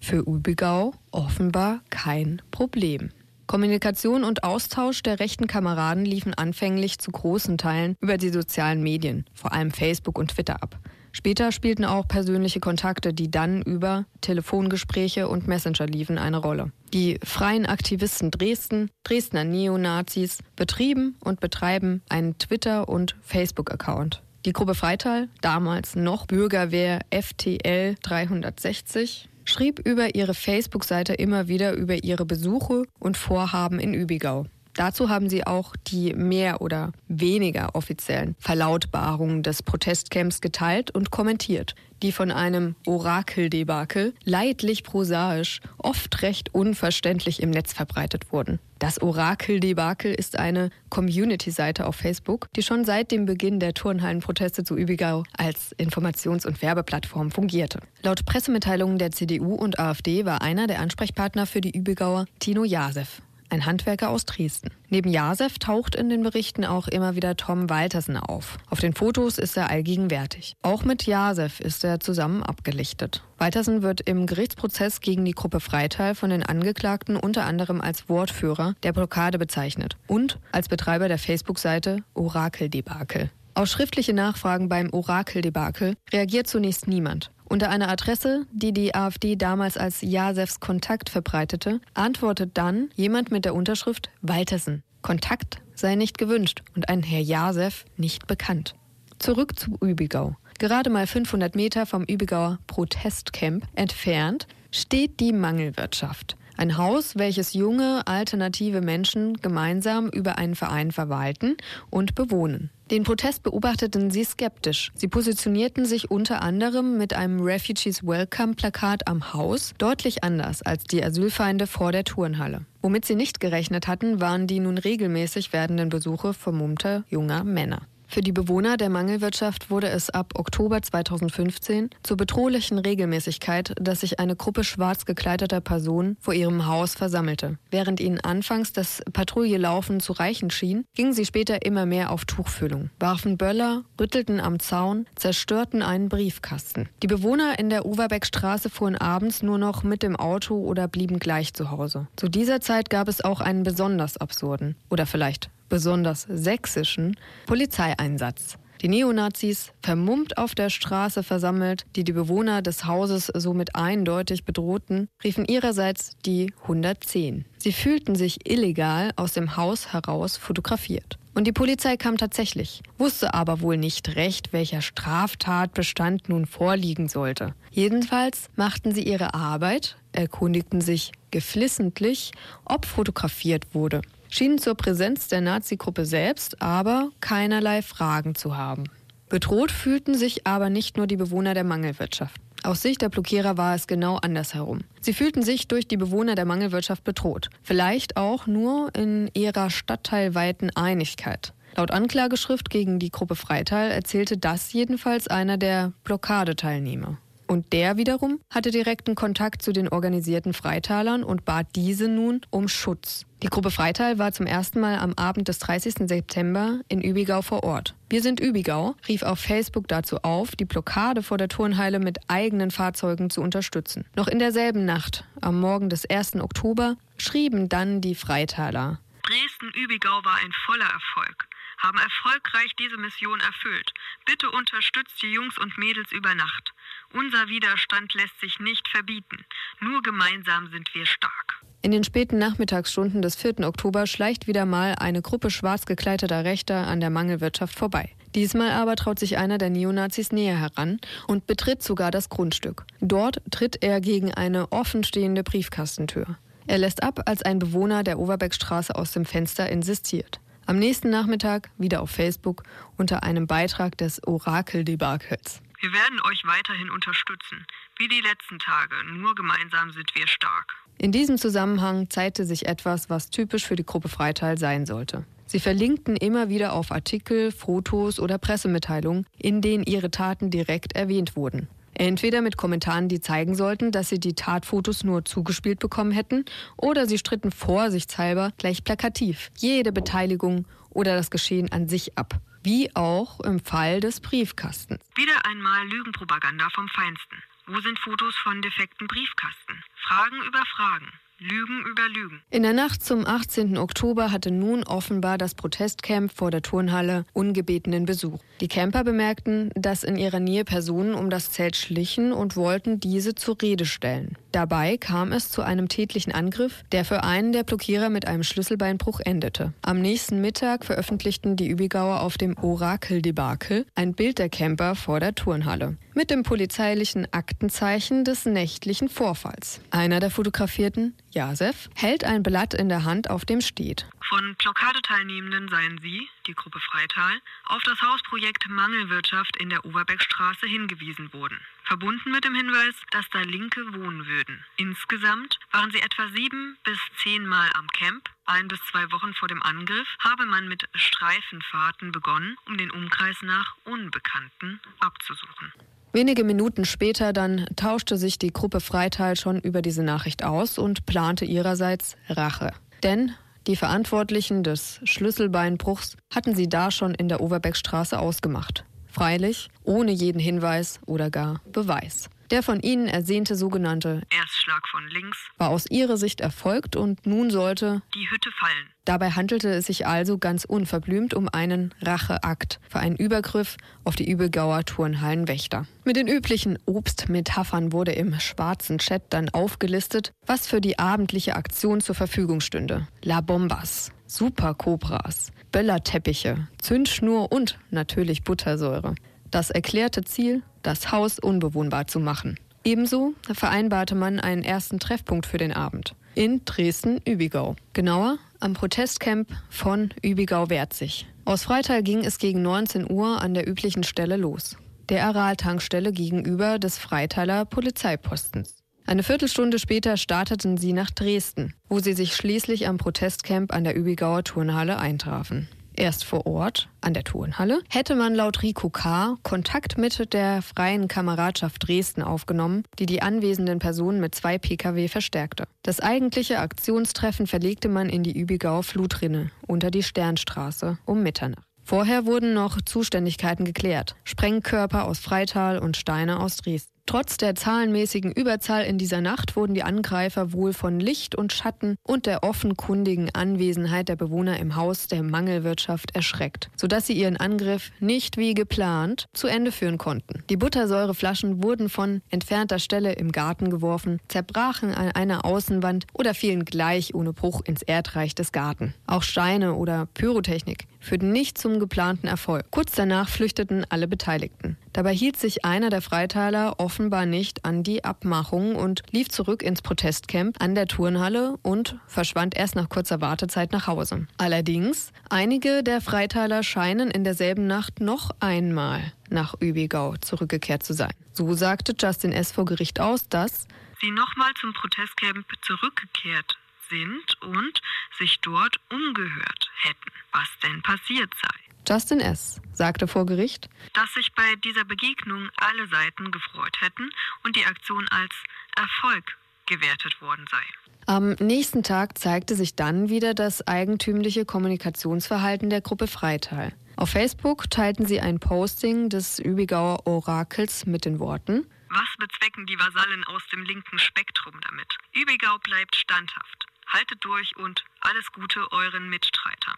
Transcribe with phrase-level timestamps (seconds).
[0.00, 3.10] Für Übigau offenbar kein Problem.
[3.46, 9.24] Kommunikation und Austausch der rechten Kameraden liefen anfänglich zu großen Teilen über die sozialen Medien,
[9.34, 10.78] vor allem Facebook und Twitter ab.
[11.12, 16.72] Später spielten auch persönliche Kontakte, die dann über Telefongespräche und Messenger liefen, eine Rolle.
[16.92, 24.22] Die Freien Aktivisten Dresden, Dresdner Neonazis, betrieben und betreiben einen Twitter- und Facebook-Account.
[24.44, 32.02] Die Gruppe Freital, damals noch Bürgerwehr FTL 360, schrieb über ihre Facebook-Seite immer wieder über
[32.02, 34.46] ihre Besuche und Vorhaben in Übigau.
[34.74, 41.76] Dazu haben sie auch die mehr oder weniger offiziellen Verlautbarungen des Protestcamps geteilt und kommentiert,
[42.02, 48.58] die von einem Orakeldebakel leidlich prosaisch, oft recht unverständlich im Netz verbreitet wurden.
[48.80, 54.76] Das Orakeldebakel ist eine Community-Seite auf Facebook, die schon seit dem Beginn der Turnhallenproteste zu
[54.76, 57.78] Übigau als Informations- und Werbeplattform fungierte.
[58.02, 63.22] Laut Pressemitteilungen der CDU und AfD war einer der Ansprechpartner für die Übigauer Tino Jasef
[63.50, 64.70] ein Handwerker aus Dresden.
[64.88, 68.58] Neben Jasef taucht in den Berichten auch immer wieder Tom Waltersen auf.
[68.70, 70.54] Auf den Fotos ist er allgegenwärtig.
[70.62, 73.22] Auch mit Jasef ist er zusammen abgelichtet.
[73.38, 78.74] Waltersen wird im Gerichtsprozess gegen die Gruppe Freital von den Angeklagten unter anderem als Wortführer
[78.82, 83.30] der Blockade bezeichnet und als Betreiber der Facebook-Seite Orakeldebakel.
[83.56, 87.30] Auf schriftliche Nachfragen beim Orakeldebakel reagiert zunächst niemand.
[87.44, 93.44] Unter einer Adresse, die die AfD damals als Jasefs Kontakt verbreitete, antwortet dann jemand mit
[93.44, 94.82] der Unterschrift Waltersen.
[95.02, 98.74] Kontakt sei nicht gewünscht und ein Herr Jasef nicht bekannt.
[99.18, 100.36] Zurück zu Übigau.
[100.58, 106.36] Gerade mal 500 Meter vom Übigauer Protestcamp entfernt steht die Mangelwirtschaft.
[106.56, 111.56] Ein Haus, welches junge, alternative Menschen gemeinsam über einen Verein verwalten
[111.90, 112.70] und bewohnen.
[112.90, 114.92] Den Protest beobachteten sie skeptisch.
[114.94, 120.84] Sie positionierten sich unter anderem mit einem Refugees Welcome Plakat am Haus deutlich anders als
[120.84, 122.66] die Asylfeinde vor der Turnhalle.
[122.82, 127.82] Womit sie nicht gerechnet hatten, waren die nun regelmäßig werdenden Besuche vermummter junger Männer.
[128.14, 134.20] Für die Bewohner der Mangelwirtschaft wurde es ab Oktober 2015 zur bedrohlichen Regelmäßigkeit, dass sich
[134.20, 137.58] eine Gruppe schwarz gekleideter Personen vor ihrem Haus versammelte.
[137.72, 142.90] Während ihnen anfangs das Patrouillalaufen zu reichen schien, gingen sie später immer mehr auf Tuchfühlung,
[143.00, 146.88] warfen Böller, rüttelten am Zaun, zerstörten einen Briefkasten.
[147.02, 151.52] Die Bewohner in der Overbeckstraße fuhren abends nur noch mit dem Auto oder blieben gleich
[151.52, 152.06] zu Hause.
[152.14, 158.58] Zu dieser Zeit gab es auch einen besonders absurden oder vielleicht besonders sächsischen Polizeieinsatz.
[158.84, 165.08] Die Neonazis, vermummt auf der Straße versammelt, die die Bewohner des Hauses somit eindeutig bedrohten,
[165.24, 167.46] riefen ihrerseits die 110.
[167.56, 171.18] Sie fühlten sich illegal aus dem Haus heraus fotografiert.
[171.34, 177.54] Und die Polizei kam tatsächlich, wusste aber wohl nicht recht, welcher Straftatbestand nun vorliegen sollte.
[177.70, 182.32] Jedenfalls machten sie ihre Arbeit, erkundigten sich geflissentlich,
[182.66, 184.02] ob fotografiert wurde
[184.34, 188.84] schienen zur Präsenz der Nazi-Gruppe selbst aber keinerlei Fragen zu haben.
[189.28, 192.40] Bedroht fühlten sich aber nicht nur die Bewohner der Mangelwirtschaft.
[192.64, 194.80] Aus Sicht der Blockierer war es genau andersherum.
[195.00, 197.48] Sie fühlten sich durch die Bewohner der Mangelwirtschaft bedroht.
[197.62, 201.52] Vielleicht auch nur in ihrer stadtteilweiten Einigkeit.
[201.76, 207.18] Laut Anklageschrift gegen die Gruppe Freital erzählte das jedenfalls einer der Blockadeteilnehmer.
[207.46, 212.68] Und der wiederum hatte direkten Kontakt zu den organisierten Freitalern und bat diese nun um
[212.68, 213.26] Schutz.
[213.44, 216.08] Die Gruppe Freital war zum ersten Mal am Abend des 30.
[216.08, 217.94] September in Übigau vor Ort.
[218.08, 222.70] Wir sind Übigau rief auf Facebook dazu auf, die Blockade vor der Turnhalle mit eigenen
[222.70, 224.06] Fahrzeugen zu unterstützen.
[224.16, 226.36] Noch in derselben Nacht, am Morgen des 1.
[226.36, 228.98] Oktober, schrieben dann die Freitaler.
[229.24, 231.46] Dresden-Übigau war ein voller Erfolg.
[231.82, 233.92] Haben erfolgreich diese Mission erfüllt.
[234.24, 236.72] Bitte unterstützt die Jungs und Mädels über Nacht.
[237.12, 239.44] Unser Widerstand lässt sich nicht verbieten.
[239.80, 241.63] Nur gemeinsam sind wir stark.
[241.84, 243.60] In den späten Nachmittagsstunden des 4.
[243.60, 248.08] Oktober schleicht wieder mal eine Gruppe schwarz gekleideter Rechter an der Mangelwirtschaft vorbei.
[248.34, 252.86] Diesmal aber traut sich einer der Neonazis näher heran und betritt sogar das Grundstück.
[253.02, 256.38] Dort tritt er gegen eine offenstehende Briefkastentür.
[256.66, 260.40] Er lässt ab, als ein Bewohner der Overbeckstraße aus dem Fenster insistiert.
[260.64, 262.62] Am nächsten Nachmittag wieder auf Facebook
[262.96, 265.60] unter einem Beitrag des Orakel-Debakels.
[265.80, 267.66] Wir werden euch weiterhin unterstützen.
[267.98, 268.94] Wie die letzten Tage.
[269.04, 270.83] Nur gemeinsam sind wir stark.
[270.98, 275.24] In diesem Zusammenhang zeigte sich etwas, was typisch für die Gruppe Freital sein sollte.
[275.46, 281.36] Sie verlinkten immer wieder auf Artikel, Fotos oder Pressemitteilungen, in denen ihre Taten direkt erwähnt
[281.36, 281.68] wurden.
[281.94, 286.44] Entweder mit Kommentaren, die zeigen sollten, dass sie die Tatfotos nur zugespielt bekommen hätten,
[286.76, 292.40] oder sie stritten vorsichtshalber gleich plakativ jede Beteiligung oder das Geschehen an sich ab.
[292.64, 295.00] Wie auch im Fall des Briefkastens.
[295.14, 297.36] Wieder einmal Lügenpropaganda vom Feinsten.
[297.66, 299.82] Wo sind Fotos von defekten Briefkasten?
[300.06, 301.08] Fragen über Fragen.
[301.38, 302.42] Lügen über Lügen.
[302.50, 303.78] In der Nacht zum 18.
[303.78, 308.38] Oktober hatte nun offenbar das Protestcamp vor der Turnhalle ungebetenen Besuch.
[308.60, 313.34] Die Camper bemerkten, dass in ihrer Nähe Personen um das Zelt schlichen und wollten diese
[313.34, 314.36] zur Rede stellen.
[314.54, 319.18] Dabei kam es zu einem tätlichen Angriff, der für einen der Blockierer mit einem Schlüsselbeinbruch
[319.18, 319.72] endete.
[319.82, 325.34] Am nächsten Mittag veröffentlichten die Übigauer auf dem Orakel-Debakel ein Bild der Camper vor der
[325.34, 329.80] Turnhalle mit dem polizeilichen Aktenzeichen des nächtlichen Vorfalls.
[329.90, 334.06] Einer der Fotografierten, Jasef, hält ein Blatt in der Hand, auf dem steht.
[334.28, 341.32] Von Blockadeteilnehmenden seien Sie, die Gruppe Freital, auf das Hausprojekt Mangelwirtschaft in der Oberbeckstraße hingewiesen
[341.32, 341.60] worden.
[341.84, 344.64] Verbunden mit dem Hinweis, dass da Linke wohnen würden.
[344.76, 348.30] Insgesamt waren sie etwa sieben bis zehn Mal am Camp.
[348.46, 353.36] Ein bis zwei Wochen vor dem Angriff habe man mit Streifenfahrten begonnen, um den Umkreis
[353.42, 355.72] nach Unbekannten abzusuchen.
[356.14, 361.04] Wenige Minuten später dann tauschte sich die Gruppe Freital schon über diese Nachricht aus und
[361.06, 362.72] plante ihrerseits Rache.
[363.02, 363.34] Denn
[363.66, 368.84] die Verantwortlichen des Schlüsselbeinbruchs hatten sie da schon in der Overbeckstraße ausgemacht.
[369.06, 372.28] Freilich ohne jeden Hinweis oder gar Beweis.
[372.50, 377.50] Der von ihnen ersehnte sogenannte Erstschlag von links war aus ihrer Sicht erfolgt und nun
[377.50, 378.90] sollte die Hütte fallen.
[379.04, 384.30] Dabei handelte es sich also ganz unverblümt um einen Racheakt für einen Übergriff auf die
[384.30, 385.86] Übelgauer Turnhallenwächter.
[386.04, 392.00] Mit den üblichen Obstmetaphern wurde im schwarzen Chat dann aufgelistet, was für die abendliche Aktion
[392.00, 393.06] zur Verfügung stünde.
[393.22, 399.14] La Bombas, Supercobras, Böllerteppiche, Zündschnur und natürlich Buttersäure.
[399.50, 402.60] Das erklärte Ziel, das Haus unbewohnbar zu machen.
[402.84, 407.76] Ebenso vereinbarte man einen ersten Treffpunkt für den Abend in Dresden-Übigau.
[407.92, 411.26] Genauer am Protestcamp von Übigau-Wertzig.
[411.44, 414.76] Aus Freital ging es gegen 19 Uhr an der üblichen Stelle los.
[415.08, 418.76] Der Aral-Tankstelle gegenüber des Freitaler Polizeipostens.
[419.06, 423.94] Eine Viertelstunde später starteten sie nach Dresden, wo sie sich schließlich am Protestcamp an der
[423.94, 425.68] Übigauer Turnhalle eintrafen.
[425.96, 429.36] Erst vor Ort, an der Turnhalle, hätte man laut Rico K.
[429.42, 435.64] Kontakt mit der Freien Kameradschaft Dresden aufgenommen, die die anwesenden Personen mit zwei Pkw verstärkte.
[435.82, 441.64] Das eigentliche Aktionstreffen verlegte man in die Übigauer Flutrinne unter die Sternstraße um Mitternacht.
[441.84, 444.16] Vorher wurden noch Zuständigkeiten geklärt.
[444.24, 446.94] Sprengkörper aus Freital und Steine aus Dresden.
[447.06, 451.96] Trotz der zahlenmäßigen Überzahl in dieser Nacht wurden die Angreifer wohl von Licht und Schatten
[452.02, 457.92] und der offenkundigen Anwesenheit der Bewohner im Haus der Mangelwirtschaft erschreckt, sodass sie ihren Angriff
[458.00, 460.42] nicht wie geplant zu Ende führen konnten.
[460.48, 466.64] Die Buttersäureflaschen wurden von entfernter Stelle im Garten geworfen, zerbrachen an einer Außenwand oder fielen
[466.64, 468.94] gleich ohne Bruch ins Erdreich des Garten.
[469.06, 472.64] Auch Steine oder Pyrotechnik führten nicht zum geplanten Erfolg.
[472.70, 474.76] Kurz danach flüchteten alle Beteiligten.
[474.92, 479.82] Dabei hielt sich einer der Freiteiler offenbar nicht an die Abmachung und lief zurück ins
[479.82, 484.26] Protestcamp an der Turnhalle und verschwand erst nach kurzer Wartezeit nach Hause.
[484.38, 491.12] Allerdings, einige der Freiteiler scheinen in derselben Nacht noch einmal nach Übigau zurückgekehrt zu sein.
[491.32, 492.52] So sagte Justin S.
[492.52, 493.66] vor Gericht aus, dass
[494.00, 496.56] sie nochmal zum Protestcamp zurückgekehrt
[496.94, 497.80] sind und
[498.18, 501.64] sich dort umgehört hätten, was denn passiert sei.
[501.86, 502.60] Justin S.
[502.72, 507.10] sagte vor Gericht, dass sich bei dieser Begegnung alle Seiten gefreut hätten
[507.42, 508.32] und die Aktion als
[508.76, 509.24] Erfolg
[509.66, 510.62] gewertet worden sei.
[511.06, 516.72] Am nächsten Tag zeigte sich dann wieder das eigentümliche Kommunikationsverhalten der Gruppe Freital.
[516.96, 522.78] Auf Facebook teilten sie ein Posting des Übigauer Orakels mit den Worten Was bezwecken die
[522.78, 524.96] Vasallen aus dem linken Spektrum damit?
[525.12, 526.63] Übigau bleibt standhaft.
[526.86, 529.76] Haltet durch und alles Gute euren Mitstreitern.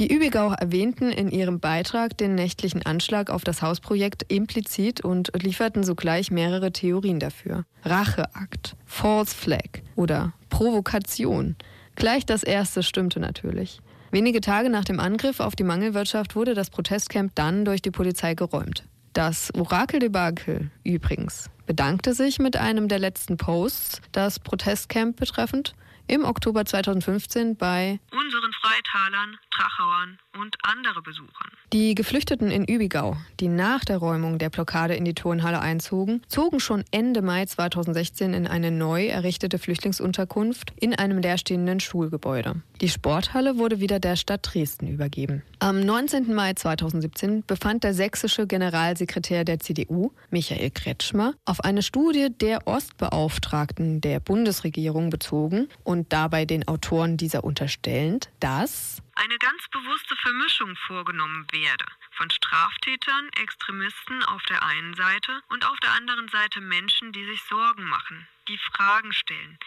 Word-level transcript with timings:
Die 0.00 0.12
Übigau 0.12 0.50
erwähnten 0.50 1.12
in 1.12 1.30
ihrem 1.30 1.60
Beitrag 1.60 2.18
den 2.18 2.34
nächtlichen 2.34 2.84
Anschlag 2.84 3.30
auf 3.30 3.44
das 3.44 3.62
Hausprojekt 3.62 4.24
implizit 4.24 5.02
und 5.02 5.30
lieferten 5.40 5.84
sogleich 5.84 6.32
mehrere 6.32 6.72
Theorien 6.72 7.20
dafür. 7.20 7.64
Racheakt, 7.84 8.74
False 8.86 9.32
Flag 9.32 9.82
oder 9.94 10.32
Provokation. 10.50 11.54
Gleich 11.94 12.26
das 12.26 12.42
erste 12.42 12.82
stimmte 12.82 13.20
natürlich. 13.20 13.80
Wenige 14.10 14.40
Tage 14.40 14.68
nach 14.68 14.84
dem 14.84 14.98
Angriff 14.98 15.38
auf 15.38 15.54
die 15.54 15.62
Mangelwirtschaft 15.62 16.34
wurde 16.34 16.54
das 16.54 16.70
Protestcamp 16.70 17.32
dann 17.36 17.64
durch 17.64 17.80
die 17.80 17.92
Polizei 17.92 18.34
geräumt. 18.34 18.84
Das 19.12 19.54
Orakeldebakel 19.54 20.72
übrigens 20.82 21.50
bedankte 21.66 22.14
sich 22.14 22.40
mit 22.40 22.56
einem 22.56 22.88
der 22.88 22.98
letzten 22.98 23.36
Posts, 23.36 24.02
das 24.10 24.40
Protestcamp 24.40 25.16
betreffend, 25.16 25.76
im 26.06 26.24
Oktober 26.24 26.64
2015 26.64 27.56
bei 27.56 27.98
unseren 28.12 28.52
Freitalern, 28.52 29.38
Trachauern 29.50 30.18
und 30.40 30.56
andere 30.62 31.02
Besuchern. 31.02 31.50
Die 31.72 31.94
Geflüchteten 31.94 32.50
in 32.50 32.64
Übigau, 32.64 33.16
die 33.40 33.48
nach 33.48 33.84
der 33.84 33.98
Räumung 33.98 34.38
der 34.38 34.50
Blockade 34.50 34.94
in 34.94 35.04
die 35.04 35.14
Turnhalle 35.14 35.60
einzogen, 35.60 36.22
zogen 36.28 36.60
schon 36.60 36.84
Ende 36.90 37.22
Mai 37.22 37.46
2016 37.46 38.34
in 38.34 38.46
eine 38.46 38.70
neu 38.70 39.06
errichtete 39.06 39.58
Flüchtlingsunterkunft 39.58 40.72
in 40.78 40.94
einem 40.94 41.18
leerstehenden 41.18 41.80
Schulgebäude. 41.80 42.62
Die 42.80 42.88
Sporthalle 42.88 43.56
wurde 43.56 43.80
wieder 43.80 44.00
der 44.00 44.16
Stadt 44.16 44.40
Dresden 44.42 44.88
übergeben. 44.88 45.42
Am 45.58 45.80
19. 45.80 46.34
Mai 46.34 46.52
2017 46.52 47.44
befand 47.46 47.84
der 47.84 47.94
sächsische 47.94 48.46
Generalsekretär 48.46 49.44
der 49.44 49.60
CDU, 49.60 50.12
Michael 50.30 50.70
Kretschmer, 50.70 51.34
auf 51.44 51.60
eine 51.64 51.82
Studie 51.82 52.28
der 52.30 52.66
Ostbeauftragten 52.66 54.00
der 54.00 54.20
Bundesregierung 54.20 55.10
bezogen 55.10 55.68
und 55.82 55.93
dabei 56.02 56.44
den 56.44 56.66
Autoren 56.66 57.16
dieser 57.16 57.44
unterstellend, 57.44 58.28
dass 58.40 59.00
eine 59.14 59.38
ganz 59.38 59.68
bewusste 59.70 60.16
Vermischung 60.16 60.74
vorgenommen 60.86 61.46
werde 61.52 61.86
von 62.16 62.30
Straftätern, 62.30 63.28
Extremisten 63.40 64.22
auf 64.24 64.42
der 64.44 64.64
einen 64.64 64.94
Seite 64.94 65.40
und 65.48 65.64
auf 65.66 65.78
der 65.80 65.92
anderen 65.92 66.28
Seite 66.28 66.60
Menschen, 66.60 67.12
die 67.12 67.24
sich 67.24 67.42
Sorgen 67.42 67.84
machen, 67.84 68.26
die 68.48 68.58
Fragen 68.58 69.12
stellen, 69.12 69.58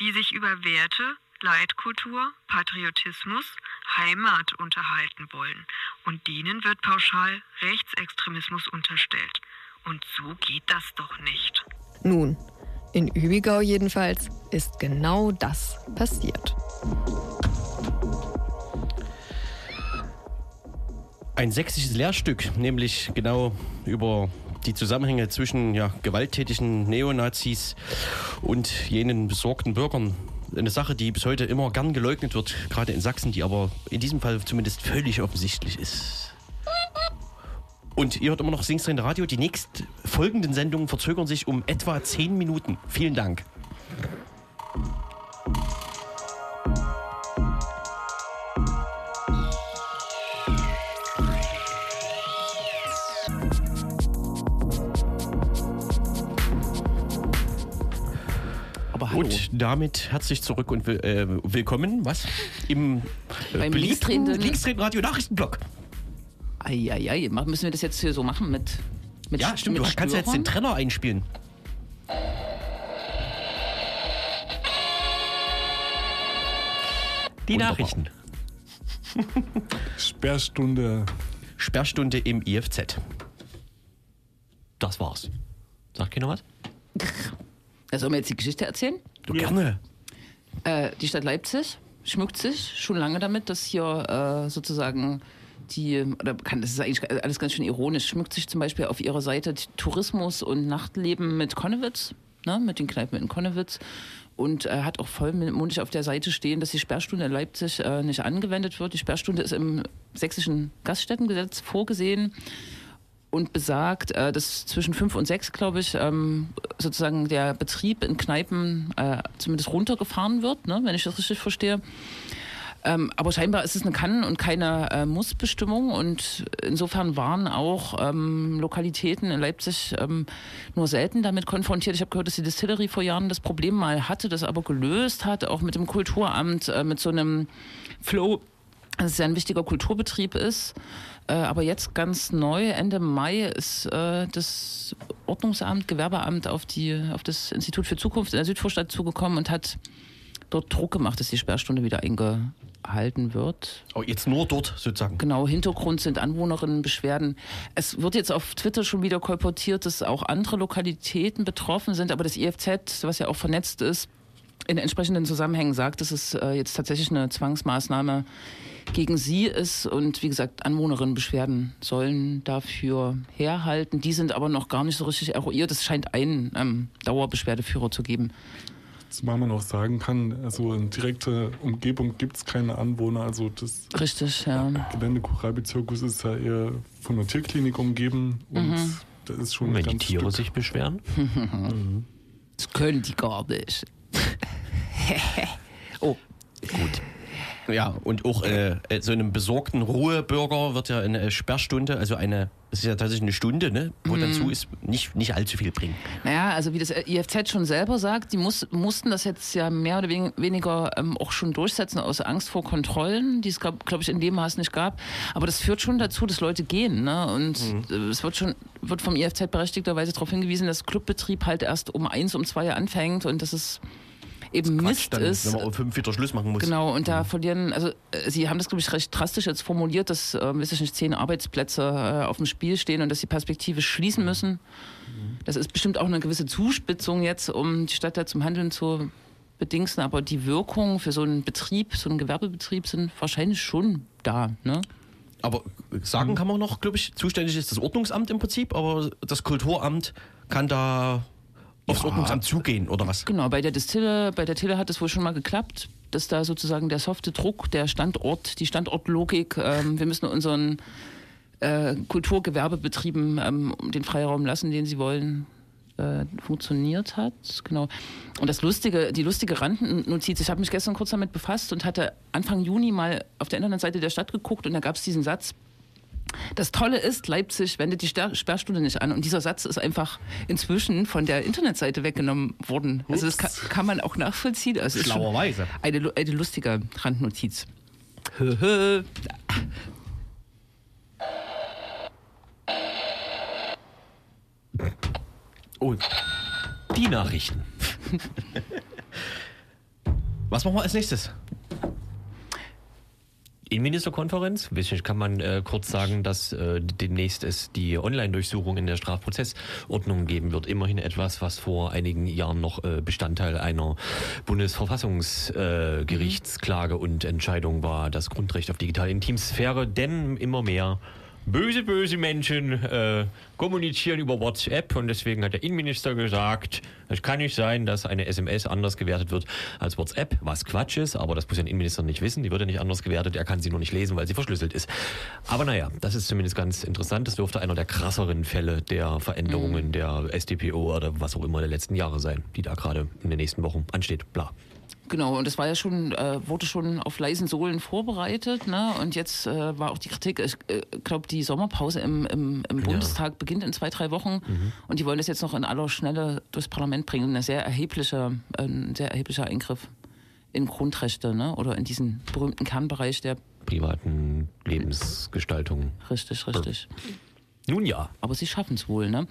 die 0.00 0.12
sich 0.12 0.32
über 0.32 0.64
Werte, 0.64 1.16
Leitkultur, 1.40 2.32
Patriotismus, 2.48 3.44
Heimat 3.96 4.54
unterhalten 4.54 5.28
wollen. 5.32 5.66
Und 6.04 6.26
denen 6.26 6.64
wird 6.64 6.80
pauschal 6.82 7.42
Rechtsextremismus 7.60 8.68
unterstellt. 8.68 9.40
Und 9.84 10.04
so 10.16 10.34
geht 10.46 10.64
das 10.66 10.94
doch 10.96 11.18
nicht. 11.20 11.64
Nun, 12.02 12.36
in 12.96 13.08
Übigau 13.08 13.60
jedenfalls 13.60 14.30
ist 14.50 14.78
genau 14.78 15.30
das 15.30 15.76
passiert. 15.94 16.56
Ein 21.34 21.52
sächsisches 21.52 21.94
Lehrstück, 21.94 22.56
nämlich 22.56 23.10
genau 23.12 23.52
über 23.84 24.30
die 24.64 24.72
Zusammenhänge 24.72 25.28
zwischen 25.28 25.74
ja, 25.74 25.92
gewalttätigen 26.02 26.84
Neonazis 26.84 27.76
und 28.40 28.88
jenen 28.88 29.28
besorgten 29.28 29.74
Bürgern. 29.74 30.14
Eine 30.56 30.70
Sache, 30.70 30.94
die 30.94 31.12
bis 31.12 31.26
heute 31.26 31.44
immer 31.44 31.70
gern 31.72 31.92
geleugnet 31.92 32.34
wird, 32.34 32.54
gerade 32.70 32.92
in 32.92 33.02
Sachsen, 33.02 33.30
die 33.30 33.42
aber 33.42 33.70
in 33.90 34.00
diesem 34.00 34.22
Fall 34.22 34.40
zumindest 34.42 34.80
völlig 34.80 35.20
offensichtlich 35.20 35.78
ist. 35.78 36.32
Und 37.96 38.20
ihr 38.20 38.28
hört 38.28 38.40
immer 38.40 38.50
noch 38.50 38.62
Singstrain 38.62 38.98
Radio. 38.98 39.24
Die 39.24 39.38
nächst 39.38 39.84
folgenden 40.04 40.52
Sendungen 40.52 40.86
verzögern 40.86 41.26
sich 41.26 41.48
um 41.48 41.64
etwa 41.66 42.02
10 42.02 42.36
Minuten. 42.36 42.76
Vielen 42.88 43.14
Dank. 43.14 43.42
Und 59.14 59.48
damit 59.52 60.12
herzlich 60.12 60.42
zurück 60.42 60.70
und 60.70 60.86
will, 60.86 61.00
äh, 61.00 61.26
willkommen, 61.42 62.04
was? 62.04 62.26
Im 62.68 62.98
äh, 63.54 63.70
beliebten 63.70 64.26
linksdrehenden 64.26 64.82
Radio 64.82 65.00
Nachrichtenblock. 65.00 65.58
Eieiei, 66.66 67.28
müssen 67.28 67.62
wir 67.62 67.70
das 67.70 67.80
jetzt 67.82 68.00
hier 68.00 68.12
so 68.12 68.24
machen 68.24 68.50
mit. 68.50 68.78
mit 69.30 69.40
Ja, 69.40 69.56
stimmt, 69.56 69.78
mit 69.78 69.86
du 69.86 69.94
kannst 69.94 70.14
ja 70.14 70.20
jetzt 70.20 70.34
den? 70.34 70.44
Trenner 70.44 70.74
einspielen. 70.74 71.22
Die 77.48 77.54
Wunderbar. 77.54 77.70
Nachrichten. 77.70 78.08
Sperrstunde. 79.96 81.06
Sperrstunde 81.56 82.18
im 82.18 82.42
IFZ. 82.42 82.98
Das 84.80 84.98
war's. 84.98 85.30
Sagt 85.94 86.14
keiner 86.14 86.28
was? 86.28 86.44
Ja, 87.92 88.00
Sollen 88.00 88.12
wir 88.12 88.16
jetzt 88.18 88.30
die 88.30 88.36
Geschichte 88.36 88.66
erzählen? 88.66 88.96
Du 89.26 89.32
gerne. 89.32 89.78
Äh, 90.64 90.90
die 91.00 91.06
Stadt 91.06 91.22
Leipzig 91.22 91.78
schmückt 92.02 92.36
sich 92.36 92.72
schon 92.76 92.96
lange 92.96 93.20
damit, 93.20 93.48
dass 93.48 93.64
hier 93.64 94.44
äh, 94.46 94.50
sozusagen 94.50 95.22
die, 95.70 96.02
oder 96.20 96.34
kann, 96.34 96.60
das 96.60 96.70
ist 96.70 96.80
eigentlich 96.80 97.10
alles 97.22 97.38
ganz 97.38 97.52
schön 97.52 97.64
ironisch, 97.64 98.06
schmückt 98.06 98.34
sich 98.34 98.48
zum 98.48 98.60
Beispiel 98.60 98.86
auf 98.86 99.00
ihrer 99.00 99.20
Seite 99.20 99.54
Tourismus 99.76 100.42
und 100.42 100.66
Nachtleben 100.66 101.36
mit 101.36 101.56
Konnewitz, 101.56 102.14
ne, 102.44 102.58
mit 102.58 102.78
den 102.78 102.86
Kneipen 102.86 103.18
in 103.18 103.28
Konnewitz 103.28 103.78
und 104.36 104.66
äh, 104.66 104.82
hat 104.82 104.98
auch 104.98 105.08
vollmundig 105.08 105.80
auf 105.80 105.90
der 105.90 106.02
Seite 106.02 106.30
stehen, 106.30 106.60
dass 106.60 106.70
die 106.70 106.78
Sperrstunde 106.78 107.24
in 107.24 107.32
Leipzig 107.32 107.80
äh, 107.80 108.02
nicht 108.02 108.24
angewendet 108.24 108.78
wird. 108.78 108.92
Die 108.92 108.98
Sperrstunde 108.98 109.42
ist 109.42 109.52
im 109.52 109.82
sächsischen 110.14 110.70
Gaststättengesetz 110.84 111.60
vorgesehen 111.60 112.34
und 113.30 113.52
besagt, 113.52 114.12
äh, 114.12 114.32
dass 114.32 114.66
zwischen 114.66 114.94
fünf 114.94 115.14
und 115.14 115.26
sechs, 115.26 115.52
glaube 115.52 115.80
ich, 115.80 115.94
ähm, 115.94 116.48
sozusagen 116.78 117.28
der 117.28 117.54
Betrieb 117.54 118.04
in 118.04 118.16
Kneipen 118.16 118.92
äh, 118.96 119.22
zumindest 119.38 119.72
runtergefahren 119.72 120.42
wird, 120.42 120.66
ne, 120.66 120.80
wenn 120.84 120.94
ich 120.94 121.04
das 121.04 121.18
richtig 121.18 121.38
verstehe. 121.38 121.80
Ähm, 122.86 123.10
aber 123.16 123.32
scheinbar 123.32 123.64
ist 123.64 123.74
es 123.74 123.82
eine 123.82 123.90
Kann- 123.90 124.22
und 124.22 124.38
keine 124.38 124.88
äh, 124.92 125.06
Muss-Bestimmung 125.06 125.90
und 125.90 126.44
insofern 126.62 127.16
waren 127.16 127.48
auch 127.48 127.96
ähm, 128.00 128.60
Lokalitäten 128.60 129.32
in 129.32 129.40
Leipzig 129.40 129.96
ähm, 129.98 130.26
nur 130.76 130.86
selten 130.86 131.24
damit 131.24 131.46
konfrontiert. 131.46 131.96
Ich 131.96 132.00
habe 132.00 132.10
gehört, 132.10 132.28
dass 132.28 132.36
die 132.36 132.42
Distillery 132.42 132.86
vor 132.86 133.02
Jahren 133.02 133.28
das 133.28 133.40
Problem 133.40 133.74
mal 133.74 134.08
hatte, 134.08 134.28
das 134.28 134.44
aber 134.44 134.62
gelöst 134.62 135.24
hat, 135.24 135.44
auch 135.44 135.62
mit 135.62 135.74
dem 135.74 135.88
Kulturamt, 135.88 136.68
äh, 136.68 136.84
mit 136.84 137.00
so 137.00 137.10
einem 137.10 137.48
Flow, 138.00 138.40
dass 138.98 139.12
es 139.12 139.18
ja 139.18 139.24
ein 139.24 139.34
wichtiger 139.34 139.64
Kulturbetrieb 139.64 140.36
ist. 140.36 140.74
Äh, 141.26 141.32
aber 141.32 141.62
jetzt 141.62 141.92
ganz 141.92 142.30
neu, 142.30 142.68
Ende 142.68 143.00
Mai, 143.00 143.46
ist 143.46 143.86
äh, 143.86 144.28
das 144.28 144.94
Ordnungsamt, 145.26 145.88
Gewerbeamt 145.88 146.46
auf, 146.46 146.66
die, 146.66 147.02
auf 147.12 147.24
das 147.24 147.50
Institut 147.50 147.84
für 147.84 147.96
Zukunft 147.96 148.32
in 148.32 148.36
der 148.36 148.44
Südvorstadt 148.44 148.92
zugekommen 148.92 149.38
und 149.38 149.50
hat 149.50 149.76
dort 150.50 150.72
Druck 150.72 150.92
gemacht, 150.92 151.18
dass 151.18 151.30
die 151.30 151.38
Sperrstunde 151.38 151.82
wieder 151.82 152.04
eingehalten 152.86 153.34
wird. 153.34 153.84
Oh, 153.94 154.02
jetzt 154.02 154.26
nur 154.26 154.46
dort 154.46 154.74
sozusagen. 154.76 155.18
Genau, 155.18 155.46
Hintergrund 155.46 156.00
sind 156.00 156.18
Anwohnerinnenbeschwerden. 156.18 157.36
Es 157.74 158.00
wird 158.00 158.14
jetzt 158.14 158.32
auf 158.32 158.54
Twitter 158.54 158.84
schon 158.84 159.02
wieder 159.02 159.20
kolportiert, 159.20 159.86
dass 159.86 160.02
auch 160.02 160.22
andere 160.22 160.56
Lokalitäten 160.56 161.44
betroffen 161.44 161.94
sind, 161.94 162.12
aber 162.12 162.24
das 162.24 162.36
IFZ, 162.36 163.02
was 163.02 163.18
ja 163.18 163.28
auch 163.28 163.36
vernetzt 163.36 163.82
ist, 163.82 164.08
in 164.66 164.78
entsprechenden 164.78 165.26
Zusammenhängen 165.26 165.74
sagt, 165.74 166.00
dass 166.00 166.10
es 166.10 166.34
äh, 166.34 166.52
jetzt 166.52 166.74
tatsächlich 166.74 167.10
eine 167.10 167.28
Zwangsmaßnahme 167.28 168.24
gegen 168.92 169.16
sie 169.16 169.46
ist 169.46 169.86
und 169.86 170.22
wie 170.22 170.28
gesagt, 170.28 170.64
Anwohnerinnenbeschwerden 170.64 171.74
sollen 171.80 172.42
dafür 172.44 173.18
herhalten. 173.36 174.00
Die 174.00 174.12
sind 174.12 174.32
aber 174.32 174.48
noch 174.48 174.68
gar 174.68 174.84
nicht 174.84 174.96
so 174.96 175.04
richtig 175.04 175.34
eruiert. 175.34 175.70
Es 175.70 175.84
scheint 175.84 176.14
einen 176.14 176.52
ähm, 176.56 176.88
Dauerbeschwerdeführer 177.04 177.90
zu 177.90 178.02
geben. 178.02 178.32
Zumal 179.08 179.38
man 179.38 179.50
auch 179.52 179.62
sagen 179.62 179.98
kann, 179.98 180.44
also 180.44 180.74
in 180.74 180.90
direkter 180.90 181.50
Umgebung 181.62 182.18
gibt 182.18 182.36
es 182.36 182.44
keine 182.44 182.76
Anwohner. 182.76 183.20
Also 183.22 183.48
das 183.48 183.86
Richtig, 183.98 184.44
ja. 184.46 184.68
Gelände 184.92 185.20
Koralbezirkus 185.20 186.02
ist 186.02 186.22
ja 186.24 186.36
eher 186.36 186.72
von 187.00 187.16
einer 187.18 187.26
Tierklinik 187.26 187.78
umgeben 187.78 188.40
und 188.50 188.70
Mhm. 188.70 188.96
da 189.26 189.34
ist 189.34 189.54
schon 189.54 189.68
Und 189.68 189.76
ein 189.76 189.86
wenn 189.86 189.92
die 189.98 190.06
Tiere 190.06 190.22
Stück. 190.22 190.36
sich 190.36 190.52
beschweren? 190.52 191.00
Das 192.58 192.70
können 192.70 193.02
die 193.02 193.14
gar 193.14 193.46
nicht. 193.48 193.84
oh, 196.00 196.16
Gut. 196.62 197.02
Ja, 197.68 197.94
und 198.04 198.24
auch 198.24 198.42
äh, 198.44 198.76
äh, 198.88 199.00
so 199.00 199.12
einem 199.12 199.32
besorgten 199.32 199.82
Ruhebürger 199.82 200.74
wird 200.74 200.88
ja 200.88 201.00
eine 201.00 201.30
Sperrstunde, 201.30 201.96
also 201.98 202.14
eine, 202.14 202.50
es 202.70 202.80
ist 202.80 202.84
ja 202.84 202.94
tatsächlich 202.94 203.22
eine 203.22 203.32
Stunde, 203.32 203.70
ne, 203.70 203.92
wo 204.04 204.16
dann 204.16 204.32
zu 204.32 204.50
ist, 204.50 204.68
nicht, 204.82 205.16
nicht 205.16 205.34
allzu 205.34 205.56
viel 205.56 205.72
bringen. 205.72 205.94
Naja, 206.24 206.50
also 206.50 206.72
wie 206.74 206.78
das 206.78 206.90
IFZ 206.90 207.48
schon 207.50 207.64
selber 207.64 207.98
sagt, 207.98 208.32
die 208.32 208.36
muss, 208.36 208.66
mussten 208.70 209.10
das 209.10 209.24
jetzt 209.24 209.54
ja 209.54 209.70
mehr 209.70 209.98
oder 209.98 210.08
wen- 210.08 210.32
weniger 210.36 210.90
ähm, 210.96 211.16
auch 211.18 211.32
schon 211.32 211.52
durchsetzen 211.52 211.98
aus 211.98 212.20
Angst 212.20 212.48
vor 212.50 212.62
Kontrollen, 212.62 213.42
die 213.42 213.48
es, 213.48 213.58
glaube 213.60 213.78
glaub 213.84 214.00
ich, 214.00 214.08
in 214.08 214.20
dem 214.20 214.34
Maß 214.34 214.58
nicht 214.58 214.72
gab. 214.72 215.00
Aber 215.34 215.46
das 215.46 215.60
führt 215.60 215.80
schon 215.80 215.98
dazu, 215.98 216.26
dass 216.26 216.40
Leute 216.40 216.62
gehen. 216.62 217.04
Ne? 217.04 217.26
Und 217.26 217.58
äh, 217.90 217.94
es 218.10 218.22
wird 218.22 218.36
schon 218.36 218.54
wird 218.82 219.02
vom 219.02 219.16
IFZ 219.16 219.50
berechtigterweise 219.50 220.12
darauf 220.12 220.30
hingewiesen, 220.30 220.66
dass 220.68 220.84
Clubbetrieb 220.84 221.46
halt 221.46 221.62
erst 221.64 221.92
um 221.94 222.06
eins, 222.06 222.34
um 222.36 222.44
zwei 222.44 222.72
anfängt 222.72 223.26
und 223.26 223.42
dass 223.42 223.52
es 223.52 223.80
eben 224.52 224.78
Quatsch, 224.78 224.88
Mist 224.88 225.12
dann, 225.12 225.22
ist. 225.22 225.46
wenn 225.46 225.52
man 225.52 225.64
um 225.64 225.72
fünf 225.72 225.96
wieder 225.96 226.12
Schluss 226.12 226.34
machen 226.34 226.52
muss. 226.52 226.62
Genau, 226.62 226.94
und 226.94 227.08
da 227.08 227.24
verlieren, 227.24 227.72
also 227.72 227.88
äh, 228.10 228.30
Sie 228.30 228.48
haben 228.48 228.58
das, 228.58 228.68
glaube 228.68 228.80
ich, 228.80 228.92
recht 228.92 229.16
drastisch 229.16 229.46
jetzt 229.46 229.62
formuliert, 229.62 230.10
dass, 230.10 230.34
äh, 230.34 230.40
weiß 230.40 230.72
ich 230.72 230.80
nicht, 230.80 230.94
zehn 230.94 231.14
Arbeitsplätze 231.14 231.82
äh, 231.82 232.26
auf 232.26 232.36
dem 232.36 232.46
Spiel 232.46 232.76
stehen 232.76 233.02
und 233.02 233.08
dass 233.08 233.20
die 233.20 233.26
Perspektive 233.26 233.82
schließen 233.82 234.24
müssen. 234.24 234.60
Das 235.44 235.56
ist 235.56 235.72
bestimmt 235.72 235.98
auch 235.98 236.06
eine 236.06 236.20
gewisse 236.20 236.46
Zuspitzung 236.46 237.22
jetzt, 237.22 237.48
um 237.48 237.86
die 237.86 237.94
Stadt 237.94 238.16
da 238.16 238.26
zum 238.26 238.42
Handeln 238.42 238.70
zu 238.70 239.10
bedingsen, 239.58 240.02
aber 240.02 240.22
die 240.22 240.44
Wirkungen 240.44 240.98
für 240.98 241.12
so 241.12 241.22
einen 241.22 241.42
Betrieb, 241.42 241.96
so 241.96 242.10
einen 242.10 242.18
Gewerbebetrieb 242.18 242.86
sind 242.86 243.10
wahrscheinlich 243.18 243.62
schon 243.62 244.06
da. 244.22 244.50
Ne? 244.64 244.82
Aber 245.42 245.62
sagen 246.02 246.34
kann 246.34 246.46
man 246.48 246.58
noch, 246.58 246.80
glaube 246.80 246.96
ich, 246.96 247.14
zuständig 247.14 247.56
ist 247.56 247.70
das 247.70 247.78
Ordnungsamt 247.78 248.30
im 248.30 248.38
Prinzip, 248.38 248.74
aber 248.74 249.10
das 249.20 249.44
Kulturamt 249.44 250.12
kann 250.48 250.68
da 250.68 251.24
aufs 251.86 252.00
Ja. 252.00 252.06
Ordnungsamt 252.06 252.44
zugehen, 252.44 252.88
oder 252.88 253.06
was? 253.06 253.24
Genau, 253.24 253.48
bei 253.48 253.60
der 253.60 253.70
Distille, 253.70 254.32
bei 254.32 254.44
der 254.44 254.54
Tille 254.54 254.76
hat 254.78 254.90
es 254.90 255.00
wohl 255.00 255.08
schon 255.08 255.22
mal 255.22 255.32
geklappt, 255.32 255.88
dass 256.10 256.28
da 256.28 256.44
sozusagen 256.44 256.88
der 256.88 256.98
softe 256.98 257.32
Druck, 257.32 257.70
der 257.70 257.86
Standort, 257.86 258.60
die 258.60 258.66
Standortlogik, 258.66 259.56
ähm, 259.58 259.98
wir 259.98 260.06
müssen 260.06 260.26
unseren 260.26 260.78
äh, 261.60 261.94
Kulturgewerbebetrieben 262.08 263.40
ähm, 263.42 263.74
den 263.92 264.04
Freiraum 264.04 264.44
lassen, 264.44 264.70
den 264.70 264.86
sie 264.86 264.98
wollen, 264.98 265.46
äh, 265.96 266.24
funktioniert 266.42 267.16
hat. 267.16 267.32
Genau. 267.64 267.88
Und 268.40 268.48
das 268.48 268.62
lustige, 268.62 269.12
die 269.12 269.22
lustige 269.22 269.60
Randnotiz, 269.60 270.40
ich 270.40 270.50
habe 270.50 270.60
mich 270.60 270.70
gestern 270.70 270.94
kurz 270.94 271.10
damit 271.10 271.32
befasst 271.32 271.72
und 271.72 271.84
hatte 271.84 272.12
Anfang 272.32 272.60
Juni 272.60 272.92
mal 272.92 273.24
auf 273.38 273.48
der 273.48 273.58
Internetseite 273.58 274.00
der 274.00 274.10
Stadt 274.10 274.32
geguckt 274.32 274.66
und 274.66 274.74
da 274.74 274.80
gab 274.80 274.96
es 274.96 275.02
diesen 275.02 275.22
Satz, 275.22 275.54
das 276.54 276.72
Tolle 276.72 276.98
ist, 276.98 277.28
Leipzig 277.28 277.78
wendet 277.78 278.02
die 278.02 278.08
Sperrstunde 278.08 278.80
nicht 278.80 279.02
an. 279.02 279.12
Und 279.12 279.24
dieser 279.24 279.40
Satz 279.40 279.64
ist 279.64 279.78
einfach 279.78 280.18
inzwischen 280.48 281.06
von 281.06 281.26
der 281.26 281.44
Internetseite 281.44 282.02
weggenommen 282.02 282.54
worden. 282.66 283.04
Also 283.08 283.26
das 283.26 283.36
kann, 283.38 283.50
kann 283.68 283.86
man 283.86 284.00
auch 284.00 284.16
nachvollziehen. 284.16 284.80
Also 284.80 285.02
Schlauerweise. 285.02 285.66
Eine, 285.82 286.12
eine 286.16 286.30
lustige 286.30 286.80
Randnotiz. 287.02 287.66
Oh, 295.78 295.94
Die 296.96 297.08
Nachrichten. 297.08 297.62
was 300.50 300.64
machen 300.64 300.76
wir 300.76 300.82
als 300.82 300.94
nächstes? 300.94 301.30
Innenministerkonferenz. 303.76 304.70
Kann 305.04 305.16
man 305.16 305.40
äh, 305.40 305.62
kurz 305.64 305.88
sagen, 305.88 306.22
dass 306.22 306.52
äh, 306.52 306.80
demnächst 306.80 307.44
es 307.44 307.70
die 307.72 307.98
Online-Durchsuchung 307.98 308.76
in 308.76 308.86
der 308.86 308.96
Strafprozessordnung 308.96 310.26
geben 310.26 310.52
wird. 310.52 310.66
Immerhin 310.66 310.98
etwas, 310.98 311.40
was 311.42 311.58
vor 311.58 311.92
einigen 311.92 312.26
Jahren 312.26 312.60
noch 312.60 312.82
äh, 312.84 313.00
Bestandteil 313.02 313.58
einer 313.58 313.96
Bundesverfassungsgerichtsklage 314.46 316.02
äh, 316.02 316.04
Gerichtsklage 316.04 316.96
und 316.96 317.24
Entscheidung 317.24 317.82
war, 317.82 318.10
das 318.10 318.30
Grundrecht 318.30 318.70
auf 318.70 318.78
digitale 318.78 319.10
Intimsphäre. 319.10 319.86
Denn 319.86 320.36
immer 320.36 320.62
mehr 320.62 320.98
böse, 321.46 321.84
böse 321.84 322.16
Menschen 322.16 322.72
äh, 322.72 323.26
kommunizieren 323.56 324.18
über 324.18 324.40
WhatsApp 324.40 324.96
und 324.96 325.06
deswegen 325.06 325.44
hat 325.44 325.52
der 325.52 325.62
Innenminister 325.62 326.14
gesagt, 326.14 326.82
es 327.08 327.22
kann 327.22 327.38
nicht 327.38 327.54
sein, 327.54 327.86
dass 327.86 328.04
eine 328.04 328.26
SMS 328.26 328.66
anders 328.66 328.96
gewertet 328.96 329.30
wird 329.30 329.44
als 329.78 329.96
WhatsApp, 329.96 330.36
was 330.40 330.64
Quatsch 330.64 330.98
ist, 330.98 331.14
aber 331.14 331.34
das 331.36 331.48
muss 331.48 331.56
ja 331.56 331.62
ein 331.62 331.68
Innenminister 331.68 332.02
nicht 332.02 332.20
wissen, 332.20 332.42
die 332.42 332.50
wird 332.50 332.60
ja 332.60 332.66
nicht 332.66 332.80
anders 332.80 333.02
gewertet, 333.02 333.36
er 333.36 333.44
kann 333.44 333.60
sie 333.60 333.70
nur 333.70 333.78
nicht 333.78 333.92
lesen, 333.92 334.16
weil 334.16 334.26
sie 334.26 334.34
verschlüsselt 334.34 334.74
ist. 334.74 334.88
Aber 335.46 335.64
naja, 335.64 335.90
das 336.00 336.16
ist 336.16 336.26
zumindest 336.26 336.56
ganz 336.56 336.82
interessant, 336.82 337.28
das 337.28 337.36
dürfte 337.36 337.60
einer 337.60 337.74
der 337.74 337.84
krasseren 337.84 338.44
Fälle 338.44 338.82
der 338.82 339.20
Veränderungen 339.20 339.92
der 339.92 340.28
SDPO 340.32 340.96
oder 340.96 341.20
was 341.20 341.36
auch 341.36 341.44
immer 341.44 341.60
der 341.60 341.68
letzten 341.68 341.94
Jahre 341.94 342.18
sein, 342.18 342.42
die 342.56 342.62
da 342.62 342.74
gerade 342.74 343.06
in 343.22 343.30
den 343.30 343.38
nächsten 343.38 343.62
Wochen 343.62 343.86
ansteht, 343.92 344.32
bla. 344.32 344.52
Genau, 345.08 345.38
und 345.38 345.46
das 345.46 345.58
war 345.58 345.66
ja 345.66 345.74
schon, 345.74 346.12
äh, 346.12 346.40
wurde 346.46 346.66
schon 346.66 347.00
auf 347.00 347.18
leisen 347.18 347.46
Sohlen 347.46 347.80
vorbereitet, 347.80 348.66
ne? 348.66 348.92
Und 349.00 349.14
jetzt 349.14 349.46
äh, 349.46 349.78
war 349.78 349.90
auch 349.90 349.98
die 349.98 350.08
Kritik, 350.08 350.40
ich 350.40 350.56
äh, 350.68 350.80
glaube, 351.04 351.28
die 351.28 351.42
Sommerpause 351.42 352.00
im, 352.00 352.26
im, 352.26 352.62
im 352.68 352.82
Bundestag 352.82 353.38
beginnt 353.38 353.62
in 353.62 353.72
zwei, 353.72 353.90
drei 353.90 354.10
Wochen 354.10 354.40
und 354.88 354.98
die 354.98 355.04
wollen 355.04 355.18
das 355.18 355.26
jetzt 355.26 355.42
noch 355.42 355.54
in 355.54 355.64
aller 355.64 355.88
Schnelle 355.88 356.42
durchs 356.52 356.68
Parlament 356.68 357.06
bringen. 357.06 357.36
Ein 357.36 357.42
sehr 357.42 357.64
erheblicher, 357.64 358.32
ein 358.58 358.94
sehr 358.96 359.10
erheblicher 359.10 359.44
Eingriff 359.44 359.88
in 360.52 360.66
Grundrechte, 360.66 361.34
ne? 361.34 361.54
Oder 361.56 361.76
in 361.76 361.84
diesen 361.84 362.20
berühmten 362.32 362.64
Kernbereich 362.64 363.20
der 363.20 363.36
Privaten 363.66 364.48
Lebensgestaltung. 364.64 365.92
richtig, 366.10 366.46
richtig. 366.46 366.88
Nun 367.68 367.84
ja, 367.84 368.10
Aber 368.20 368.34
sie 368.34 368.46
schaffen 368.46 368.74
es 368.74 368.88
wohl, 368.88 369.10
ne? 369.10 369.26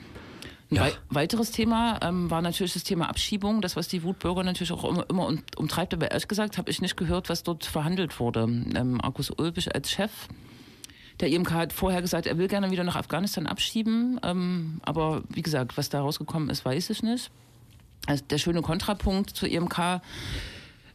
Ein 0.72 0.76
Ja. 0.76 0.82
wei 0.84 0.94
weiteres 1.10 1.52
Thema 1.52 2.00
ähm, 2.02 2.32
war 2.32 2.42
natürlich 2.42 2.74
das 2.74 2.84
Thema 2.84 3.08
Abschiebung, 3.10 3.62
das, 3.62 3.76
was 3.76 3.88
die 3.88 4.04
Wutbürger 4.04 4.44
natürlich 4.44 4.72
auch 4.72 4.84
immer, 4.84 5.06
immer 5.10 5.28
um, 5.28 5.44
umtreibt. 5.58 5.94
Aber 5.94 6.10
ehrlich 6.10 6.28
gesagt 6.28 6.58
habe 6.58 6.72
ich 6.72 6.82
nicht 6.82 6.98
gehört, 6.98 7.30
was 7.30 7.44
dort 7.44 7.66
verhandelt 7.66 8.20
wurde. 8.20 8.42
Ähm, 8.42 8.94
Markus 9.02 9.30
Ulbisch 9.30 9.68
als 9.68 9.92
Chef 9.92 10.12
der 11.20 11.30
IMK 11.30 11.52
hat 11.52 11.74
vorher 11.74 12.02
gesagt, 12.02 12.28
er 12.28 12.38
will 12.38 12.48
gerne 12.48 12.72
wieder 12.72 12.84
nach 12.84 12.96
Afghanistan 12.96 13.48
abschieben. 13.48 14.20
Ähm, 14.24 14.82
aber 14.84 15.24
wie 15.30 15.42
gesagt, 15.42 15.78
was 15.78 15.90
da 15.90 16.02
rausgekommen 16.02 16.50
ist, 16.50 16.66
weiß 16.66 16.90
ich 16.90 17.04
nicht. 17.04 17.32
Also 18.06 18.24
der 18.30 18.38
schöne 18.38 18.62
Kontrapunkt 18.62 19.30
zur 19.32 19.50
IMK 19.50 20.02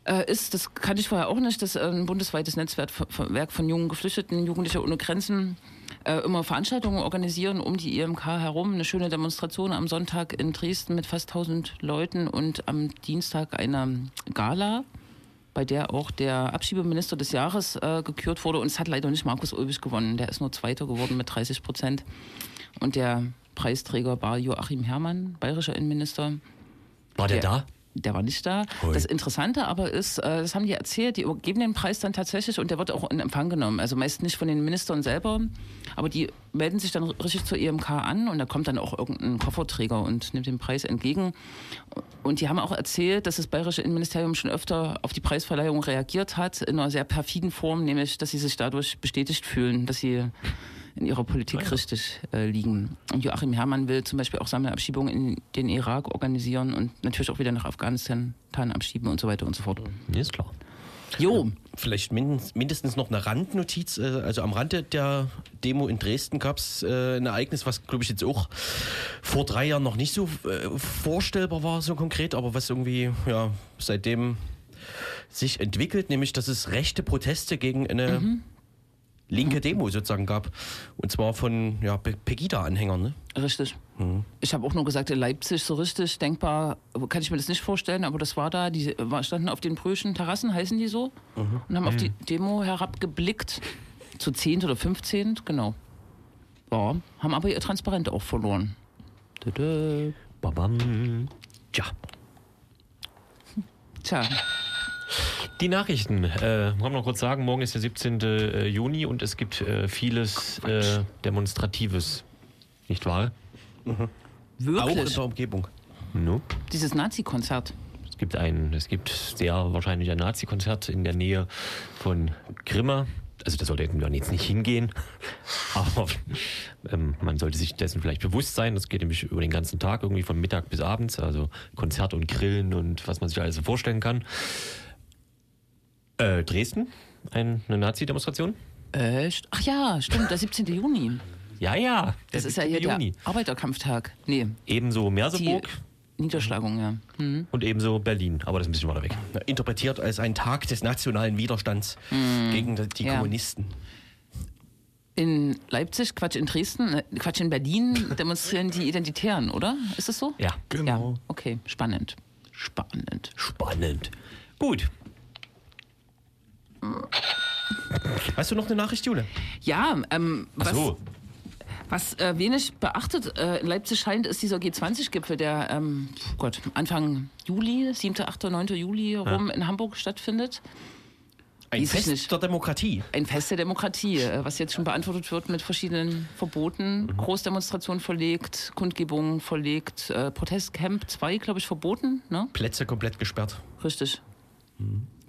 äh, 0.05 0.31
ist, 0.31 0.55
das 0.55 0.75
kannte 0.75 1.01
ich 1.01 1.09
vorher 1.09 1.29
auch 1.29 1.41
nicht, 1.41 1.63
dass 1.63 1.75
äh, 1.77 1.81
ein 1.81 2.07
bundesweites 2.07 2.57
Netzwerk 2.57 2.91
von, 2.91 3.33
Werk 3.33 3.51
von 3.53 3.69
jungen 3.69 3.89
Geflüchteten, 3.89 4.47
Jugendliche 4.47 4.83
ohne 4.83 4.97
Grenzen 4.97 5.57
äh, 6.05 6.19
immer 6.21 6.45
Veranstaltungen 6.45 6.99
organisieren 6.99 7.61
um 7.61 7.77
die 7.77 7.99
IMK 8.01 8.25
herum. 8.27 8.75
Eine 8.75 8.85
schöne 8.85 9.09
Demonstration 9.09 9.73
am 9.73 9.89
Sonntag 9.89 10.33
in 10.33 10.53
Dresden 10.53 10.95
mit 10.95 11.07
fast 11.07 11.31
1000 11.31 11.75
Leuten 11.81 12.29
und 12.29 12.69
am 12.69 12.95
Dienstag 13.03 13.59
eine 13.59 14.09
Gala, 14.33 14.85
bei 15.53 15.65
der 15.65 15.93
auch 15.93 16.11
der 16.11 16.55
Abschiebeminister 16.55 17.17
des 17.17 17.33
Jahres 17.33 17.77
äh, 17.77 18.03
gekürt 18.05 18.45
wurde. 18.45 18.59
Und 18.59 18.67
es 18.67 18.79
hat 18.79 18.89
leider 18.89 19.11
nicht 19.11 19.25
Markus 19.25 19.53
Ulbich 19.53 19.81
gewonnen. 19.81 20.17
Der 20.17 20.29
ist 20.29 20.41
nur 20.41 20.53
Zweiter 20.53 20.87
geworden 20.87 21.17
mit 21.17 21.35
30 21.35 21.63
Prozent. 21.63 22.05
Und 22.81 22.97
der 22.97 23.25
Preisträger 23.55 24.23
war 24.23 24.39
Joachim 24.39 24.85
Herrmann, 24.85 25.37
bayerischer 25.39 25.77
Innenminister. 25.77 26.33
war 27.17 27.29
der, 27.29 27.41
da? 27.41 27.67
Der 27.95 28.15
war 28.15 28.23
nicht 28.23 28.47
da. 28.47 28.67
Hui. 28.83 28.95
Das 28.95 29.05
Interessante 29.05 29.67
aber 29.67 29.91
ist, 29.91 30.19
äh, 30.19 30.43
das 30.43 30.55
haben 30.55 30.65
die 30.65 30.73
erzählt, 30.73 31.17
die 31.17 31.27
geben 31.43 31.59
den 31.59 31.75
Preis 31.75 31.99
dann 31.99 32.13
tatsächlich 32.13 32.61
und 32.61 32.71
der 32.71 32.79
wird 32.79 32.93
auch 32.93 33.11
in 33.11 33.19
Empfang 33.19 33.51
genommen. 33.51 33.81
Also 33.81 33.97
meist 33.97 34.23
nicht 34.23 34.37
von 34.37 34.47
den 34.47 34.65
Ministern 34.65 35.03
selber, 35.03 35.41
aber 35.97 36.09
die 36.09 36.29
melden 36.53 36.79
sich 36.79 36.93
dann 36.93 37.03
richtig 37.03 37.45
zur 37.45 37.59
EMK 37.59 37.91
an 37.91 38.29
und 38.29 38.39
da 38.39 38.47
kommt 38.47 38.69
dann 38.69 38.79
auch 38.79 38.97
irgendein 38.97 39.39
Kofferträger 39.39 40.03
und 40.03 40.33
nimmt 40.35 40.47
den 40.47 40.59
Preis 40.59 40.85
entgegen. 40.85 41.33
Und 42.23 42.41
die 42.41 42.49
haben 42.49 42.61
auch 42.61 42.73
erzählt, 42.73 43.27
dass 43.27 43.37
das 43.37 43.49
bayerische 43.49 43.83
Innenministerium 43.83 44.37
schon 44.37 44.51
öfter 44.51 45.01
auf 45.03 45.13
die 45.13 45.21
Preisverleihung 45.21 45.83
reagiert 45.83 46.37
hat, 46.37 46.63
in 46.63 46.79
einer 46.79 46.91
sehr 46.91 47.05
perfiden 47.05 47.51
Form, 47.51 47.85
nämlich, 47.85 48.19
dass 48.19 48.31
sie 48.31 48.39
sich 48.39 48.57
dadurch 48.57 48.99
bestätigt 48.99 49.45
fühlen, 49.45 49.87
dass 49.87 49.99
sie 49.99 50.27
in 51.01 51.07
ihrer 51.07 51.25
Politik 51.25 51.71
richtig 51.73 52.21
äh, 52.33 52.47
liegen. 52.47 52.97
Und 53.13 53.25
Joachim 53.25 53.53
Herrmann 53.53 53.89
will 53.89 54.05
zum 54.05 54.19
Beispiel 54.19 54.39
auch 54.41 54.47
Sammelabschiebungen 54.47 55.13
in 55.13 55.37
den 55.57 55.69
Irak 55.69 56.09
organisieren 56.15 56.75
und 56.75 57.03
natürlich 57.03 57.31
auch 57.31 57.39
wieder 57.39 57.53
nach 57.53 57.65
Afghanistan 57.65 58.35
abschieben 58.53 59.09
und 59.09 59.19
so 59.21 59.27
weiter 59.27 59.47
und 59.47 59.57
so 59.57 59.63
fort. 59.63 59.81
Ja, 60.13 60.21
ist 60.21 60.33
klar. 60.33 60.51
Jo, 61.19 61.51
Vielleicht 61.77 62.13
mindestens, 62.13 62.97
noch 62.97 63.09
eine 63.09 63.25
Randnotiz. 63.25 63.97
äh, 63.97 64.03
Also 64.23 64.43
am 64.43 64.53
Rande 64.53 64.83
der 64.83 65.29
Demo 65.65 65.89
in 65.89 65.99
Dresden 65.99 66.39
gab 66.39 66.59
es 66.59 66.83
äh, 66.83 67.17
ein 67.17 67.27
Ereignis, 67.27 67.65
was 67.65 67.87
glaube 67.87 68.05
ich 68.05 68.11
jetzt 68.11 68.23
auch 68.23 68.51
vor 69.23 69.47
drei 69.47 69.65
Jahren 69.67 69.83
noch 69.83 69.97
nicht 69.97 70.13
so 70.13 70.29
äh, 70.45 70.69
vorstellbar 70.79 71.63
war, 71.63 71.81
so 71.81 71.95
konkret, 71.95 72.35
aber 72.35 72.53
was 72.55 72.69
irgendwie 72.69 73.11
ja 73.27 73.51
seitdem 73.79 74.37
sich 75.31 75.61
entwickelt, 75.61 76.11
nämlich 76.11 76.33
dass 76.33 76.49
es 76.49 76.71
rechte 76.71 77.03
Proteste 77.03 77.57
gegen 77.57 77.87
eine 77.87 78.39
linke 79.31 79.61
Demo 79.63 79.89
sozusagen 79.89 80.27
gab. 80.27 80.51
Und 80.99 81.11
zwar 81.11 81.33
von 81.33 81.81
ja, 81.83 81.97
Pe- 81.97 82.17
Pegida-Anhängern. 82.25 83.01
Ne? 83.03 83.15
richtig. 83.39 83.75
Ich 84.41 84.55
habe 84.55 84.67
auch 84.67 84.73
nur 84.75 84.85
gesagt, 84.85 85.11
in 85.11 85.19
Leipzig 85.19 85.63
so 85.63 85.75
richtig 85.75 86.19
denkbar, 86.19 86.79
kann 87.11 87.21
ich 87.23 87.31
mir 87.31 87.37
das 87.37 87.49
nicht 87.49 87.61
vorstellen, 87.61 88.05
aber 88.05 88.19
das 88.19 88.35
war 88.37 88.49
da, 88.51 88.71
die 88.71 88.95
standen 89.23 89.49
auf 89.51 89.61
den 89.61 89.75
Brüchen 89.75 90.15
Terrassen, 90.15 90.53
heißen 90.55 90.79
die 90.79 90.89
so, 90.89 91.13
und 91.37 91.77
haben 91.77 91.87
auf 91.87 91.97
die 91.97 92.09
Demo 92.29 92.63
herabgeblickt, 92.65 93.61
zu 94.19 94.31
zehnt 94.33 94.65
oder 94.65 94.75
15, 94.75 95.41
genau. 95.45 95.75
Ja, 96.73 96.97
haben 97.19 97.35
aber 97.35 97.49
ihr 97.51 97.61
Transparent 97.61 98.09
auch 98.09 98.23
verloren. 98.23 98.75
Tada. 99.41 100.13
Babam. 100.41 101.29
Tja. 101.73 101.85
Tja, 104.03 104.23
Die 105.61 105.69
Nachrichten. 105.69 106.25
Äh, 106.25 106.73
wir 106.79 106.89
noch 106.89 107.05
kurz 107.05 107.21
sagen, 107.21 107.45
morgen 107.45 107.61
ist 107.61 107.75
der 107.75 107.83
17. 107.83 108.21
äh, 108.23 108.67
Juni 108.67 109.05
und 109.05 109.21
es 109.21 109.37
gibt 109.37 109.61
äh, 109.61 109.89
vieles 109.89 110.59
äh, 110.61 111.01
Demonstratives. 111.23 112.25
Nicht 112.89 113.05
wahr? 113.05 113.31
Auch 113.85 113.91
in 113.91 114.09
wirklich, 114.59 115.15
der 115.15 115.25
Umgebung. 115.25 115.67
No? 116.15 116.41
dieses 116.73 116.95
Nazi-Konzert. 116.95 117.75
Es 118.09 118.17
gibt 118.17 118.37
ein, 118.37 118.73
es 118.73 118.89
gibt 118.89 119.11
sehr 119.11 119.55
wahrscheinlich 119.75 120.11
ein 120.11 120.17
Nazi-Konzert 120.17 120.89
in 120.89 121.05
der 121.05 121.15
Nähe 121.15 121.47
von 121.99 122.31
Grimma. 122.65 123.07
also 123.45 123.59
da 123.59 123.67
sollte 123.67 123.87
man 123.95 124.15
jetzt 124.15 124.33
nicht 124.33 124.45
hingehen, 124.45 124.93
aber 125.75 126.07
ähm, 126.91 127.17
man 127.21 127.37
sollte 127.37 127.59
sich 127.59 127.75
dessen 127.75 128.01
vielleicht 128.01 128.23
bewusst 128.23 128.55
sein. 128.55 128.75
Das 128.75 128.89
geht 128.89 129.03
nämlich 129.03 129.25
über 129.25 129.43
den 129.43 129.51
ganzen 129.51 129.79
Tag, 129.79 130.05
irgendwie 130.05 130.23
von 130.23 130.41
Mittag 130.41 130.71
bis 130.71 130.81
abends, 130.81 131.21
also 131.21 131.51
Konzerte 131.77 132.17
und 132.17 132.29
Grillen 132.29 132.73
und 132.73 133.07
was 133.07 133.21
man 133.21 133.29
sich 133.29 133.39
alles 133.41 133.57
so 133.57 133.63
vorstellen 133.63 134.01
kann. 134.01 134.25
Äh, 136.21 136.45
Dresden, 136.45 136.89
ein, 137.31 137.63
eine 137.69 137.79
Nazi-Demonstration? 137.79 138.55
Echt? 138.93 139.49
Ach 139.51 139.61
ja, 139.63 140.01
stimmt, 140.01 140.31
der 140.31 140.39
17. 140.39 140.67
Juni. 140.67 141.19
Ja, 141.59 141.75
ja. 141.75 142.15
Das 142.33 142.45
ist 142.45 142.57
ja 142.57 142.65
hier 142.65 142.81
Juni. 142.81 143.13
der 143.13 143.27
Arbeiterkampftag. 143.29 144.13
Nee, 144.27 144.47
Ebenso 144.67 145.05
die 145.09 145.15
Merseburg 145.15 145.69
Niederschlagung, 146.19 146.79
ja. 146.79 146.95
Hm. 147.17 147.47
und 147.51 147.65
ebenso 147.65 147.99
Berlin, 147.99 148.41
aber 148.45 148.59
das 148.59 148.67
ist 148.67 148.69
ein 148.69 148.73
bisschen 148.73 148.89
weiter 148.91 149.03
weg. 149.03 149.17
Interpretiert 149.47 149.99
als 150.01 150.21
ein 150.21 150.35
Tag 150.35 150.67
des 150.69 150.83
nationalen 150.83 151.39
Widerstands 151.39 151.97
gegen 152.53 152.77
die, 152.77 152.89
die 152.89 153.05
Ja. 153.05 153.17
Kommunisten. 153.17 153.65
In 155.15 155.59
Leipzig, 155.71 156.15
Quatsch, 156.15 156.37
in 156.37 156.47
Dresden, 156.47 156.95
äh, 156.95 157.03
Quatsch, 157.19 157.41
in 157.41 157.51
Berlin 157.51 158.15
demonstrieren 158.19 158.71
die 158.71 158.89
Identitären, 158.89 159.51
oder? 159.51 159.77
Ist 159.97 160.09
das 160.09 160.19
so? 160.19 160.35
Ja, 160.39 160.55
Genau. 160.69 161.13
Ja, 161.13 161.21
okay, 161.29 161.59
spannend. 161.67 162.17
Spannend. 162.53 163.31
spannend. 163.37 164.11
Gut, 164.59 164.91
Hast 168.37 168.51
du 168.51 168.55
noch 168.55 168.67
eine 168.67 168.77
Nachricht, 168.77 169.05
Jule? 169.07 169.25
Ja, 169.63 169.97
ähm, 170.11 170.49
was, 170.55 170.71
so. 170.71 170.99
was 171.89 172.15
äh, 172.15 172.39
wenig 172.39 172.75
beachtet 172.75 173.37
äh, 173.39 173.59
in 173.59 173.67
Leipzig 173.67 174.01
scheint, 174.01 174.27
ist 174.27 174.43
dieser 174.43 174.57
G20-Gipfel, 174.57 175.37
der 175.37 175.69
ähm, 175.71 176.09
oh 176.33 176.37
Gott, 176.39 176.61
Anfang 176.75 177.31
Juli, 177.45 177.93
7., 177.93 178.21
8., 178.21 178.45
9. 178.45 178.69
Juli 178.69 179.17
rum 179.17 179.51
in 179.51 179.67
Hamburg 179.67 179.97
stattfindet. 179.97 180.63
Ein 181.73 181.87
Fest 181.87 182.09
nicht. 182.09 182.31
der 182.33 182.39
Demokratie. 182.41 183.03
Ein 183.13 183.27
Fest 183.27 183.51
der 183.51 183.57
Demokratie, 183.57 184.19
äh, 184.19 184.45
was 184.45 184.59
jetzt 184.59 184.73
schon 184.75 184.83
beantwortet 184.83 185.31
wird 185.31 185.49
mit 185.49 185.63
verschiedenen 185.63 186.29
Verboten. 186.37 187.07
Großdemonstrationen 187.17 188.01
verlegt, 188.01 188.73
Kundgebungen 188.75 189.41
verlegt, 189.41 190.11
äh, 190.11 190.33
Protestcamp 190.33 191.09
2, 191.09 191.39
glaube 191.39 191.61
ich, 191.61 191.67
verboten. 191.67 192.23
Ne? 192.29 192.49
Plätze 192.53 192.87
komplett 192.87 193.21
gesperrt. 193.21 193.61
Richtig. 193.85 194.21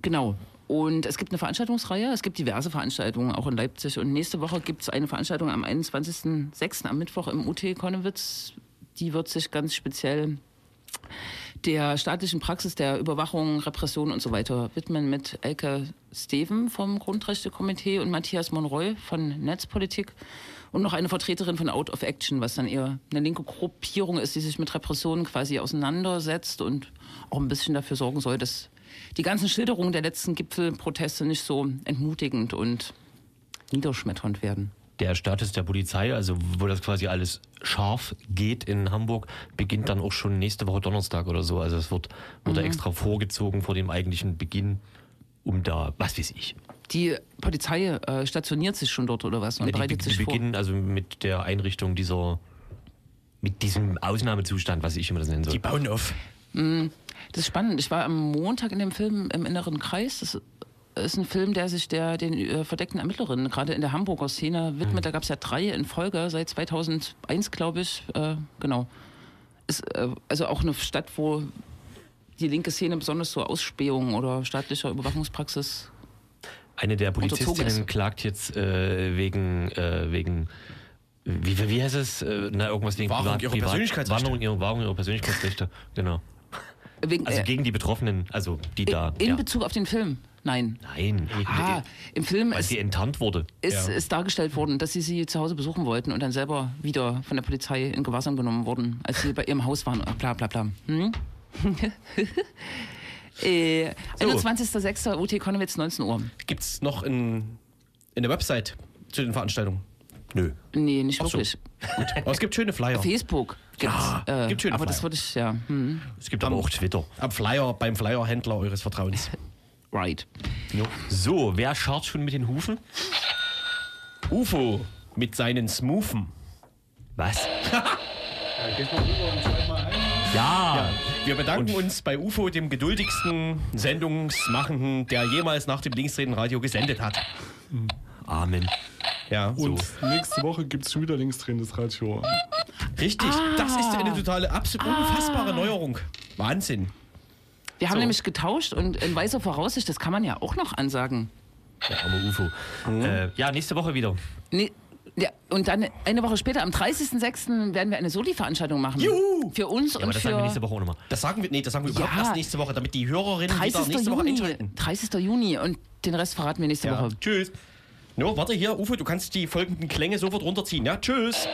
Genau. 0.02 0.36
Und 0.72 1.05
es 1.05 1.17
gibt 1.17 1.34
eine 1.34 1.38
Veranstaltungsreihe, 1.38 2.13
es 2.13 2.22
gibt 2.22 2.38
diverse 2.38 2.72
Veranstaltungen, 2.72 3.34
auch 3.34 3.45
in 3.45 3.57
Leipzig. 3.57 3.99
Und 3.99 4.13
nächste 4.13 4.39
Woche 4.39 4.61
gibt 4.61 4.84
es 4.84 4.88
eine 4.88 5.05
Veranstaltung 5.05 5.49
am 5.49 5.65
21.06. 5.65 6.86
am 6.86 6.97
Mittwoch 6.97 7.28
im 7.28 7.45
UT 7.45 7.61
Konnewitz. 7.78 8.53
Die 8.97 9.11
wird 9.11 9.28
sich 9.28 9.51
ganz 9.51 9.76
speziell 9.76 10.38
der 11.65 11.97
staatlichen 11.97 12.39
Praxis 12.39 12.76
der 12.76 12.99
Überwachung, 12.99 13.59
Repression 13.59 14.13
und 14.13 14.22
so 14.22 14.32
weiter 14.32 14.72
widmen 14.74 15.09
mit 15.09 15.39
Elke 15.41 15.89
Steven 16.13 16.69
vom 16.69 16.99
Grundrechtekomitee 16.99 17.99
und 17.99 18.09
Matthias 18.09 18.53
Monroy 18.53 18.95
von 18.95 19.41
Netzpolitik 19.41 20.13
und 20.72 20.84
noch 20.84 20.93
eine 20.93 21.09
Vertreterin 21.09 21.57
von 21.57 21.69
Out 21.69 21.89
of 21.89 22.01
Action, 22.01 22.39
was 22.39 22.55
dann 22.55 22.69
eher 22.69 22.97
eine 23.11 23.19
linke 23.19 23.43
Gruppierung 23.43 24.19
ist, 24.19 24.36
die 24.36 24.39
sich 24.39 24.57
mit 24.57 24.74
Repressionen 24.74 25.26
quasi 25.26 25.59
auseinandersetzt 25.59 26.61
und 26.61 26.93
auch 27.30 27.41
ein 27.41 27.49
bisschen 27.49 27.74
dafür 27.74 27.97
sorgen 27.97 28.22
soll, 28.22 28.38
dass 28.38 28.69
die 29.18 29.24
ganzen 29.24 29.49
Schilderungen 29.49 29.91
der 29.91 30.01
letzten 30.01 30.36
Gipfelproteste 30.36 31.26
nicht 31.26 31.43
so 31.43 31.68
entmutigend 31.86 32.53
und 32.53 32.93
niederschmetternd 33.72 34.41
werden. 34.41 34.72
Der 34.99 35.16
Status 35.16 35.51
der 35.51 35.64
Polizei, 35.64 36.14
also 36.14 36.38
wo 36.59 36.68
das 36.68 36.82
quasi 36.82 37.07
alles 37.07 37.41
scharf 37.64 38.16
geht 38.30 38.64
in 38.66 38.91
Hamburg, 38.91 39.26
beginnt 39.57 39.89
dann 39.89 39.99
auch 39.99 40.12
schon 40.12 40.38
nächste 40.38 40.68
Woche 40.68 40.82
Donnerstag 40.82 41.28
oder 41.28 41.41
so. 41.41 41.59
Also 41.59 41.78
es 41.78 41.89
wird, 41.89 42.09
wurde 42.45 42.62
extra 42.62 42.91
vorgezogen 42.91 43.64
vor 43.64 43.74
dem 43.74 43.89
eigentlichen 43.89 44.38
Beginn, 44.38 44.80
um 45.43 45.64
da, 45.64 45.93
was 45.97 46.20
weiß 46.20 46.32
ich, 46.32 46.55
Die 46.91 47.16
Polizei 47.39 47.86
äh, 47.88 48.28
stationiert 48.28 48.76
sich 48.76 48.91
schon 48.91 49.07
dort 49.07 49.26
oder 49.26 49.41
was 49.41 49.59
und 49.59 49.66
die, 49.66 49.72
bereitet 49.72 50.01
die 50.05 50.09
sich 50.09 50.18
vor. 50.18 50.34
beginnen 50.34 50.55
also 50.55 50.74
mit 50.74 51.24
der 51.24 51.43
Einrichtung 51.43 51.95
dieser, 51.95 52.39
mit 53.41 53.64
diesem 53.64 53.97
Ausnahmezustand, 53.97 54.84
was 54.84 54.97
ich 54.97 55.09
immer 55.09 55.20
das 55.20 55.30
nennen 55.30 55.43
soll. 55.43 55.53
Die 55.53 55.59
bauen 55.59 55.88
auf. 55.88 56.14
Das 57.32 57.41
ist 57.41 57.47
spannend. 57.47 57.79
Ich 57.79 57.91
war 57.91 58.03
am 58.03 58.32
Montag 58.32 58.71
in 58.71 58.79
dem 58.79 58.91
Film 58.91 59.29
im 59.34 59.45
inneren 59.45 59.79
Kreis. 59.79 60.19
Das 60.19 60.41
ist 60.95 61.17
ein 61.17 61.25
Film, 61.25 61.53
der 61.53 61.69
sich 61.69 61.88
der, 61.88 62.17
den 62.17 62.34
äh, 62.34 62.65
verdeckten 62.65 62.99
Ermittlerinnen 62.99 63.49
gerade 63.49 63.73
in 63.73 63.82
der 63.82 63.91
Hamburger 63.91 64.27
Szene 64.27 64.73
widmet. 64.77 65.05
Da 65.05 65.11
gab 65.11 65.23
es 65.23 65.29
ja 65.29 65.38
drei 65.38 65.69
in 65.69 65.86
Folge 65.86 66.29
seit 66.29 66.49
2001, 66.49 67.51
glaube 67.51 67.82
ich. 67.82 68.03
Äh, 68.13 68.36
genau. 68.59 68.88
Ist 69.67 69.82
äh, 69.95 70.09
also 70.27 70.47
auch 70.47 70.61
eine 70.61 70.73
Stadt, 70.73 71.09
wo 71.15 71.43
die 72.39 72.47
linke 72.47 72.71
Szene 72.71 72.97
besonders 72.97 73.32
so 73.32 73.43
Ausspähung 73.43 74.15
oder 74.15 74.43
staatlicher 74.43 74.89
Überwachungspraxis. 74.89 75.89
Eine 76.75 76.97
der 76.97 77.11
Polizistinnen 77.11 77.67
ist. 77.67 77.88
klagt 77.88 78.23
jetzt 78.23 78.57
äh, 78.57 79.15
wegen, 79.15 79.71
äh, 79.71 80.11
wegen 80.11 80.49
wie, 81.23 81.69
wie 81.69 81.84
heißt 81.84 81.95
es? 81.95 82.25
Na, 82.51 82.69
irgendwas 82.69 82.97
wegen 82.97 83.11
Wahrung 83.11 83.39
ihrer 83.39 83.55
Persönlichkeitsrechte. 83.55 84.25
Wahrung 84.25 84.41
ihrer, 84.41 84.59
Wahrung 84.59 84.82
ihrer 84.82 84.95
Persönlichkeitsrechte, 84.95 85.69
genau. 85.93 86.19
Wegen, 87.06 87.26
Also 87.28 87.39
äh, 87.39 87.43
gegen 87.43 87.64
die 87.64 87.72
Betroffenen, 87.72 88.26
also 88.32 88.60
die 88.78 88.86
da. 88.86 89.14
in 89.20 89.30
ja. 89.30 89.36
Bezug 89.36 89.64
auf 89.64 89.72
den 89.74 89.86
Film. 89.86 90.18
Nein. 90.43 90.80
Nein, 90.82 91.30
Ah, 91.45 91.84
im 92.16 92.24
Film 92.24 92.52
weil 92.52 92.62
ist, 92.62 92.70
sie 92.70 92.80
enttarnt 92.80 93.20
wurde. 93.20 93.45
ist, 93.62 93.88
Ja. 93.88 93.93
ist 93.93 94.12
dargestellt 94.12 94.56
worden, 94.56 94.80
dass 94.80 94.91
sie 94.93 95.02
sie 95.02 95.26
zu 95.28 95.39
Hause 95.39 95.54
besuchen 95.54 95.86
wollten 95.86 96.12
und 96.12 96.20
dann 96.24 96.32
selber 96.32 96.72
wieder 96.82 97.22
von 97.24 97.38
der 97.38 97.43
Polizei 97.43 97.86
in 97.86 98.02
Gewahrsam 98.04 98.36
genommen 98.36 98.66
wurden, 98.66 98.99
als 99.04 99.22
sie 99.22 99.34
bei 99.34 99.43
ihrem 99.43 99.66
Haus 99.66 99.86
waren. 99.86 100.02
Bla 100.18 100.34
bla 100.34 100.47
bla. 100.47 100.68
Hm? 100.88 101.12
äh, 103.43 103.89
21.06. 104.20 105.16
UT 105.16 105.39
Konnewitz, 105.39 105.78
19 105.78 106.06
Uhr. 106.06 106.22
Gibt 106.47 106.62
es 106.62 106.82
noch 106.82 107.04
ein, 107.04 107.58
eine 108.16 108.30
Website 108.30 108.76
zu 109.12 109.22
den 109.24 109.34
Veranstaltungen? 109.34 109.82
Nö. 110.34 110.52
Nee, 110.74 111.04
nicht 111.04 111.22
Ach 111.22 111.28
so. 111.28 111.34
wirklich. 111.39 111.58
Aber 112.16 112.32
es 112.32 112.39
gibt 112.39 112.56
schöne 112.56 112.72
Flyer. 112.74 112.99
Facebook 113.02 113.58
gibt's. 113.82 113.95
Ja, 114.27 114.45
äh, 114.45 114.47
gibt 114.47 114.61
schöne 114.61 114.75
aber 114.75 114.86
das 114.86 114.97
Flyer. 114.99 115.03
würde 115.03 115.15
ich, 115.15 115.36
ja. 115.36 115.55
Hm, 115.67 116.01
Es 116.19 116.29
gibt 116.29 116.43
aber 116.43 116.55
auch 116.55 116.69
Twitter. 116.69 117.03
Am 117.19 117.32
Flyer, 117.32 117.73
beim 117.73 117.95
Flyerhändler 117.95 118.57
eures 118.57 118.82
Vertrauens. 118.82 119.29
right. 119.91 120.25
So, 121.09 121.57
wer 121.57 121.75
scharrt 121.75 122.05
schon 122.05 122.23
mit 122.23 122.34
den 122.34 122.47
Hufen? 122.47 122.79
UFO 124.29 124.82
mit 125.15 125.36
seinen 125.36 125.67
Smoothen. 125.67 126.27
Was? 127.17 127.45
ja, 130.34 130.89
Wir 131.25 131.36
bedanken 131.36 131.75
uns 131.75 132.01
bei 132.01 132.17
UFO, 132.17 132.49
dem 132.49 132.69
geduldigsten 132.69 133.59
Sendungsmachenden, 133.73 135.07
der 135.07 135.25
jemals 135.25 135.67
nach 135.67 135.82
dem 135.82 135.93
Linksreden-Radio 135.93 136.59
gesendet 136.61 137.01
hat. 137.01 137.19
Amen. 138.25 138.69
Ja, 139.29 139.49
Und 139.49 139.82
nächste 140.01 140.41
Woche 140.43 140.65
gibt 140.65 140.86
es 140.86 140.91
schon 140.91 141.01
wieder 141.01 141.15
linksdrehendes 141.17 141.77
Richtig. 143.02 143.30
Das 143.58 143.72
ist 143.76 143.93
eine 143.95 144.14
totale, 144.16 144.52
absolut 144.52 144.88
unfassbare 144.88 145.54
Neuerung. 145.54 145.97
Wahnsinn. 146.38 146.89
Wir 147.80 147.89
haben 147.89 147.95
So. 147.95 147.99
nämlich 148.02 148.24
getauscht 148.24 148.74
und 148.74 148.97
in 149.04 149.16
weiser 149.16 149.39
Voraussicht, 149.39 149.89
das 149.89 149.99
kann 149.99 150.12
man 150.12 150.24
ja 150.24 150.38
auch 150.41 150.56
noch 150.56 150.78
ansagen. 150.78 151.30
Der 151.89 152.04
arme 152.04 152.30
UFO. 152.30 152.43
Äh, 152.91 153.30
ja, 153.36 153.52
nächste 153.52 153.76
Woche 153.76 153.95
wieder. 153.95 154.16
Nee, 154.52 154.72
ja, 155.18 155.30
und 155.49 155.68
dann 155.68 155.88
eine 156.06 156.22
Woche 156.24 156.38
später, 156.38 156.62
am 156.62 156.70
30.06. 156.70 157.74
werden 157.74 157.89
wir 157.89 157.97
eine 157.97 158.10
Soli-Veranstaltung 158.12 158.80
machen. 158.80 159.02
Juhu! 159.02 159.52
Für 159.54 159.68
uns 159.68 159.93
Ja, 159.95 159.99
aber 159.99 160.08
und 160.08 160.16
das 160.16 160.22
sagen 160.24 160.36
wir 160.36 160.39
für 160.39 160.43
nächste 160.43 160.62
Woche 160.62 160.76
auch 160.76 160.80
nochmal. 160.80 160.95
Das 161.10 161.22
sagen 161.22 161.41
wir, 161.41 161.49
nee, 161.49 161.62
das 161.64 161.74
sagen 161.74 161.86
wir 161.86 161.91
überhaupt 161.91 162.14
Ja. 162.14 162.20
erst 162.22 162.36
nächste 162.36 162.58
Woche, 162.60 162.74
damit 162.74 162.93
die 162.93 163.08
Hörerinnen 163.08 163.58
30. 163.58 163.80
wieder 163.80 163.88
nächste 163.88 164.12
Woche 164.12 164.20
Juni. 164.20 164.30
einschalten. 164.32 164.76
30. 164.76 165.14
Juni 165.16 165.58
und 165.58 165.78
den 166.06 166.14
Rest 166.16 166.36
verraten 166.36 166.62
wir 166.62 166.68
nächste 166.68 166.88
Ja. 166.88 167.02
Woche. 167.04 167.10
Tschüss. 167.20 167.52
No, 168.16 168.38
warte 168.38 168.54
hier, 168.54 168.78
Ufo, 168.80 168.95
du 168.95 169.04
kannst 169.04 169.34
die 169.36 169.47
folgenden 169.47 169.88
Klänge 169.89 170.20
sofort 170.20 170.43
runterziehen. 170.43 170.86
Ja, 170.86 170.97
tschüss. 170.97 171.47